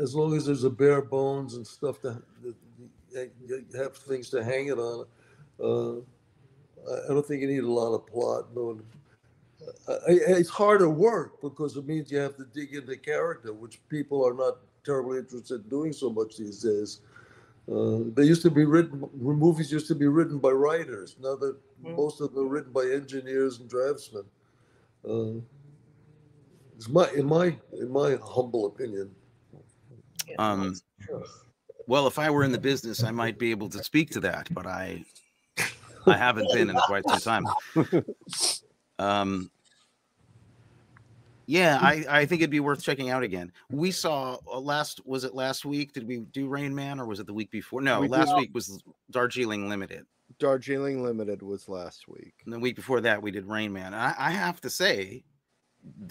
[0.00, 2.22] as long as there's a bare bones and stuff to
[3.12, 5.06] that you have things to hang it on,
[5.62, 5.96] uh,
[6.90, 8.54] I, I don't think you need a lot of plot.
[8.54, 8.80] No, I, I,
[10.08, 14.34] it's harder work because it means you have to dig into character, which people are
[14.34, 17.00] not terribly interested in doing so much these days.
[17.70, 19.08] Uh, they used to be written.
[19.14, 21.16] Movies used to be written by writers.
[21.20, 24.24] Now that most of them are written by engineers and draftsmen.
[25.08, 25.40] Uh,
[26.76, 29.10] it's my, in my, in my humble opinion.
[30.38, 30.74] um,
[31.86, 34.48] well, if I were in the business, I might be able to speak to that,
[34.52, 35.04] but I,
[36.06, 38.04] I haven't been in quite some time.
[38.98, 39.50] Um,
[41.46, 43.52] yeah, I, I think it'd be worth checking out again.
[43.70, 45.92] We saw uh, last, was it last week?
[45.92, 47.80] Did we do Rain Man or was it the week before?
[47.80, 50.06] No, We last week was Darjeeling Limited.
[50.38, 52.34] Darjeeling Limited was last week.
[52.44, 53.94] And the week before that, we did Rain Man.
[53.94, 55.24] I, I have to say,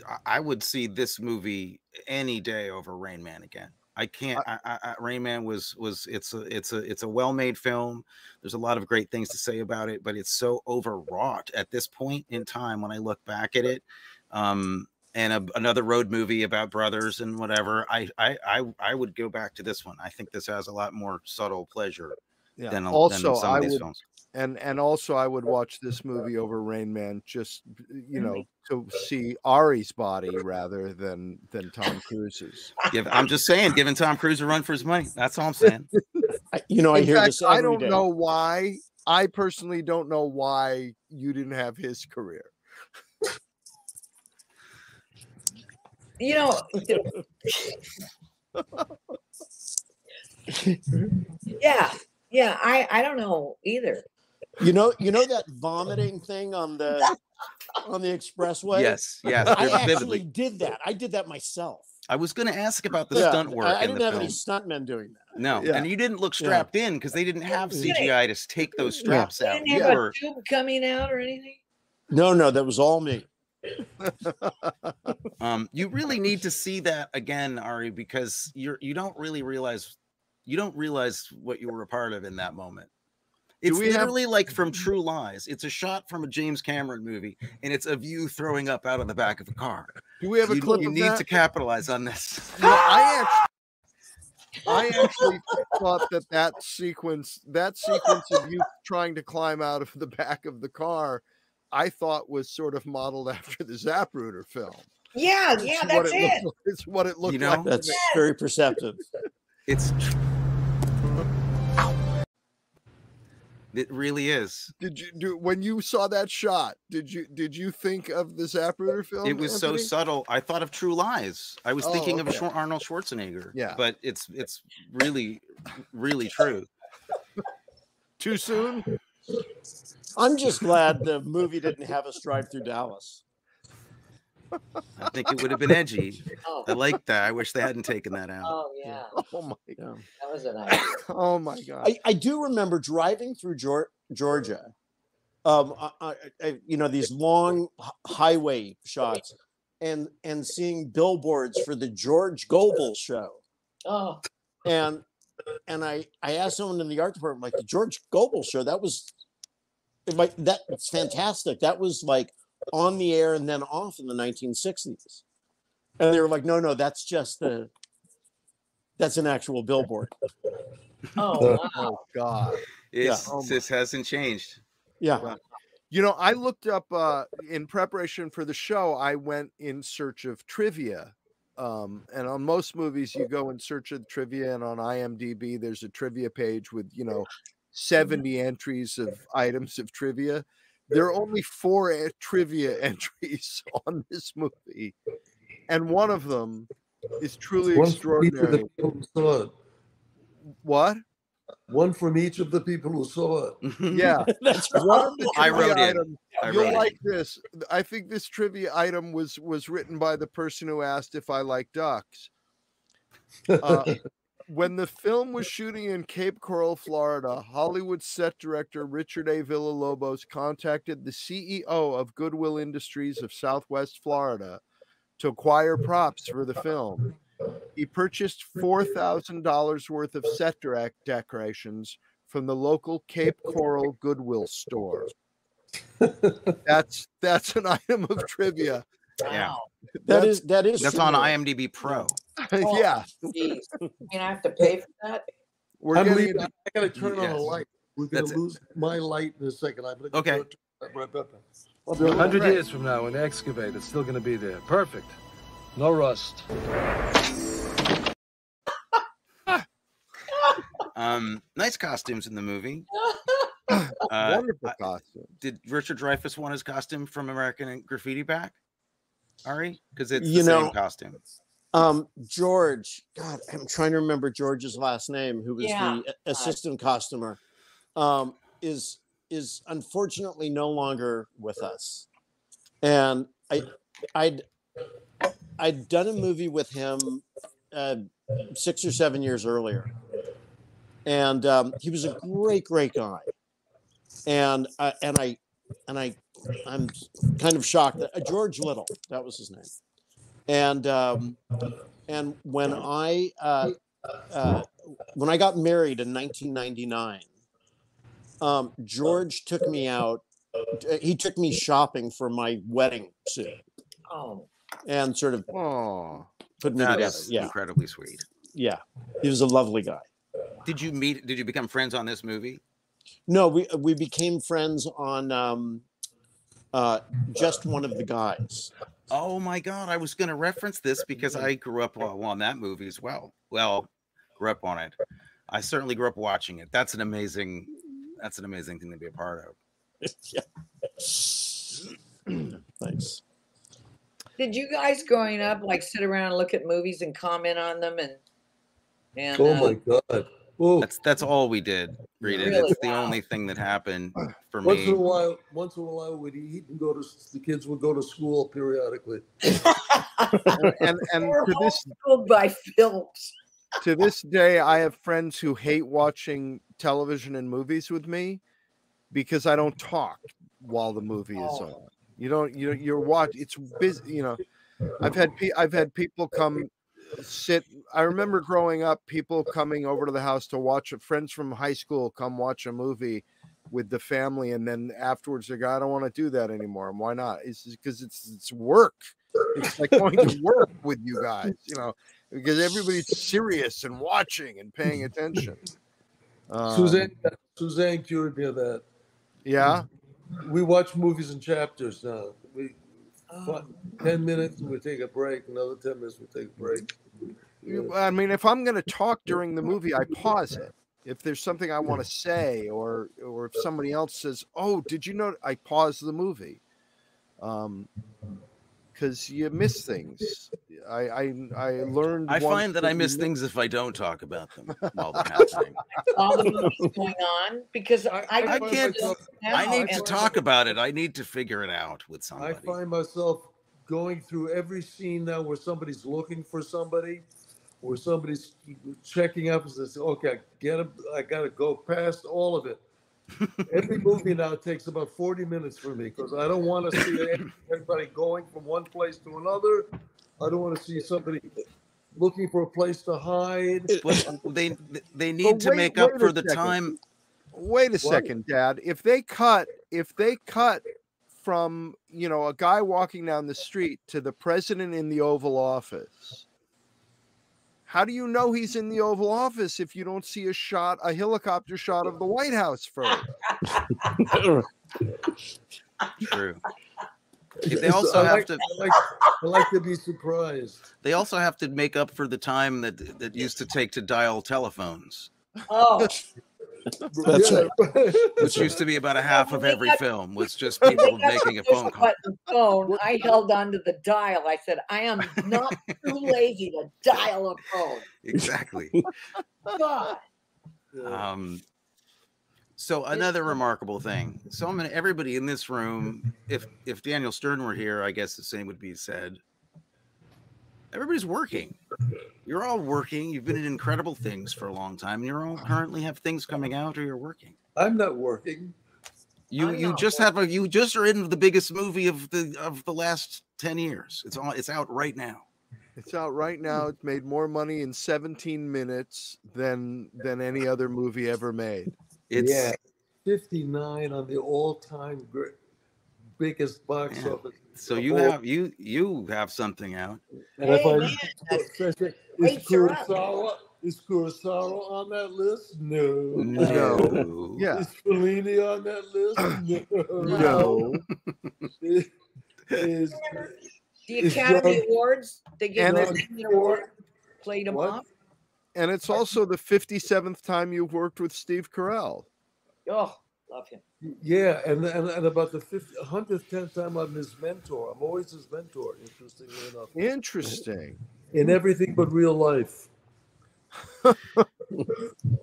[0.08, 3.70] I- I would see this movie any day over Rain Man again.
[3.98, 4.44] I can't.
[4.46, 7.58] I, I, I, Rain Man was was it's a it's a it's a well made
[7.58, 8.04] film.
[8.42, 11.72] There's a lot of great things to say about it, but it's so overwrought at
[11.72, 13.84] this point in time when I look back at it.
[14.32, 17.86] Um, and a, another road movie about brothers and whatever.
[17.90, 19.96] I, I I I would go back to this one.
[20.04, 22.16] I think this has a lot more subtle pleasure
[22.58, 22.70] Yeah.
[22.70, 24.02] than, a- also, than some I of these would, films.
[24.34, 28.24] and and also I would watch this movie over Rain Man, just you mm-hmm.
[28.26, 32.74] know, to see Arye's body rather than than Tom Cruise's.
[32.92, 35.08] Give, I'm just saying, giving Tom Cruise a run for his money.
[35.16, 35.88] That's all I'm saying.
[36.54, 37.90] I- You know, I In hear fact, this I don't day.
[37.90, 38.76] know why.
[39.08, 42.44] I personally don't know why you didn't have his career.
[46.20, 46.60] You know,
[51.44, 51.92] yeah,
[52.30, 52.58] yeah.
[52.62, 54.04] I I don't know either.
[54.62, 57.18] You know, you know that vomiting thing on the
[57.88, 58.82] on the expressway.
[58.82, 59.94] Yes, yes, I vividly.
[59.94, 60.80] actually did that.
[60.86, 61.82] I did that myself.
[62.08, 63.66] I was going to ask about the Yeah, stunt work.
[63.66, 64.24] I, I didn't the have film.
[64.24, 65.42] any stuntmen doing that.
[65.42, 65.76] No, Yeah.
[65.76, 66.46] and you didn't look Yeah.
[66.48, 69.64] strapped in because they didn't have CGI to take those straps They out.
[69.66, 71.58] didn't have were- a tube coming out or anything.
[72.12, 73.26] No, no, that was all me.
[75.42, 79.98] um, you really need to see that again, Arye, because you're you don't really realize
[80.46, 82.90] you don't realize what you were a part of in that moment.
[83.62, 85.48] It's we have- literally like from True Lies.
[85.48, 89.00] It's a shot from a James Cameron movie, and it's of you throwing up out
[89.00, 89.88] of the back of a car.
[90.22, 91.18] Do we have a you, clip You need that?
[91.18, 92.52] to capitalize on this.
[92.58, 95.40] You know, I actually, I actually
[95.80, 100.46] thought that that sequence, that sequence of you trying to climb out of the back
[100.46, 101.24] of the car,
[101.76, 104.72] I thought was sort of modeled after the Zapruder film.
[105.14, 106.16] Yeah, It's yeah, that's it.
[106.16, 106.44] it.
[106.44, 107.64] Looked, it's what it looked You know, like.
[107.66, 107.96] That's me.
[108.16, 108.96] very perceptive.
[109.68, 109.92] It's
[113.74, 114.72] it really is.
[114.80, 116.76] Did you do when you saw that shot?
[116.90, 119.28] Did you did you think of the Zapruder film?
[119.28, 120.26] It was so subtle.
[120.30, 121.56] I thought of True Lies.
[121.66, 122.38] I was Oh, thinking of okay.
[122.38, 123.52] Schwar- Arnold Schwarzenegger.
[123.54, 123.74] Yeah.
[123.78, 124.62] but it's it's
[124.94, 125.42] really
[125.92, 126.66] really true.
[128.20, 128.84] Too soon?
[130.18, 133.24] I'm just glad the movie didn't have us drive through Dallas.
[135.02, 136.24] I think it would have been edgy.
[136.48, 137.24] Oh, I like that.
[137.24, 138.46] I wish they hadn't taken that out.
[138.46, 139.04] oh yeah,
[139.34, 139.96] Oh my Yeah.
[140.22, 140.80] that was an idea.
[141.10, 141.88] oh my god.
[141.90, 144.74] I, I do remember driving through Georgia.
[145.44, 147.68] Um, I, I, I- you know these long
[148.08, 149.34] highway shots,
[149.82, 153.30] and and seeing billboards for the George Gobel show,
[153.86, 154.22] Oh,
[154.66, 155.04] and
[155.68, 158.82] and I I asked someone in the art department like the George Gobel show that
[158.82, 159.14] was
[160.14, 161.60] like that's fantastic.
[161.60, 162.32] That was like
[162.74, 165.24] on the air and then off in the 1960s,
[166.00, 167.70] and they were like, no, no, that's just the
[168.98, 170.10] that's an actual billboard.
[171.18, 171.70] oh, wow.
[171.76, 172.56] Oh god.
[172.92, 174.60] It's, Oh this hasn't changed.
[175.00, 175.36] Yeah.
[175.90, 178.96] You know, I looked up uh, in preparation for the show.
[178.96, 181.14] I went in search of trivia,
[181.58, 185.84] um, and on most movies, you go in search of trivia, and on IMDb, there's
[185.84, 187.26] a trivia page with you know
[187.72, 190.44] seventy entries of items of trivia.
[190.90, 194.94] There are only four eh, trivia entries on this movie,
[195.70, 196.68] and one of them
[197.22, 198.64] is truly One from the extraordinary.
[198.78, 199.50] people who saw it.
[200.64, 200.98] What?
[201.70, 203.76] One from each of the people who saw it.
[203.80, 205.90] Yeah, That's one I trivia wrote in.
[205.90, 206.78] items I You'll wrote it.
[206.78, 207.40] like this.
[207.72, 211.42] I think this trivia item was was written by the person who asked if I
[211.42, 212.30] like ducks.
[213.50, 213.96] Uh,
[214.48, 219.44] when the film was shooting in Cape Coral, Florida, Hollywood set director Richard A.
[219.44, 224.60] Villalobos contacted the CEO of Goodwill Industries of Southwest Florida
[225.20, 227.16] to acquire props for the film.
[227.76, 233.94] He purchased four thousand dollars worth of set direct decorations from the local Cape Coral
[234.00, 235.08] Goodwill store.
[236.66, 238.84] that's that's an item of trivia.
[239.22, 239.50] Yeah.
[239.50, 239.62] Wow.
[239.94, 241.14] That That's- is that is That's on.
[241.14, 242.08] IMDb Pro.
[242.52, 243.60] Oh, yeah, Jeez.
[243.74, 243.90] I mean,
[244.22, 245.24] I have to pay for that.
[245.80, 246.42] we're I'm getting leaving.
[246.42, 247.34] into- I gotta turn on Yes.
[247.34, 247.68] a light.
[247.96, 248.38] We're gonna That's it.
[248.38, 249.86] lose my light in a second.
[249.86, 250.38] I'm gonna Okay.
[250.40, 250.58] go to-
[250.94, 251.26] right back.
[251.88, 254.58] I'll right hundred years from now, when they excavate, it's still going to be there.
[254.68, 255.06] Perfect.
[255.78, 256.44] No rust.
[260.98, 262.86] Um, nice costumes in the movie.
[264.12, 265.26] Uh, wonderful I- costume.
[265.40, 268.54] did Richard Dreyfuss want his costume from American Graffiti back?
[269.46, 271.16] Arye, because it's the You same know, costume.
[271.74, 276.00] Um, George, God, I'm trying to remember George's last name, who was Yeah.
[276.06, 277.40] the a- assistant costumer,
[277.96, 279.00] um, is
[279.32, 282.08] is unfortunately no longer with us.
[282.84, 283.64] And I,
[284.14, 284.44] I'd
[285.60, 287.22] I'd done a movie with him
[287.74, 287.98] uh,
[288.56, 289.90] six or seven years earlier,
[291.06, 293.20] and um, he was a great, great guy.
[294.28, 295.38] And I, and I
[295.88, 296.16] and I
[296.66, 296.90] I'm
[297.40, 299.64] kind of shocked that uh, George Little, that was his name.
[300.48, 301.38] And um,
[302.08, 303.72] and when I uh,
[304.32, 304.64] uh,
[305.16, 307.22] when I got married in 1999,
[308.42, 310.22] um, George took me out.
[310.56, 313.50] uh, He took me shopping for my wedding suit
[314.12, 314.48] Oh,
[314.88, 316.26] and sort of Oh,
[316.62, 317.08] put me That together.
[317.08, 318.24] is Yeah, incredibly sweet.
[318.54, 318.78] yeah.
[319.22, 320.00] He was a lovely guy.
[320.66, 321.26] Did you meet?
[321.28, 322.60] Did you become friends on this movie?
[323.28, 325.82] No, we we became friends on um,
[326.74, 327.02] uh,
[327.34, 328.72] just one of the guys.
[329.12, 329.90] Oh my God!
[329.90, 333.00] I was going to reference this because I grew up on on that movie as
[333.00, 333.34] well.
[333.52, 333.88] Well,
[334.38, 334.94] grew up on it.
[335.50, 336.70] I certainly grew up watching it.
[336.72, 337.68] That's an amazing.
[338.20, 339.56] That's an amazing thing to be a part of.
[340.34, 340.42] yeah.
[342.82, 343.22] Thanks.
[344.38, 347.80] Did you guys growing up like sit around and look at movies and comment on
[347.80, 348.12] them and
[349.18, 350.28] and Oh uh, my God.
[350.60, 351.90] Oh, That's that's all we did,
[352.22, 352.46] Rita.
[352.46, 352.52] Really?
[352.62, 353.04] That's the Wow.
[353.04, 354.14] only thing that happened
[354.50, 354.68] for me.
[354.68, 357.68] once in a while, once in a while, we'd eat and go to the kids
[357.68, 359.20] would go to school periodically.
[359.44, 361.86] and and We're to this
[362.28, 363.34] by films.
[363.84, 368.40] to this day, I have friends who hate watching television and movies with me
[369.12, 370.20] because I don't talk
[370.62, 371.66] while the movie is Oh.
[371.66, 371.88] on.
[372.18, 372.56] You don't.
[372.56, 373.32] You know you're watch.
[373.34, 374.16] It's busy.
[374.16, 374.38] You know,
[375.02, 376.70] I've had pe- I've had people come
[377.22, 377.66] sit.
[377.94, 380.94] I remember growing up, people coming over to the house to watch.
[380.94, 383.24] A friends from high school come watch a movie
[383.72, 386.90] with the family, and then afterwards they go, "I don't want to do that anymore."
[386.90, 387.40] And why not?
[387.44, 388.96] It's because it's it's work.
[389.58, 391.54] It's like going to work with you guys.
[391.66, 391.94] You know,
[392.32, 395.58] because everybody's serious and watching and paying attention.
[396.50, 397.12] Um, Suzanne,
[397.58, 398.84] Suzanne cured me of that.
[399.44, 399.84] yeah.
[400.48, 402.34] We watch movies in chapters now.
[402.54, 402.76] We
[403.32, 403.64] Oh.
[404.04, 405.48] ten minutes we take a break.
[405.48, 406.94] Another ten minutes we take a break.
[407.64, 410.74] You- I mean, if I'm going to talk during the movie, I pause it.
[411.06, 415.06] If there's something I want to say, or or if somebody else says, "Oh, did
[415.06, 416.62] you know?" I pause the movie,
[417.42, 417.88] um,
[418.96, 420.50] because you miss things.
[420.90, 422.30] I I, I learned.
[422.30, 425.24] I find that I miss mi- things if I don't talk about them while they're
[425.24, 425.74] happening.
[426.18, 428.98] All the movies going on because I, I I can't.
[429.46, 430.78] I need to and- talk about it.
[430.78, 432.56] I need to figure it out with somebody.
[432.56, 433.50] I find myself
[433.88, 437.22] going through every scene now where somebody's looking for somebody,
[437.82, 438.54] where somebody's
[439.04, 440.92] checking up and says, "Okay, get him.
[441.14, 442.80] I got to go past all of it."
[443.74, 447.28] Every movie now takes about forty minutes for me because I don't want to see
[447.72, 449.86] everybody going from one place to another.
[450.42, 451.42] I don't want to see somebody
[452.18, 453.90] looking for a place to hide.
[454.04, 454.78] But they
[455.14, 456.56] they need to wait- make up for the second.
[456.56, 457.00] time.
[457.52, 458.80] Wait a second, Dad.
[458.84, 460.82] If they cut, if they cut
[461.42, 465.58] from you know a guy walking down the street to the president in the Oval
[465.58, 466.48] Office,
[467.96, 471.00] how do you know he's in the Oval Office if you don't see a shot,
[471.02, 473.24] a helicopter shot of the White House first?
[476.24, 476.56] True.
[477.66, 478.56] They also I have like, to.
[478.56, 478.92] I like,
[479.42, 480.92] I like to be surprised.
[481.04, 484.02] They also have to make up for the time that that used to take to
[484.02, 485.30] dial telephones,
[485.70, 486.06] Oh,
[486.86, 487.68] That's Yeah.
[488.40, 491.64] which used to be about a half of every film was just people making a
[491.64, 492.06] phone call.
[492.08, 492.98] button phone.
[493.04, 494.44] I held onto the dial.
[494.48, 495.74] I said, "I am not
[496.06, 498.90] too lazy to dial a phone." Exactly.
[499.78, 500.18] God,
[501.06, 501.62] Um,
[502.76, 504.40] so another remarkable thing.
[504.50, 508.44] So many, everybody in this room, if if Daniel Stern were here, I guess the
[508.44, 509.38] same would be said.
[510.96, 511.76] Everybody's working.
[512.46, 513.30] You're all working.
[513.30, 515.20] You've been in incredible things for a long time.
[515.20, 517.54] and You're all currently have things coming out, or you're working.
[517.76, 518.74] I'm not working.
[519.50, 522.30] You I'm you not just have a you just are in the biggest movie of
[522.30, 524.24] the of the last ten years.
[524.26, 525.44] It's all it's out right now.
[525.98, 526.88] It's out right now.
[526.88, 531.92] It's made more money in 17 minutes than than any other movie ever made.
[532.30, 532.72] It's yeah,
[533.26, 535.54] 59 on the all-time great,
[536.38, 537.32] biggest box Yeah.
[537.34, 537.54] office.
[537.76, 540.20] So you of have you you have something out.
[540.58, 541.10] And if I man,
[541.52, 542.68] is rates.
[542.70, 545.80] Kurosawa is Kurosawa on that list?
[545.80, 546.34] No.
[546.38, 547.56] No.
[547.60, 547.78] Yeah.
[547.82, 549.92] Is Fellini on that list?
[550.12, 550.94] No.
[550.94, 550.94] No.
[551.82, 552.06] Is,
[552.70, 553.14] is
[554.08, 556.80] the Academy John- Awards they give And the it- Award
[557.44, 557.90] played them What?
[557.90, 558.06] off.
[558.76, 562.24] And it's also the 57th time you've worked with Steve Carell.
[562.90, 563.16] Oh,
[563.50, 563.80] love him.
[564.22, 567.92] yeah, and, and and about the 50, 110th time I'm his mentor.
[567.96, 568.96] I'm always his mentor.
[569.02, 570.98] Interestingly enough, Interesting.
[571.34, 572.90] in everything but real life.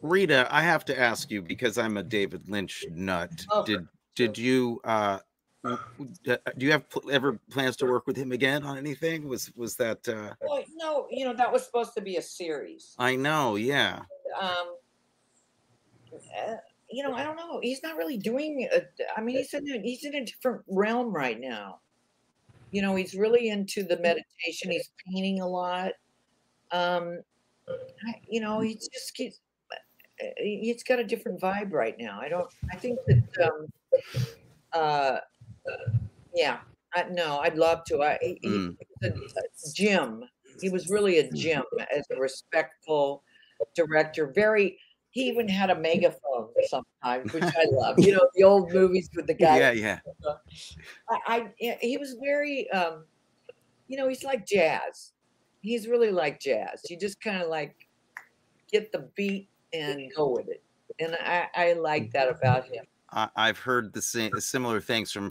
[0.02, 3.30] Rita, I have to ask you because I'm a David Lynch nut.
[3.50, 3.64] Oh.
[3.64, 5.18] Did did you uh
[5.64, 8.78] w- w- uh, do you have pl- ever plans to work with him again on
[8.78, 9.28] anything?
[9.28, 12.94] Was was that uh Well, no, you know that was supposed to be a series.
[12.98, 14.00] I know, yeah.
[14.40, 14.76] Um,
[16.14, 16.54] uh,
[16.92, 17.60] you know, I don't know.
[17.62, 18.68] He's not really doing.
[18.72, 18.82] A,
[19.16, 21.80] I mean, he's in a, he's in a different realm right now.
[22.70, 24.70] You know, he's really into the meditation.
[24.70, 25.92] He's painting a lot.
[26.70, 27.20] Um,
[27.68, 32.18] I, you know, he's just uh, he's got a different vibe right now.
[32.20, 32.48] I don't.
[32.72, 33.50] I think that.
[33.50, 33.66] Um,
[34.72, 35.18] uh,
[36.34, 36.58] yeah.
[36.94, 38.02] I, no, I'd love to.
[38.02, 38.76] I he, he Mm.
[39.02, 40.24] a, a Jim.
[40.60, 41.62] He was really a Jim
[41.94, 43.22] as a respectful
[43.74, 44.30] director.
[44.34, 44.78] Very.
[45.12, 47.98] He even had a megaphone sometimes, which I love.
[47.98, 49.58] You know, the old movies with the guy.
[49.58, 49.98] Yeah, yeah.
[51.08, 53.04] I, I he was very um
[53.88, 55.12] you know he's like jazz
[55.60, 57.88] he's really like jazz you just kind of like
[58.70, 60.62] get the beat and go with it
[60.98, 65.30] and i i like that about him I, I've heard the same similar things from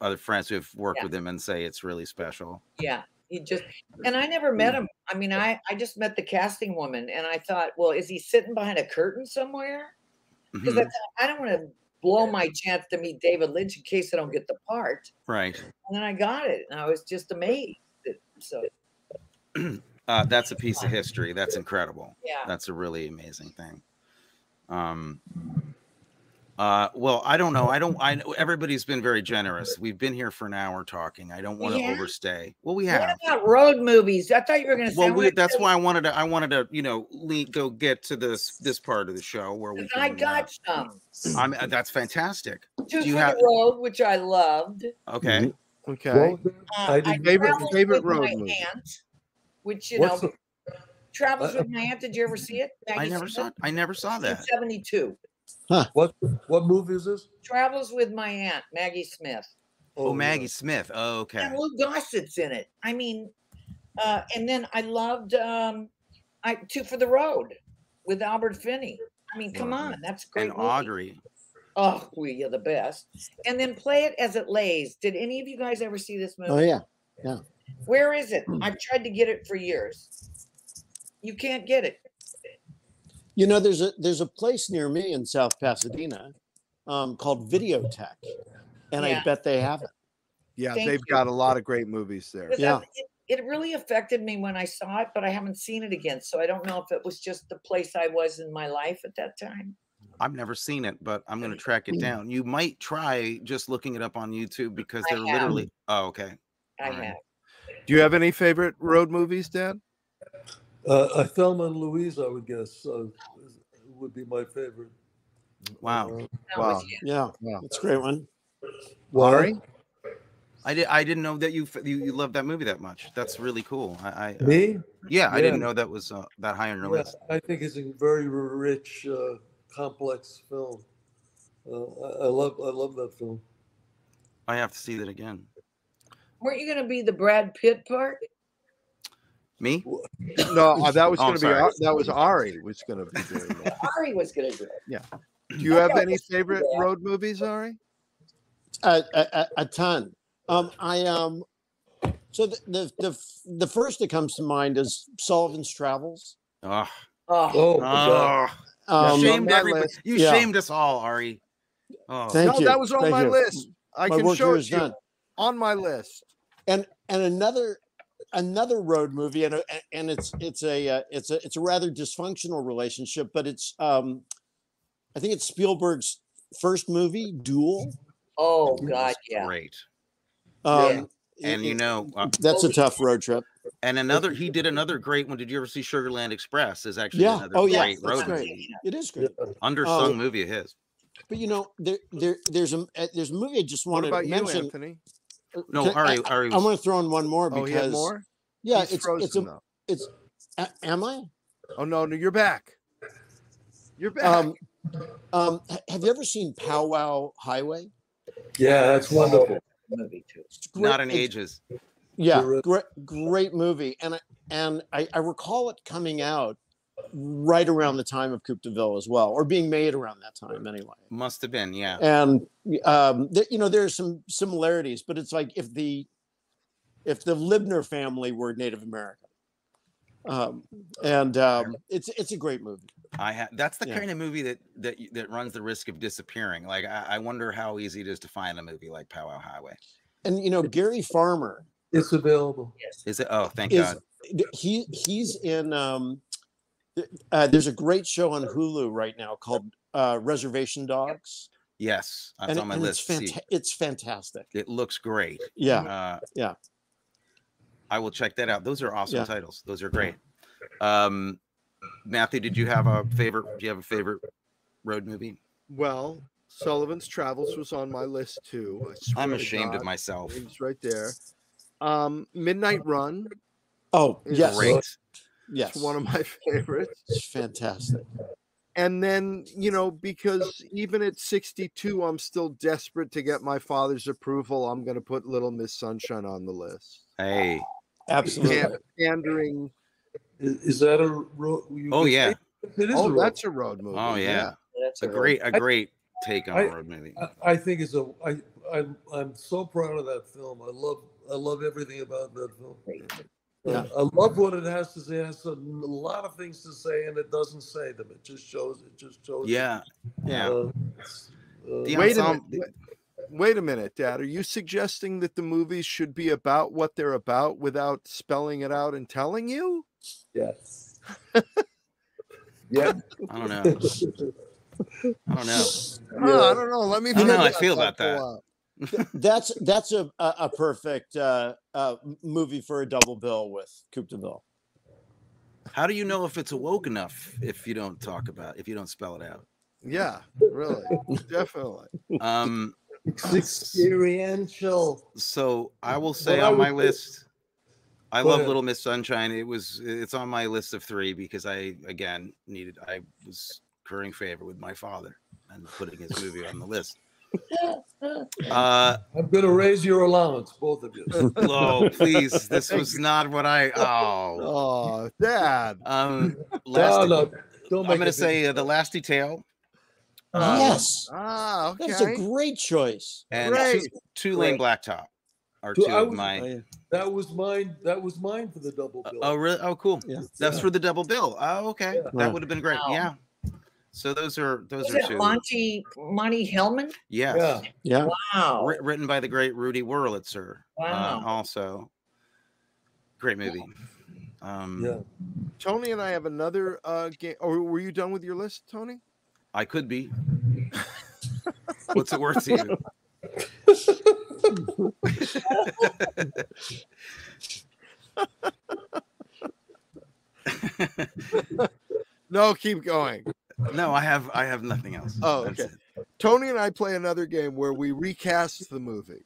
[0.00, 1.04] other friends who've worked Yeah.
[1.04, 2.62] with him and say it's really special.
[2.80, 3.64] yeah He just
[4.04, 4.88] and I never met him.
[5.08, 8.18] I mean, I I just met the casting woman, and I thought, well, is he
[8.20, 9.92] sitting behind a curtain somewhere?
[10.62, 10.84] Because I Mhm.
[10.84, 11.68] thought, I don't want to
[12.02, 15.00] blow my chance to meet David Lynch in case I don't get the part.
[15.26, 15.62] Right.
[15.88, 17.78] And then I got it, and I was just amazed.
[18.40, 18.62] So
[20.08, 21.32] Uh, that's a piece of history.
[21.32, 22.16] That's incredible.
[22.24, 22.44] Yeah.
[22.44, 23.82] That's a really amazing thing.
[24.68, 25.22] Um.
[26.60, 27.68] Uh, well, I don't know.
[27.68, 27.96] I don't.
[28.00, 29.78] I know everybody's been very generous.
[29.78, 31.32] We've been here for an hour talking.
[31.32, 31.92] I don't want to Yeah.
[31.92, 32.54] overstay.
[32.62, 33.16] Well, we have.
[33.22, 34.30] what about road movies?
[34.30, 34.94] I thought you were going to.
[34.94, 36.14] Well, I we, wanna that's why I wanted to.
[36.14, 39.54] I wanted to, you know, le go get to this this part of the show
[39.54, 39.80] where we.
[39.80, 40.90] you- I Can, got some.
[41.34, 41.54] uh, I'm.
[41.54, 42.66] uh, That's fantastic.
[42.90, 43.36] Two Do you have?
[43.42, 44.84] road, which I loved.
[45.08, 45.54] Okay.
[45.88, 46.10] Okay.
[46.12, 46.52] What was that?
[46.78, 48.56] Uh, I I didn't- Favorite- Travels favorite with road my movie.
[48.74, 49.02] aunt,
[49.62, 50.32] which you What's know,
[51.14, 52.00] travels Uh, with my aunt.
[52.00, 52.72] Did you ever see it?
[52.94, 53.48] I never saw.
[53.62, 54.44] I never saw that.
[54.44, 55.16] Seventy-two.
[55.92, 56.14] What
[56.48, 57.28] what movie is this?
[57.44, 59.46] Travels with my aunt, Maggie Smith.
[59.96, 60.16] Oh, yeah.
[60.18, 60.90] Maggie Smith.
[60.94, 61.42] Oh, okay.
[61.42, 62.70] And Lou Gossett's in it.
[62.82, 63.30] I mean,
[64.02, 65.88] uh, and then I loved um,
[66.44, 67.54] I Two for the Road
[68.06, 68.98] with Albert Finney.
[69.34, 70.48] I mean, come on, that's great.
[70.48, 70.68] And movie.
[70.68, 71.20] Audrey.
[71.76, 73.06] Oh, we are the best.
[73.46, 74.96] And then play it as it lays.
[74.96, 76.50] Did any of you guys ever see this movie?
[76.50, 76.80] Oh yeah,
[77.24, 77.38] yeah.
[77.86, 78.44] Where is it?
[78.60, 80.08] I've tried to get it for years.
[81.22, 81.98] You can't get it.
[83.40, 86.34] You know, there's a there's a place near me in South Pasadena
[86.86, 88.06] um, called Videotheque,
[88.92, 89.20] and Yeah.
[89.20, 89.88] I bet they have it.
[90.56, 91.14] Yeah, Thank they've you.
[91.14, 92.48] got a lot of great movies there.
[92.48, 92.76] Because Yeah.
[92.76, 95.90] I- It, it really affected me when I saw it, but I haven't seen it
[95.90, 96.20] again.
[96.20, 99.00] So I don't know if it was just the place I was in my life
[99.06, 99.74] at that time.
[100.20, 102.28] I've never seen it, but I'm going to track it down.
[102.28, 105.70] You might try just looking it up on YouTube because they're literally.
[105.88, 106.34] Oh, okay.
[106.78, 107.04] I All right.
[107.04, 107.16] have.
[107.86, 109.80] Do you have any favorite road movies, Dad?
[110.86, 113.04] Uh, Thelma and Louise, I would guess, uh,
[113.94, 114.90] would be my favorite.
[115.80, 116.08] Wow.
[116.08, 116.26] Uh,
[116.56, 116.82] Wow.
[117.02, 117.60] Yeah, Wow.
[117.62, 118.26] that's a great one.
[119.14, 119.54] Ari?
[120.64, 120.86] I did.
[120.86, 123.10] I didn't know that you you, you love that movie that much.
[123.14, 123.96] That's really cool.
[124.02, 124.78] I, I uh, me?
[125.08, 127.16] yeah, I didn't know that was uh, that high on your Yeah, list.
[127.30, 129.36] I think it's a very rich, uh,
[129.74, 130.84] complex film.
[131.70, 133.40] Uh, I, I love I love that film.
[134.48, 135.46] I have to see that again.
[136.40, 138.18] Weren't you going to be the Brad Pitt part?
[139.60, 139.84] Me?
[140.54, 141.72] No, uh, that was Oh, going to be sorry.
[141.80, 143.76] That was Ari was going to be doing that.
[143.98, 144.70] Ari was going to do it.
[144.88, 145.00] Yeah.
[145.50, 147.74] Do you have any favorite road movies, Ari?
[148.84, 150.12] A, a, a- a ton.
[150.48, 151.42] Um, I um,
[152.32, 153.18] so the, the the
[153.58, 156.36] the first that comes to mind is Sullivan's Travels.
[156.62, 156.88] Oh,
[157.28, 157.50] Oh,
[157.82, 158.46] Oh,
[158.88, 159.82] oh Um, you shamed everybody.
[159.82, 160.00] list.
[160.04, 160.32] You Yeah.
[160.32, 161.40] shamed us all, Ari.
[162.08, 162.66] Oh, Thank no, you.
[162.66, 163.30] that was on Thank my you.
[163.30, 163.68] list.
[163.96, 164.78] I My can work show here it is to you.
[164.80, 164.92] done.
[165.36, 166.24] On my list.
[166.66, 167.78] and and another
[168.32, 169.62] another road movie and
[169.92, 174.22] and it's it's a uh, it's a it's a rather dysfunctional relationship but it's um
[175.16, 176.20] i think it's spielberg's
[176.60, 177.92] first movie duel
[178.38, 179.46] oh God, yeah.
[179.46, 179.74] great.
[180.64, 181.08] um
[181.42, 183.44] And it- you know, uh, that's a tough road trip
[183.82, 185.36] and another he did another great one.
[185.38, 186.86] Did you ever see Sugarland Express?
[186.86, 188.68] Is actually yeah another oh yeah great that's road great movie.
[188.84, 189.30] it is great
[189.62, 190.74] Undersung Um, movie of his.
[191.28, 194.08] but you know there there there's a uh, there's a movie i just What wanted
[194.08, 194.96] about to you, mention Anthony?
[195.70, 197.68] No, Can- Ari, I, Ari I, was- want to throw in one more Oh, because
[197.68, 198.22] he had more?
[198.62, 199.62] yeah He's it's frozen, it's a though.
[199.88, 200.08] it's
[200.58, 201.22] a- am i
[201.78, 202.72] Oh no, no, you're back.
[203.98, 204.24] You're back.
[204.24, 204.54] um
[205.32, 207.86] um have you ever seen powwow highway
[208.58, 209.58] Yeah, that's wonderful.
[209.90, 210.42] Movie too.
[210.72, 211.60] Great- not in ages.
[212.16, 214.20] Yeah, great, great movie, and I,
[214.50, 216.56] and I, I recall it coming out
[217.12, 220.34] right around the time of Coupe de Ville as well, or being made around that
[220.34, 220.94] time anyway.
[221.10, 221.98] Must have been, yeah.
[222.00, 222.46] And
[222.84, 226.06] um, there, you know, there's some similarities, but it's like if the
[227.04, 229.28] if the Libner family were Native American,
[230.26, 230.64] um,
[231.02, 232.86] and um, it's it's a great movie.
[233.18, 233.98] I ha- that's the Yeah.
[233.98, 236.64] kind of movie that that that runs the risk of disappearing.
[236.66, 239.74] Like I, I wonder how easy it is to find a movie like Powwow Highway.
[240.24, 242.74] And you know, Gary Farmer It's available.
[242.80, 243.02] Yes.
[243.06, 243.26] Is it?
[243.30, 243.98] Oh, thank is God.
[244.52, 246.29] he he's in um th-
[247.32, 249.64] uh, there's a great show on Hulu right now called
[249.94, 253.08] uh Reservation Dogs Yes, that's and, on my and list.
[253.08, 253.32] it's to see.
[253.34, 255.40] fanta- it's fantastic It looks great.
[255.56, 256.54] yeah Uh, yeah.
[257.90, 258.62] I will check that out.
[258.64, 259.24] Those are awesome Yeah.
[259.24, 259.62] titles.
[259.66, 260.14] Those are great.
[260.80, 261.40] Um,
[262.04, 263.46] Matthew, did you have a favorite?
[263.58, 264.20] Do you have a favorite
[264.84, 265.40] road movie?
[265.68, 268.84] well, Sullivan's Travels was on my list too.
[268.90, 270.36] I swear I'm to ashamed of myself.
[270.36, 271.12] It's right there.
[271.80, 273.26] Um, Midnight Run.
[273.92, 274.84] oh yes Great.
[275.52, 277.02] Yes It's one of my favorites.
[277.08, 278.02] it's fantastic
[278.76, 284.06] And then, you know, because even at 62, I'm still desperate to get my father's
[284.06, 284.70] approval.
[284.70, 287.00] I'm going to put Little Miss Sunshine on the list.
[287.18, 287.60] Hey.
[288.08, 289.70] absolutely Pan- pandering.
[290.38, 291.64] Is, is that a road?
[291.92, 292.30] Oh yeah.
[292.76, 293.20] say It is oh, a Oh, road.
[293.24, 293.98] that's a road movie.
[293.98, 294.52] Oh yeah.
[294.82, 295.90] That's A great, a great
[296.24, 297.14] take on I- a road movie.
[297.20, 298.06] I, I think it's a.
[298.24, 298.36] I,
[298.72, 300.62] I I'm so proud of that film.
[300.62, 300.98] I love
[301.30, 302.76] I love everything about that film.
[303.64, 303.84] Yeah.
[303.96, 305.16] I love what it has to say.
[305.16, 308.08] It has a lot of things to say, and it doesn't say them.
[308.10, 308.82] It just shows.
[308.82, 309.48] It just shows.
[309.48, 309.80] Yeah,
[310.24, 310.48] yeah.
[310.48, 310.70] Uh,
[311.70, 312.74] uh, Wait a minute.
[313.30, 314.20] Wait a minute, Dad.
[314.20, 318.72] Are you suggesting that the movies should be about what they're about without spelling it
[318.72, 319.84] out and telling you?
[320.34, 320.98] yes.
[322.70, 322.92] yeah.
[323.28, 323.62] I don't know.
[325.28, 325.64] I don't know.
[326.22, 326.80] Oh, I don't know.
[326.80, 327.10] Let me.
[327.10, 328.40] I don't know how I feel about that.
[328.80, 329.06] While.
[329.14, 334.08] That's that's a a, a perfect uh, uh, movie for a double bill with Coupe
[334.08, 334.42] de Ville.
[335.72, 338.74] How do you know if it's awoke enough if you don't talk about if you
[338.74, 339.46] don't spell it out?
[339.84, 340.82] Yeah, really,
[341.30, 341.86] definitely.
[342.20, 342.74] Um,
[343.06, 345.10] It's experiential.
[345.16, 347.24] so I will say Well, on my would- list,
[348.12, 348.48] I Go love ahead.
[348.48, 349.30] Little Miss Sunshine.
[349.30, 354.12] It was it's on my list of three because I again needed I was currying
[354.12, 355.16] favor with my father
[355.50, 356.98] and putting his movie on the list.
[358.50, 361.04] Uh, I'm going to raise your allowance, both of you.
[361.36, 363.70] oh please, this was not what I.
[363.76, 365.78] Oh, Oh, Dad.
[365.84, 367.30] um, no, last, no,
[367.68, 369.44] don't I'm gonna say uh, the Last Detail
[370.34, 371.88] yes, Ah, okay.
[371.88, 373.24] that's a great choice.
[373.30, 373.82] and Great.
[373.82, 375.04] two, two Lane Blacktop
[375.62, 376.60] are Two- two I of was- my.
[376.92, 377.76] That was mine.
[377.84, 379.20] That was mine for the double bill.
[379.22, 379.60] Oh really?
[379.60, 380.00] Oh cool.
[380.06, 380.22] Yeah.
[380.40, 381.36] That's for the double bill.
[381.38, 382.10] Oh okay, Yeah.
[382.14, 382.78] that would have been great.
[382.88, 382.92] Wow.
[382.92, 383.14] Yeah.
[383.92, 385.16] So those are those Was are it two.
[385.18, 386.92] Monty Monte Hellman?
[387.08, 387.36] Yes.
[387.38, 387.60] Yeah.
[387.82, 388.64] Yeah, Wow.
[388.64, 390.58] Writ- written by the great Rudy Wurlitzer.
[390.78, 391.20] Wow.
[391.20, 391.90] Uh, also,
[393.18, 393.64] great movie.
[394.42, 394.98] Um, Yeah.
[395.58, 397.34] Tony and I have another uh game.
[397.40, 399.00] Or were you done with your list, Tony?
[399.52, 400.08] I could be.
[401.92, 402.78] What's it worth to you?
[412.32, 413.24] No, keep going.
[413.74, 415.18] No, I have I have nothing else.
[415.22, 415.72] Oh, That's okay.
[415.96, 416.06] it.
[416.18, 419.24] Tony and I play another game where we recast the movie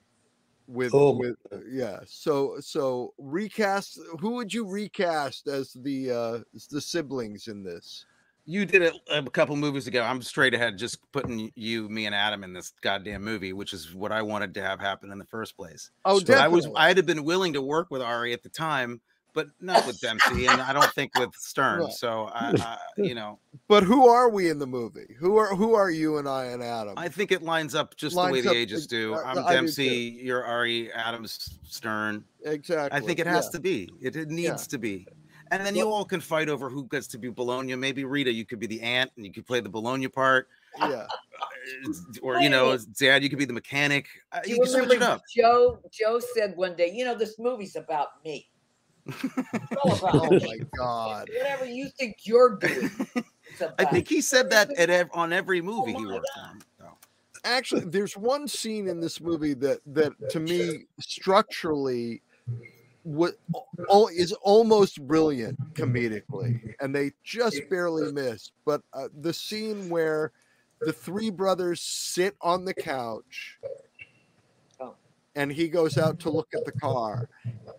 [0.66, 1.16] with Oh.
[1.16, 1.37] with
[1.70, 2.01] yeah.
[2.07, 3.99] So so recast.
[4.20, 8.07] Who would you recast as the uh as the siblings in this?
[8.47, 10.03] You did it a couple movies ago.
[10.03, 13.95] I'm straight ahead, just putting you, me, and Adam in this goddamn movie, which is
[13.95, 15.91] what I wanted to have happen in the first place.
[16.05, 16.68] Oh, So I was.
[16.76, 19.01] I'd have been willing to work with Ari at the time,
[19.35, 21.80] but not with Dempsey, and I don't think with Stern.
[21.80, 21.93] Right.
[21.93, 25.14] So I, I you know, But who are we in the movie?
[25.18, 26.95] Who are who are you and I and Adam?
[26.97, 29.14] I think it lines up just the way the ages do.
[29.14, 32.24] uh, I'm I do Dempsey, you're Ari, Adams, Stern.
[32.45, 32.97] exactly.
[32.97, 33.51] I think it has yeah.
[33.51, 33.91] to be.
[34.01, 35.07] It, it needs to be.
[35.51, 37.74] And then you all can fight over who gets to be Bologna.
[37.76, 41.07] Maybe Rita, you could be the aunt, and you could play the Bologna part, Yeah.
[42.22, 44.07] or you know, Dad, you could be the mechanic.
[44.32, 45.22] Uh, Do You you can switch it up.
[45.32, 45.78] Joe?
[45.93, 48.49] Joe said one day, "You know, this movie's about me.
[49.07, 49.23] It's
[49.85, 51.29] all about Oh my god.
[51.37, 52.91] Whatever you think you're doing,
[53.79, 56.63] I think he said that at ev- on every movie he my worked on.
[56.79, 56.87] So.
[57.45, 62.23] Actually, there's one scene in this movie that that to me structurally
[63.03, 63.35] what
[63.89, 68.53] all is almost brilliant comedically, and they just barely missed.
[68.65, 70.33] But uh, the scene where
[70.81, 73.69] the three brothers sit on the couch, Oh.
[75.37, 77.28] And he goes out to look at the car,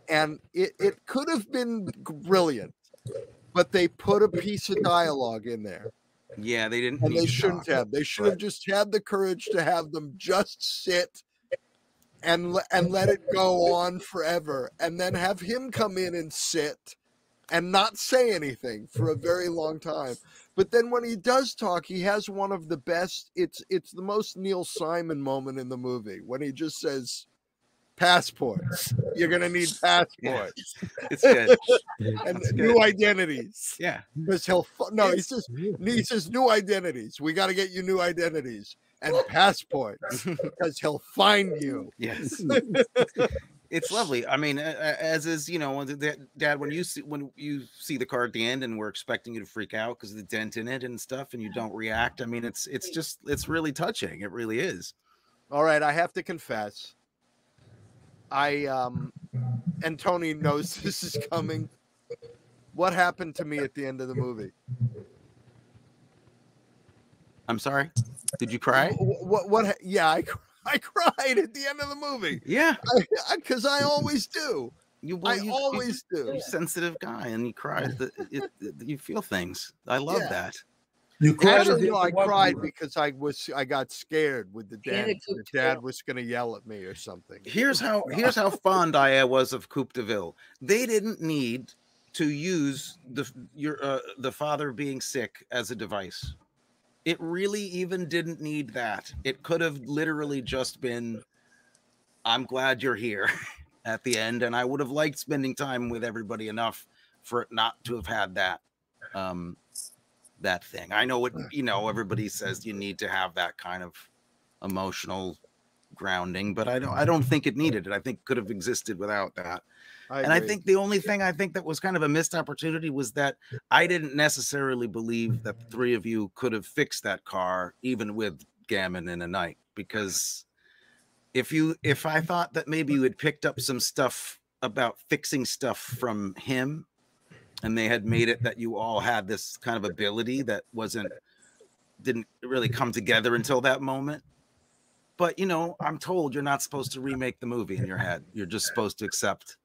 [0.09, 2.73] and it it could have been brilliant,
[3.53, 5.91] but they put a piece of dialogue in there
[6.37, 7.01] Yeah, they didn't.
[7.03, 7.91] and they shouldn't have.
[7.91, 11.23] They should have just had the courage to have them just sit
[12.23, 16.95] and and let it go on forever, and then have him come in and sit
[17.51, 20.15] and not say anything for a very long time.
[20.55, 23.29] But then when he does talk, he has one of the best.
[23.35, 27.27] It's it's the most Neil Simon moment in the movie when he just says,
[27.95, 28.93] "Passports.
[29.15, 30.75] You're gonna need passports
[31.11, 31.57] It's good.
[31.99, 32.83] and That's new good.
[32.83, 34.01] identities." Yeah.
[34.19, 35.47] Because he'll fu- no, he says
[35.83, 37.19] he says new identities.
[37.21, 41.91] We got to get you new identities and passports because he'll find you.
[41.97, 42.41] Yes.
[43.69, 44.25] it's lovely.
[44.27, 45.83] I mean, a- a- as is, you know,
[46.37, 49.33] Dad, when you see when you see the car at the end, and we're expecting
[49.33, 51.73] you to freak out because of the dent in it and stuff, and you don't
[51.73, 52.21] react.
[52.21, 54.21] I mean, it's it's just it's really touching.
[54.21, 54.93] It really is.
[55.51, 56.95] All right, I have to confess.
[58.31, 59.11] I um
[59.83, 61.69] and Tony knows this is coming.
[62.73, 64.51] What happened to me at the end of the movie?
[67.47, 67.91] I'm sorry.
[68.39, 68.91] Did you cry?
[68.91, 70.23] What what, what yeah, I
[70.65, 72.41] I cried at the end of the movie.
[72.45, 72.75] Yeah.
[73.45, 74.71] Cuz I always do.
[75.01, 76.25] You, I you- always do.
[76.25, 77.85] You're sensitive guy, and you cry.
[77.85, 78.51] The, it-
[78.83, 79.73] you feel things.
[79.87, 80.29] I love Yeah.
[80.29, 80.55] that.
[81.19, 83.63] You cried at Actually, the no, I end of what cried because I was I
[83.63, 85.15] got scared with the dad.
[85.27, 87.39] The dad was going to yell at me or something.
[87.45, 90.35] Here's how here's how fond I was of Coupe de Ville.
[90.61, 91.73] They didn't need
[92.13, 96.33] to use the your uh, the father being sick as a device.
[97.05, 99.13] It really even didn't need that.
[99.23, 101.23] It could have literally just been,
[102.25, 103.29] "I'm glad you're here,"
[103.85, 106.87] at the end, and I would have liked spending time with everybody enough
[107.23, 108.61] for it not to have had that
[109.15, 109.57] um
[110.45, 110.91] that thing.
[110.91, 111.47] I know what mm.
[111.51, 113.93] you know, everybody says you need to have that kind of
[114.63, 115.37] emotional
[115.93, 117.93] grounding, but I don't I don't think it needed it.
[117.93, 119.63] I think it could have existed without that.
[120.09, 122.35] I and I think the only thing I think that was kind of a missed
[122.35, 123.37] opportunity was that
[123.71, 128.15] I didn't necessarily believe that the three of you could have fixed that car even
[128.15, 130.45] with Gammon in a night because
[131.33, 135.45] if you if I thought that maybe you had picked up some stuff about fixing
[135.45, 136.85] stuff from him
[137.65, 141.11] and they had made it that you all had this kind of ability that wasn't
[142.03, 144.23] didn't really come together until that moment
[145.17, 148.23] but you know i'm told you're not supposed to remake the movie in your head
[148.33, 149.57] you're just supposed to accept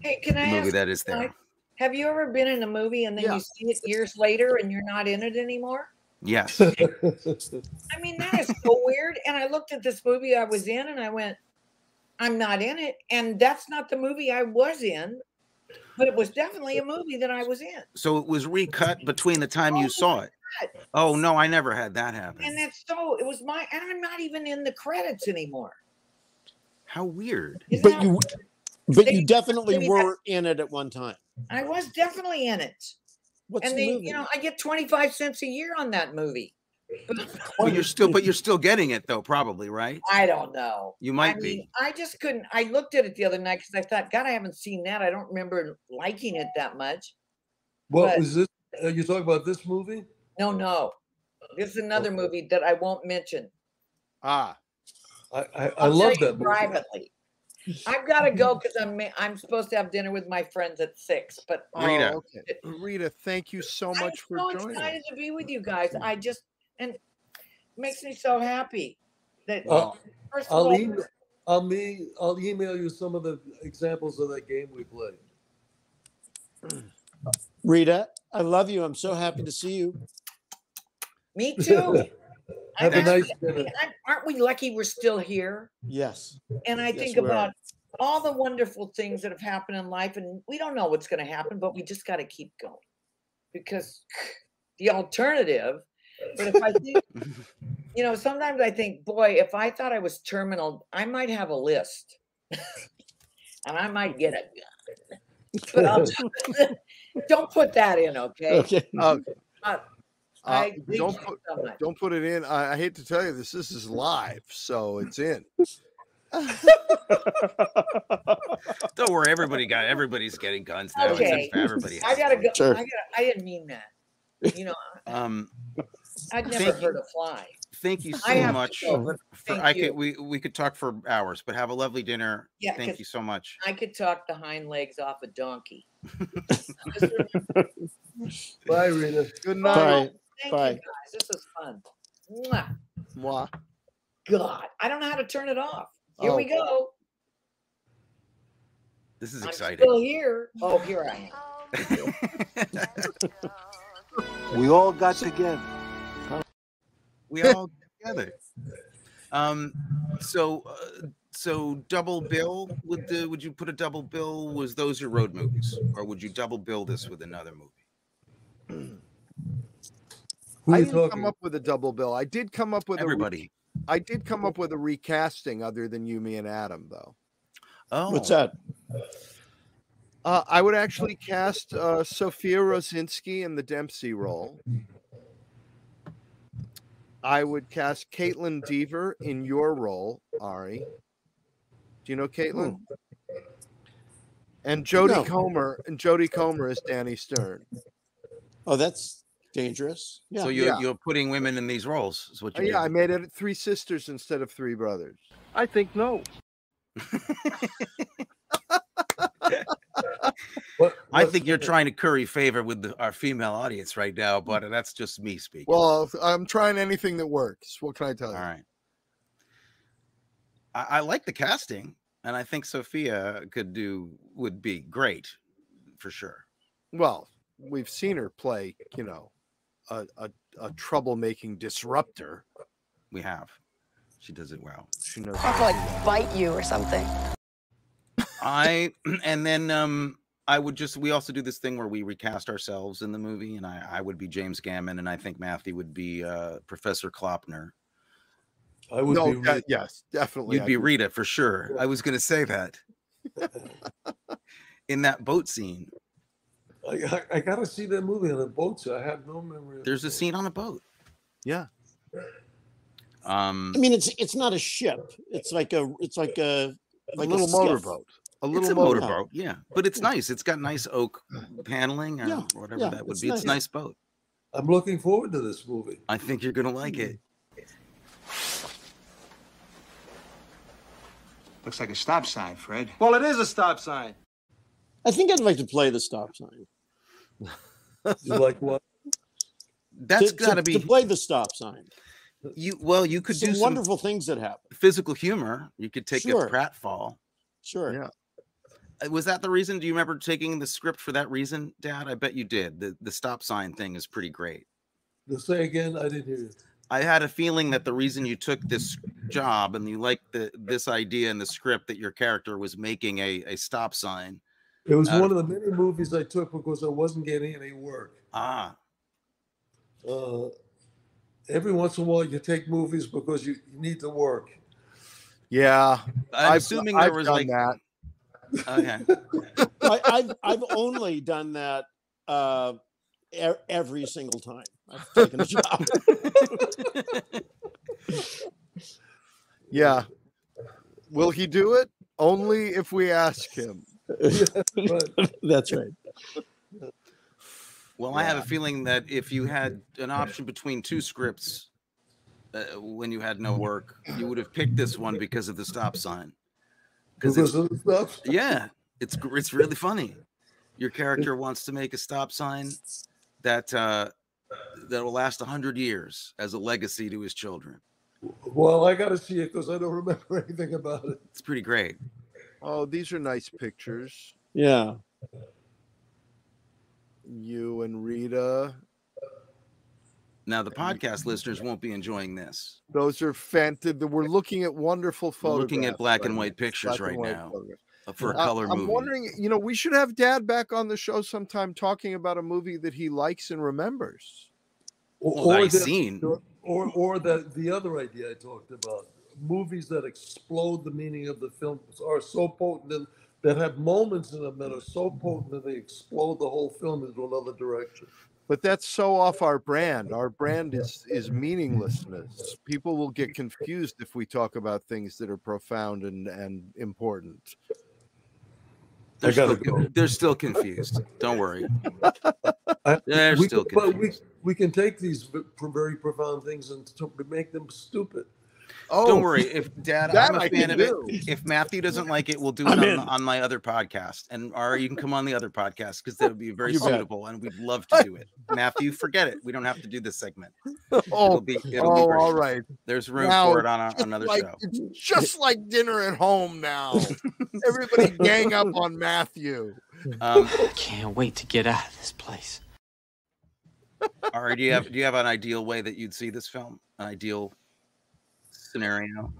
[0.00, 1.34] Hey, can the I movie ask, that is Mike, there
[1.78, 3.34] have you ever been in a movie and then Yeah.
[3.34, 5.88] you see it years later and you're not in it anymore?
[6.22, 9.18] yes I mean, that is so weird.
[9.26, 11.36] And I looked at this movie I was in and I went,
[12.18, 12.96] I'm not in it.
[13.10, 15.18] And that's not the movie I was in,
[15.98, 17.82] but it was definitely a movie that I was in.
[17.94, 20.30] so it was recut between the time you oh saw it
[20.60, 20.68] God.
[20.94, 24.00] oh no i never had that happen And that's so, it was my, and I'm
[24.00, 25.72] not even in the credits anymore.
[26.86, 28.24] how weird Isn't But you, weird?
[28.88, 31.16] but They- you definitely maybe that- were in it at one time.
[31.50, 32.94] I was definitely in it.
[33.48, 34.06] What's and the they, movie?
[34.06, 36.52] you know, I get 25 cents a year on that movie.
[37.58, 40.96] But you're still but you're still getting it though probably right I don't know.
[41.00, 42.46] you might I be mean, I just couldn't.
[42.52, 45.02] I looked at it the other night because I thought, God, I haven't seen that.
[45.02, 47.14] I don't remember liking it that much.
[47.88, 48.48] What But- was this?
[48.82, 50.04] Uh, you talking about this movie?
[50.38, 50.92] No, no.
[51.56, 53.50] This is another movie that I won't mention.
[54.22, 54.56] ah,
[55.34, 56.44] I I, I love tell you that movie.
[56.44, 57.12] privately.
[57.86, 60.98] I've got to go because I'm I'm supposed to have dinner with my friends at
[60.98, 61.38] six.
[61.48, 62.12] But Rita.
[62.14, 62.42] oh, okay.
[62.64, 64.58] Rita, thank you so I'm much for joining.
[64.58, 64.76] so joining.
[64.76, 65.94] excited to be with you guys.
[66.00, 66.42] I just
[66.78, 67.00] and it
[67.76, 68.98] makes me so happy
[69.46, 69.92] that Uh,
[70.32, 71.04] first of I'll all, email,
[71.46, 75.14] I'll, me, I'll email you some of the examples of that game we played.
[77.64, 78.84] Rita, I love you.
[78.84, 79.94] I'm so happy to see you.
[81.34, 82.04] me too.
[82.76, 83.70] Have a I'm nice actually- dinner.
[84.06, 85.70] Aren't we lucky we're still here?
[85.86, 86.38] Yes.
[86.66, 87.26] And I Yes, think we are.
[87.26, 87.52] about
[87.98, 91.24] all the wonderful things that have happened in life, and we don't know what's going
[91.24, 92.74] to happen, but we just got to keep going
[93.52, 94.02] because
[94.78, 95.80] the alternative.
[96.36, 97.04] But if I think,
[97.94, 101.50] you know, sometimes I think, boy, if I thought I was terminal, I might have
[101.50, 102.18] a list,
[102.50, 102.58] and
[103.66, 105.20] I might get a gun.
[105.74, 106.06] But I'll,
[107.28, 108.58] don't put that in, okay?
[108.58, 108.86] Okay.
[108.98, 109.18] Uh,
[109.62, 109.78] Uh,
[110.44, 112.44] uh, don't put, so don't put it in.
[112.44, 113.50] I, I hate to tell you this.
[113.50, 115.44] This is live, so it's in.
[118.94, 121.50] don't worry everybody got everybody's getting guns now Okay.
[121.54, 122.44] everybody I gotta one.
[122.44, 122.50] go.
[122.54, 122.74] Sure.
[122.74, 122.88] I gotta.
[123.16, 123.84] I didn't mean that.
[124.54, 124.74] You know,
[125.06, 125.48] um
[126.32, 127.46] I'd never Thank hurt a fly.
[127.76, 129.86] thank you so have much go, for, i you.
[129.88, 132.98] could we we could talk for hours but have a lovely dinner Yeah, thank 'cause
[132.98, 135.86] you so much I could talk the hind legs off a donkey.
[138.66, 139.30] Bye, Rita.
[139.44, 139.74] Good night.
[139.74, 140.10] Bye.
[140.42, 140.70] Thank Bye.
[140.70, 141.12] you guys.
[141.12, 141.82] This was fun.
[142.30, 142.76] Mwah.
[143.16, 143.48] Mwah.
[144.28, 145.88] God, I don't know how to turn it off.
[146.20, 146.56] Here we Oh.
[146.66, 146.88] go.
[149.20, 150.50] this is I'm exciting still here.
[150.62, 152.14] Oh, here I am.
[154.56, 155.60] We all got together.
[157.30, 158.32] We all together
[159.32, 159.72] um
[160.20, 165.00] so uh, so double bill would the would you put a double bill was those
[165.00, 168.98] your road movies or would you double bill this with another movie
[170.64, 172.14] Who I didn't come up with a double bill.
[172.14, 175.62] I did come up with A everybody re- I did come up with a recasting
[175.62, 177.14] other than you, me, and Adam, though.
[177.92, 178.52] oh What's that?
[180.24, 184.60] Uh, I would actually cast uh, Sofia Rosinsky in the Dempsey role.
[187.22, 190.78] I would cast Kaitlyn Dever in your role, Ari.
[190.78, 192.78] Do you know Kaitlyn?
[194.64, 195.24] And Jodie No.
[195.24, 197.64] Comer and Jodie Comer is Danny Stern.
[198.66, 200.20] Oh, that's dangerous.
[200.30, 200.42] Yeah.
[200.42, 200.78] so you're Yeah.
[200.78, 203.54] you're putting women in these roles is what Uh, you yeah, I made it three
[203.54, 205.16] sisters instead of three brothers.
[205.54, 206.22] I think no.
[210.78, 214.16] What, I think you're uh, trying to curry favor with the, our female audience right
[214.16, 214.46] now, hmm.
[214.46, 215.66] but uh, that's just me speaking.
[215.68, 217.80] Well, I'm trying anything that works.
[217.80, 218.36] What can I tell you?
[218.36, 218.64] All right.
[220.74, 225.28] I, I like the casting, and I think Sofia could do would be great
[225.98, 226.44] for sure.
[226.92, 227.28] Well,
[227.58, 229.30] we've seen her play, you know,
[229.90, 230.30] a, a,
[230.60, 232.44] a troublemaking disruptor.
[233.12, 233.50] We have.
[234.20, 234.88] She does it well.
[235.00, 235.36] She knows.
[235.36, 237.06] I'll how have to to do like bite you or something.
[238.42, 238.92] I
[239.24, 240.16] and then um
[240.46, 243.56] I would just we also do this thing where we recast ourselves in the movie,
[243.56, 247.10] and I I would be James Gammon, and I think Matthew would be uh Professor
[247.10, 247.70] Klopner.
[248.90, 249.64] I would No, be that- Rita.
[249.68, 250.56] yes, definitely.
[250.56, 251.70] You'd I'd be Rita for sure.
[251.78, 252.78] I was gonna say that.
[254.88, 255.90] in that boat scene.
[256.88, 258.80] I, I, I gotta see that movie on a boat.
[258.80, 259.80] So I have no memory.
[259.80, 260.12] of There's a it.
[260.12, 260.82] scene on a boat.
[261.44, 261.66] Yeah.
[263.26, 265.12] Um, I mean, it's it's not a ship.
[265.30, 266.74] It's like a it's like a
[267.12, 268.06] A like little motorboat.
[268.42, 270.30] A it's little a motor- motorboat, yeah, but it's nice.
[270.30, 271.20] It's got nice oak
[271.64, 273.28] paneling or Yeah, whatever yeah, that would it's be.
[273.30, 273.54] It's a nice.
[273.56, 273.96] nice boat.
[274.54, 276.00] I'm looking forward to this movie.
[276.08, 277.18] I think you're gonna like it.
[281.64, 282.90] Looks like a stop sign, Fred.
[282.98, 284.14] Well, it is a stop sign.
[285.04, 286.66] I think I'd like to play the stop sign.
[288.22, 288.80] You like what?
[290.00, 291.84] That's to, got to to, to play the stop sign.
[292.54, 292.78] you.
[292.80, 294.60] Well, you could Some do some wonderful things that happen.
[294.72, 295.68] physical humor.
[295.76, 296.46] You could take Sure.
[296.46, 297.16] a pratfall.
[297.62, 297.92] Sure.
[297.92, 298.08] Yeah.
[299.04, 299.78] Uh, Was that the reason?
[299.78, 302.08] Do you remember taking the script for that reason, Dad?
[302.08, 302.80] I bet you did.
[302.80, 304.66] The the stop sign thing is pretty great.
[305.28, 306.50] To say again, I didn't hear you.
[306.90, 308.96] I had a feeling that the reason you took this
[309.28, 313.18] job and you liked the this idea in the script that your character was making
[313.18, 314.40] a, a stop sign.
[314.86, 317.72] It was Uh, one of the many movies I took because I wasn't getting any
[317.72, 318.14] work.
[318.32, 318.74] Ah,
[320.08, 320.48] Uh,
[321.50, 324.48] every once in a while, you take movies because you, you need to work.
[325.50, 325.98] Yeah.
[326.32, 327.76] I'm I've- assuming I've there was done like that.
[328.68, 328.98] Okay.
[329.82, 331.84] I, I've I've only done that
[332.26, 332.74] uh,
[333.32, 335.86] e- every single time I've taken a job.
[339.70, 340.04] Yeah.
[341.10, 341.90] Will he do it?
[342.18, 343.84] Only if we ask him.
[345.42, 345.90] That's right.
[347.98, 351.68] Well, I have a feeling that if you had an option between two scripts
[352.54, 355.64] uh, when you had no work, you would have picked this one because of the
[355.64, 356.32] stop sign.
[357.18, 358.20] Because Because of stuff.
[358.24, 358.68] yeah,
[359.00, 360.14] it's it's really funny.
[360.76, 362.70] Your character wants to make a stop sign
[363.42, 364.08] that uh,
[364.88, 367.80] that will last a hundred years as a legacy to his children.
[368.44, 371.20] Well, I got to see it because I don't remember anything about it.
[371.30, 371.96] It's pretty great.
[372.62, 374.34] Oh, these are nice pictures.
[374.54, 374.94] Yeah.
[377.24, 378.74] You and Rita.
[380.48, 382.80] Now the podcast listeners won't be enjoying this.
[382.90, 384.00] Those are fantastic.
[384.00, 387.50] We're looking at wonderful We're looking at black and white pictures Black right white now
[387.52, 387.82] photographs.
[388.08, 388.72] uh, for a I- color movie.
[388.72, 388.92] I'm movie.
[388.92, 392.42] wondering, you know, we should have Dad back on the show sometime talking about a
[392.42, 394.48] movie that he likes and remembers.
[395.20, 396.22] Well, that I've the- seen.
[396.62, 399.06] or or the the other idea I talked about,
[399.42, 403.06] movies that explode the meaning of the film are so potent and
[403.42, 407.04] that have moments in them that are so potent that they explode the whole film
[407.04, 408.06] into another direction.
[408.48, 410.12] But that's so off our brand.
[410.12, 410.80] Our brand mm-hmm.
[410.80, 412.56] is is meaninglessness.
[412.64, 417.56] People will get confused if we talk about things that are profound and and important.
[419.20, 419.86] They're, still, go.
[419.94, 421.00] they're still confused.
[421.18, 421.66] Don't worry.
[423.04, 424.12] They're we still can, but we,
[424.44, 425.28] we can take these
[425.60, 428.26] very profound things and to make them stupid.
[428.90, 429.42] Oh, Don't worry.
[429.42, 430.94] If Dad, I'm a I fan can of it.
[431.28, 434.24] If Matthew doesn't like it, we'll do it I'm on, on my other podcast.
[434.30, 436.80] And or you can come on the other podcast because that would be very You
[436.80, 436.88] bet.
[436.88, 438.28] suitable, and we'd love to do it.
[438.50, 439.38] Matthew, forget it.
[439.44, 440.52] We don't have to do this segment.
[440.90, 442.20] Oh, It'll be, it'll oh, great.
[442.20, 442.62] all right.
[442.86, 444.54] There's room Now, for it on a, another like, show.
[444.60, 447.00] It's just like dinner at home now.
[447.66, 449.74] Everybody gang up on Matthew.
[450.20, 452.60] Um, Can't wait to get out of this place.
[454.32, 456.78] Ari, do you have do you have an ideal way that you'd see this film?
[456.98, 457.52] An ideal
[458.70, 459.32] scenario?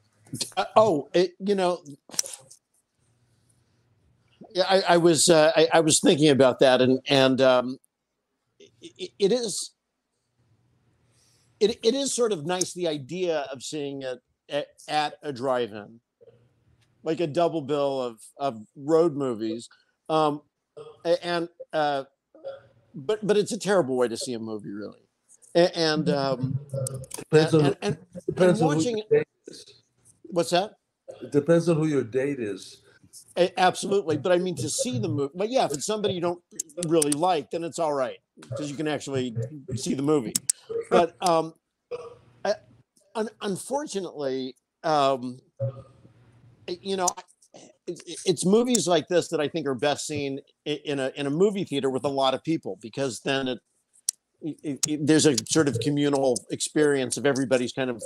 [0.56, 1.82] Uh, oh, it, you know,
[4.54, 7.78] yeah, I, I was uh, I, I was thinking about that, and and um,
[8.80, 9.72] it, it is
[11.60, 14.18] it, it is sort of nice the idea of seeing it
[14.48, 16.00] at, at a drive-in,
[17.02, 19.68] like a double bill of of road movies,
[20.08, 20.42] um,
[21.22, 22.04] and uh,
[22.94, 25.07] but but it's a terrible way to see a movie, really,
[25.54, 26.58] A- and um,
[27.30, 29.64] Depends on, and, and, depends and on who watching your date is.
[30.24, 30.72] what's that?
[31.22, 32.82] It depends on who your date is.
[33.56, 35.32] Absolutely, but I mean to see the movie.
[35.34, 36.42] But yeah, if it's somebody you don't
[36.86, 39.36] really like, then it's all right because you can actually
[39.74, 40.34] see the movie.
[40.90, 41.54] But um,
[42.44, 42.54] I,
[43.14, 44.54] un- unfortunately,
[44.84, 45.38] um,
[46.68, 47.08] you know,
[47.86, 51.26] it, it- it's movies like this that I think are best seen in a in
[51.26, 53.58] a movie theater with a lot of people because then it.
[54.40, 58.02] It, it, there's a sort of communal experience of everybody's kind of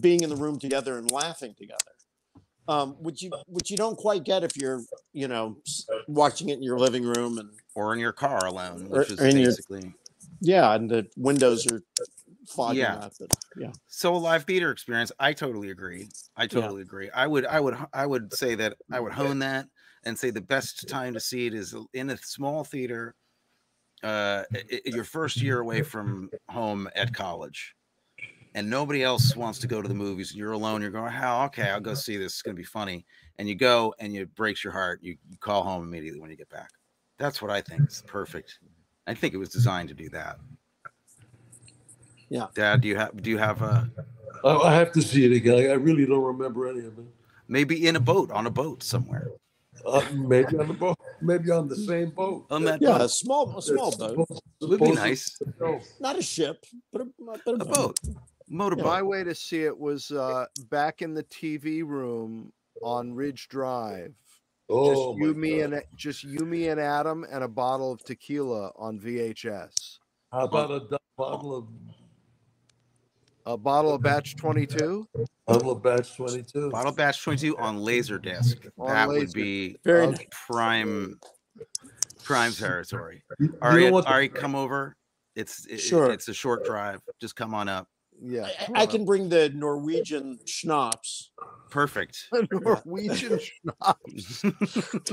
[0.00, 1.78] being in the room together and laughing together
[2.68, 4.82] um, which you which you don't quite get if you're
[5.12, 5.56] you know
[6.06, 9.20] watching it in your living room and Or in your car alone, Or- which is
[9.20, 9.92] or your- basically
[10.40, 11.82] yeah, and the windows are
[12.48, 12.96] fogging Yeah.
[12.96, 13.12] up.
[13.18, 15.10] But, yeah, so a live theater experience.
[15.18, 16.08] I totally agree.
[16.36, 17.10] I totally agree.
[17.10, 19.66] I would I would I would say that I would hone that
[20.04, 23.14] and say the best time to see it is in a small theater
[24.02, 27.74] uh i- i- your first year away from home at college
[28.54, 30.82] and nobody else wants to go to the movies, you're alone.
[30.82, 31.44] You're going, "How?
[31.46, 32.32] Okay, I'll go see this.
[32.34, 33.06] It's gonna be funny."
[33.38, 35.00] And you go, and it breaks your heart.
[35.02, 36.68] You, you call home immediately when you get back.
[37.18, 38.58] That's what I think is perfect.
[39.06, 40.38] I think it was designed to do that.
[42.28, 42.48] Yeah.
[42.54, 43.90] Dad, do you have do you have a
[44.44, 45.70] I, I have to see it again.
[45.70, 47.04] I really don't remember any of it.
[47.48, 49.28] maybe in a boat on a boat somewhere?
[49.84, 52.46] Uh, maybe on the boat, maybe on the same boat.
[52.50, 55.36] On that Yeah, a small, a small That's boat, supposed- Would be nice.
[56.00, 57.98] not a ship, but a, but a, A boat.
[58.48, 58.86] Motorboat.
[58.86, 62.52] My way to see it was uh, back in the TV room
[62.82, 64.14] on Ridge Drive.
[64.68, 65.72] Oh, just you, me, God.
[65.72, 69.98] and just you, me, and Adam, and a bottle of tequila on VHS.
[70.32, 71.68] How about a bottle of
[73.46, 75.06] A bottle of Batch Twenty Two.
[75.46, 76.70] bottle of batch twenty two?
[76.70, 78.70] Bottle batch 22 on Laserdisc.
[78.78, 80.24] On that would be Very nice.
[80.46, 81.18] prime
[82.24, 83.22] prime territory.
[83.40, 84.96] You, you Ari, know Ari, come over.
[85.34, 86.12] It's it, Sure.
[86.12, 87.00] it's a short drive.
[87.20, 87.88] Just come on up.
[88.24, 88.46] Yeah,
[88.76, 91.32] I, I can bring the Norwegian schnapps.
[91.70, 92.28] Perfect.
[92.52, 94.44] Norwegian schnapps.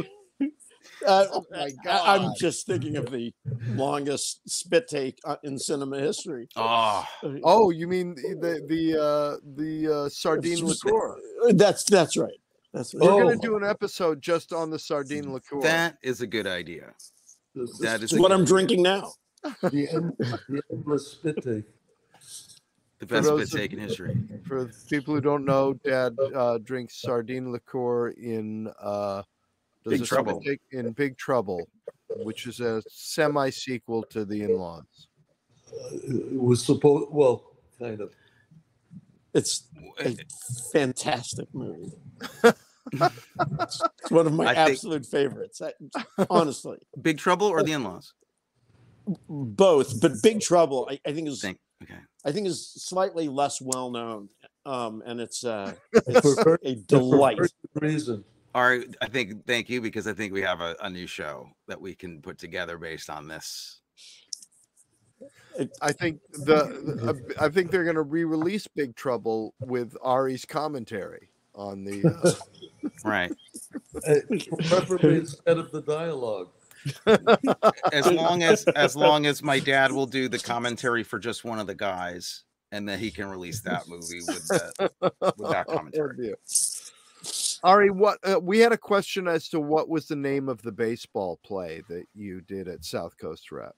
[1.06, 3.34] Uh, Oh my I, I'm just thinking of the
[3.70, 6.48] longest spit take uh, in cinema history.
[6.56, 7.06] Oh,
[7.44, 11.18] Oh, you mean the the uh, the uh, sardine liqueur?
[11.52, 12.40] That's that's right.
[12.74, 13.04] That's right.
[13.04, 13.20] We're Oh.
[13.30, 15.62] gonna do an episode just on the sardine liqueur.
[15.62, 16.94] that is a good idea.
[17.56, 19.14] the- the that is what I'm drinking now.
[19.64, 21.64] the, end, the endless spit take.
[23.00, 24.18] The best those bit of- take in history.
[24.46, 29.24] For people who don't know, Dad uh, drinks sardine liqueur in uh,
[29.84, 30.42] does Big a Trouble.
[30.42, 31.68] take in Big Trouble,
[32.18, 35.08] which is a semi sequel to The In-Laws.
[35.72, 37.44] Uh, it was supposed well,
[37.80, 38.12] kind of.
[39.34, 39.68] It's
[40.04, 40.16] a
[40.74, 41.92] fantastic movie.
[42.94, 45.62] it's one of my I think- absolute favorites.
[45.62, 45.74] I,
[46.30, 48.14] honestly, Big Trouble or the in-laws?
[49.28, 51.60] both, but Big Trouble, I, I think is Think.
[51.84, 51.96] Okay.
[52.26, 54.30] I think is slightly less well known,
[54.66, 57.38] um, and it's uh, it's For a delight.
[57.38, 58.24] very reason.
[58.56, 61.80] Ari, I think thank you because I think we have a, a new show that
[61.80, 63.80] we can put together based on this.
[65.82, 71.84] I think the I think they're going to re-release Big Trouble with Ari's commentary on
[71.84, 72.08] the.
[72.24, 72.32] Uh,
[73.04, 73.32] Right.
[74.68, 76.48] Preferably instead of the dialogue.
[77.92, 81.60] As long as as long as my dad will do the commentary for just one
[81.60, 84.92] of the guys, and then he can release that movie with the
[85.38, 86.16] with that Oh, commentary.
[86.18, 86.36] dear.
[87.64, 90.72] Ari, what uh, we had a question as to what was the name of the
[90.72, 93.76] baseball play that you did at South Coast Rep.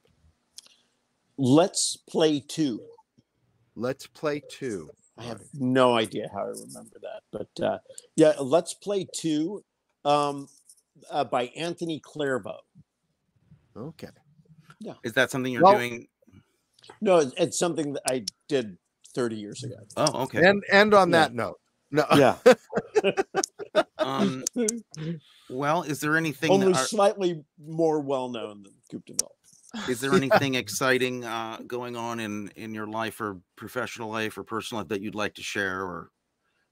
[1.37, 2.81] Let's play two.
[3.75, 4.89] Let's play two.
[5.17, 7.77] I have no idea how I remember that, but uh,
[8.15, 9.63] yeah, Let's Play Two
[10.05, 10.47] um,
[11.09, 12.57] uh, by Anthony Clarvoe.
[13.75, 14.07] Okay.
[14.79, 14.93] Yeah.
[15.03, 16.07] Is that something you're Well- doing?
[17.01, 18.77] No, it's, it's something that I did
[19.13, 19.75] 30 years ago.
[19.97, 20.43] Oh, okay.
[20.47, 21.19] And and on Yeah.
[21.19, 21.59] that note,
[21.91, 22.05] no.
[22.15, 22.37] Yeah,
[23.99, 24.43] Um,
[25.49, 26.51] well, is there anything?
[26.51, 29.13] only are- slightly more well known than Coupe de
[29.87, 34.43] is there anything exciting uh, going on in in your life or professional life or
[34.43, 36.09] personal life that you'd like to share or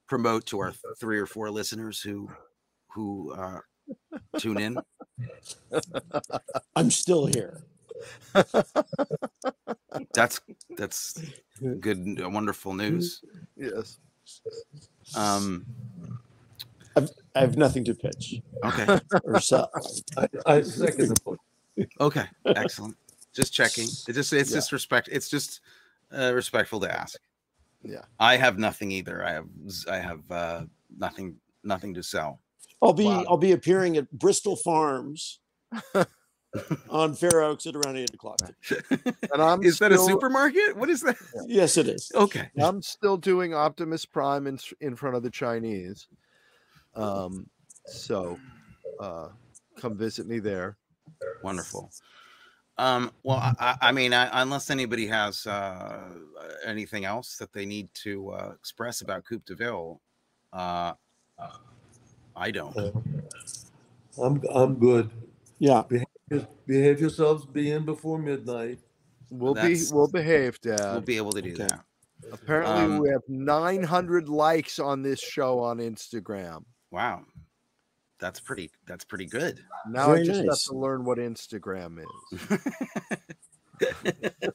[0.08, 2.30] promote to our three or four listeners who
[2.90, 3.60] who uh,
[4.38, 4.78] tune in?
[6.76, 7.64] I'm still here.
[10.14, 10.42] That's
[10.78, 11.22] that's
[11.80, 13.22] good, uh, wonderful news.
[13.56, 14.00] yes.
[15.16, 15.66] Um,
[16.96, 19.70] I've, I have nothing to pitch okay, or sell.
[20.18, 21.90] I, I second the motion.
[22.00, 22.96] okay, excellent.
[23.34, 23.86] Just checking.
[24.08, 24.58] It just it's Yeah.
[24.58, 25.10] just respect.
[25.12, 25.62] It's just
[26.12, 27.20] uh, respectful to ask.
[27.84, 28.02] Yeah.
[28.20, 29.24] I have nothing either.
[29.26, 29.48] I have
[29.90, 30.64] I have uh,
[30.98, 32.42] nothing nothing to sell.
[32.82, 33.26] I'll be Wow.
[33.30, 35.40] I'll be appearing at Bristol Farms
[36.90, 38.40] on Fair Oaks at around eight o'clock.
[39.32, 40.76] And I'm is that a supermarket?
[40.76, 41.16] What is that?
[41.48, 42.12] Yes, it is.
[42.16, 42.50] Okay.
[42.60, 46.08] I'm still doing Optimus Prime in in front of the Chinese.
[46.96, 47.48] Um,
[47.86, 48.40] so
[49.00, 49.30] uh,
[49.78, 50.78] come visit me there.
[51.44, 51.92] Wonderful.
[52.78, 56.00] Um, well, I, I I mean, I, unless anybody has uh,
[56.66, 60.02] anything else that they need to uh, express about Coupe de Ville,
[60.54, 60.94] uh,
[62.36, 62.76] I don't.
[64.22, 65.10] I'm I'm good.
[65.60, 65.84] Yeah.
[66.30, 67.46] Behave, behave yourselves.
[67.46, 68.80] Be in before midnight.
[69.32, 70.80] We'll That's- be we'll behave, Dad.
[70.80, 71.68] We'll be able to do Okay.
[71.68, 71.86] that.
[72.32, 76.64] Apparently, um, we have 900 likes on this show on Instagram.
[76.92, 77.24] Wow,
[78.20, 78.72] that's pretty.
[78.86, 79.64] That's pretty good.
[79.88, 80.66] Now Very I just nice.
[80.68, 82.60] have to learn what Instagram is.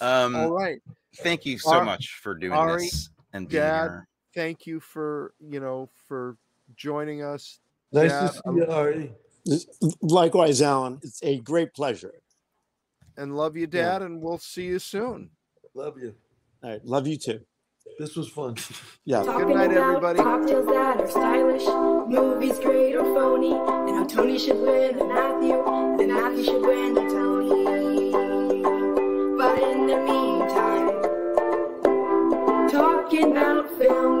[0.00, 0.80] um, All right.
[1.18, 4.08] thank you so Ar- much for doing Ari, this and being Dad, here.
[4.34, 6.36] Thank you for you know for
[6.76, 7.60] joining us.
[7.92, 9.14] Nice Dad, to see you, Ari.
[10.00, 11.00] Likewise, Alan.
[11.02, 12.12] It's a great pleasure.
[13.16, 13.82] and love you, Yeah.
[13.98, 15.30] Dad, and we'll see you soon.
[15.74, 16.14] Love you.
[16.62, 16.84] All right.
[16.84, 17.40] Love you too.
[17.98, 18.56] This was fun.
[19.04, 19.22] Yeah.
[19.22, 20.18] Talking night, about everybody.
[20.18, 21.66] cocktails that are stylish,
[22.08, 25.54] movies great or phony, and how Tony should win a Matthew,
[26.00, 28.10] and Matthew should win a Tony.
[29.36, 30.88] But in the meantime,
[32.70, 34.20] talking about film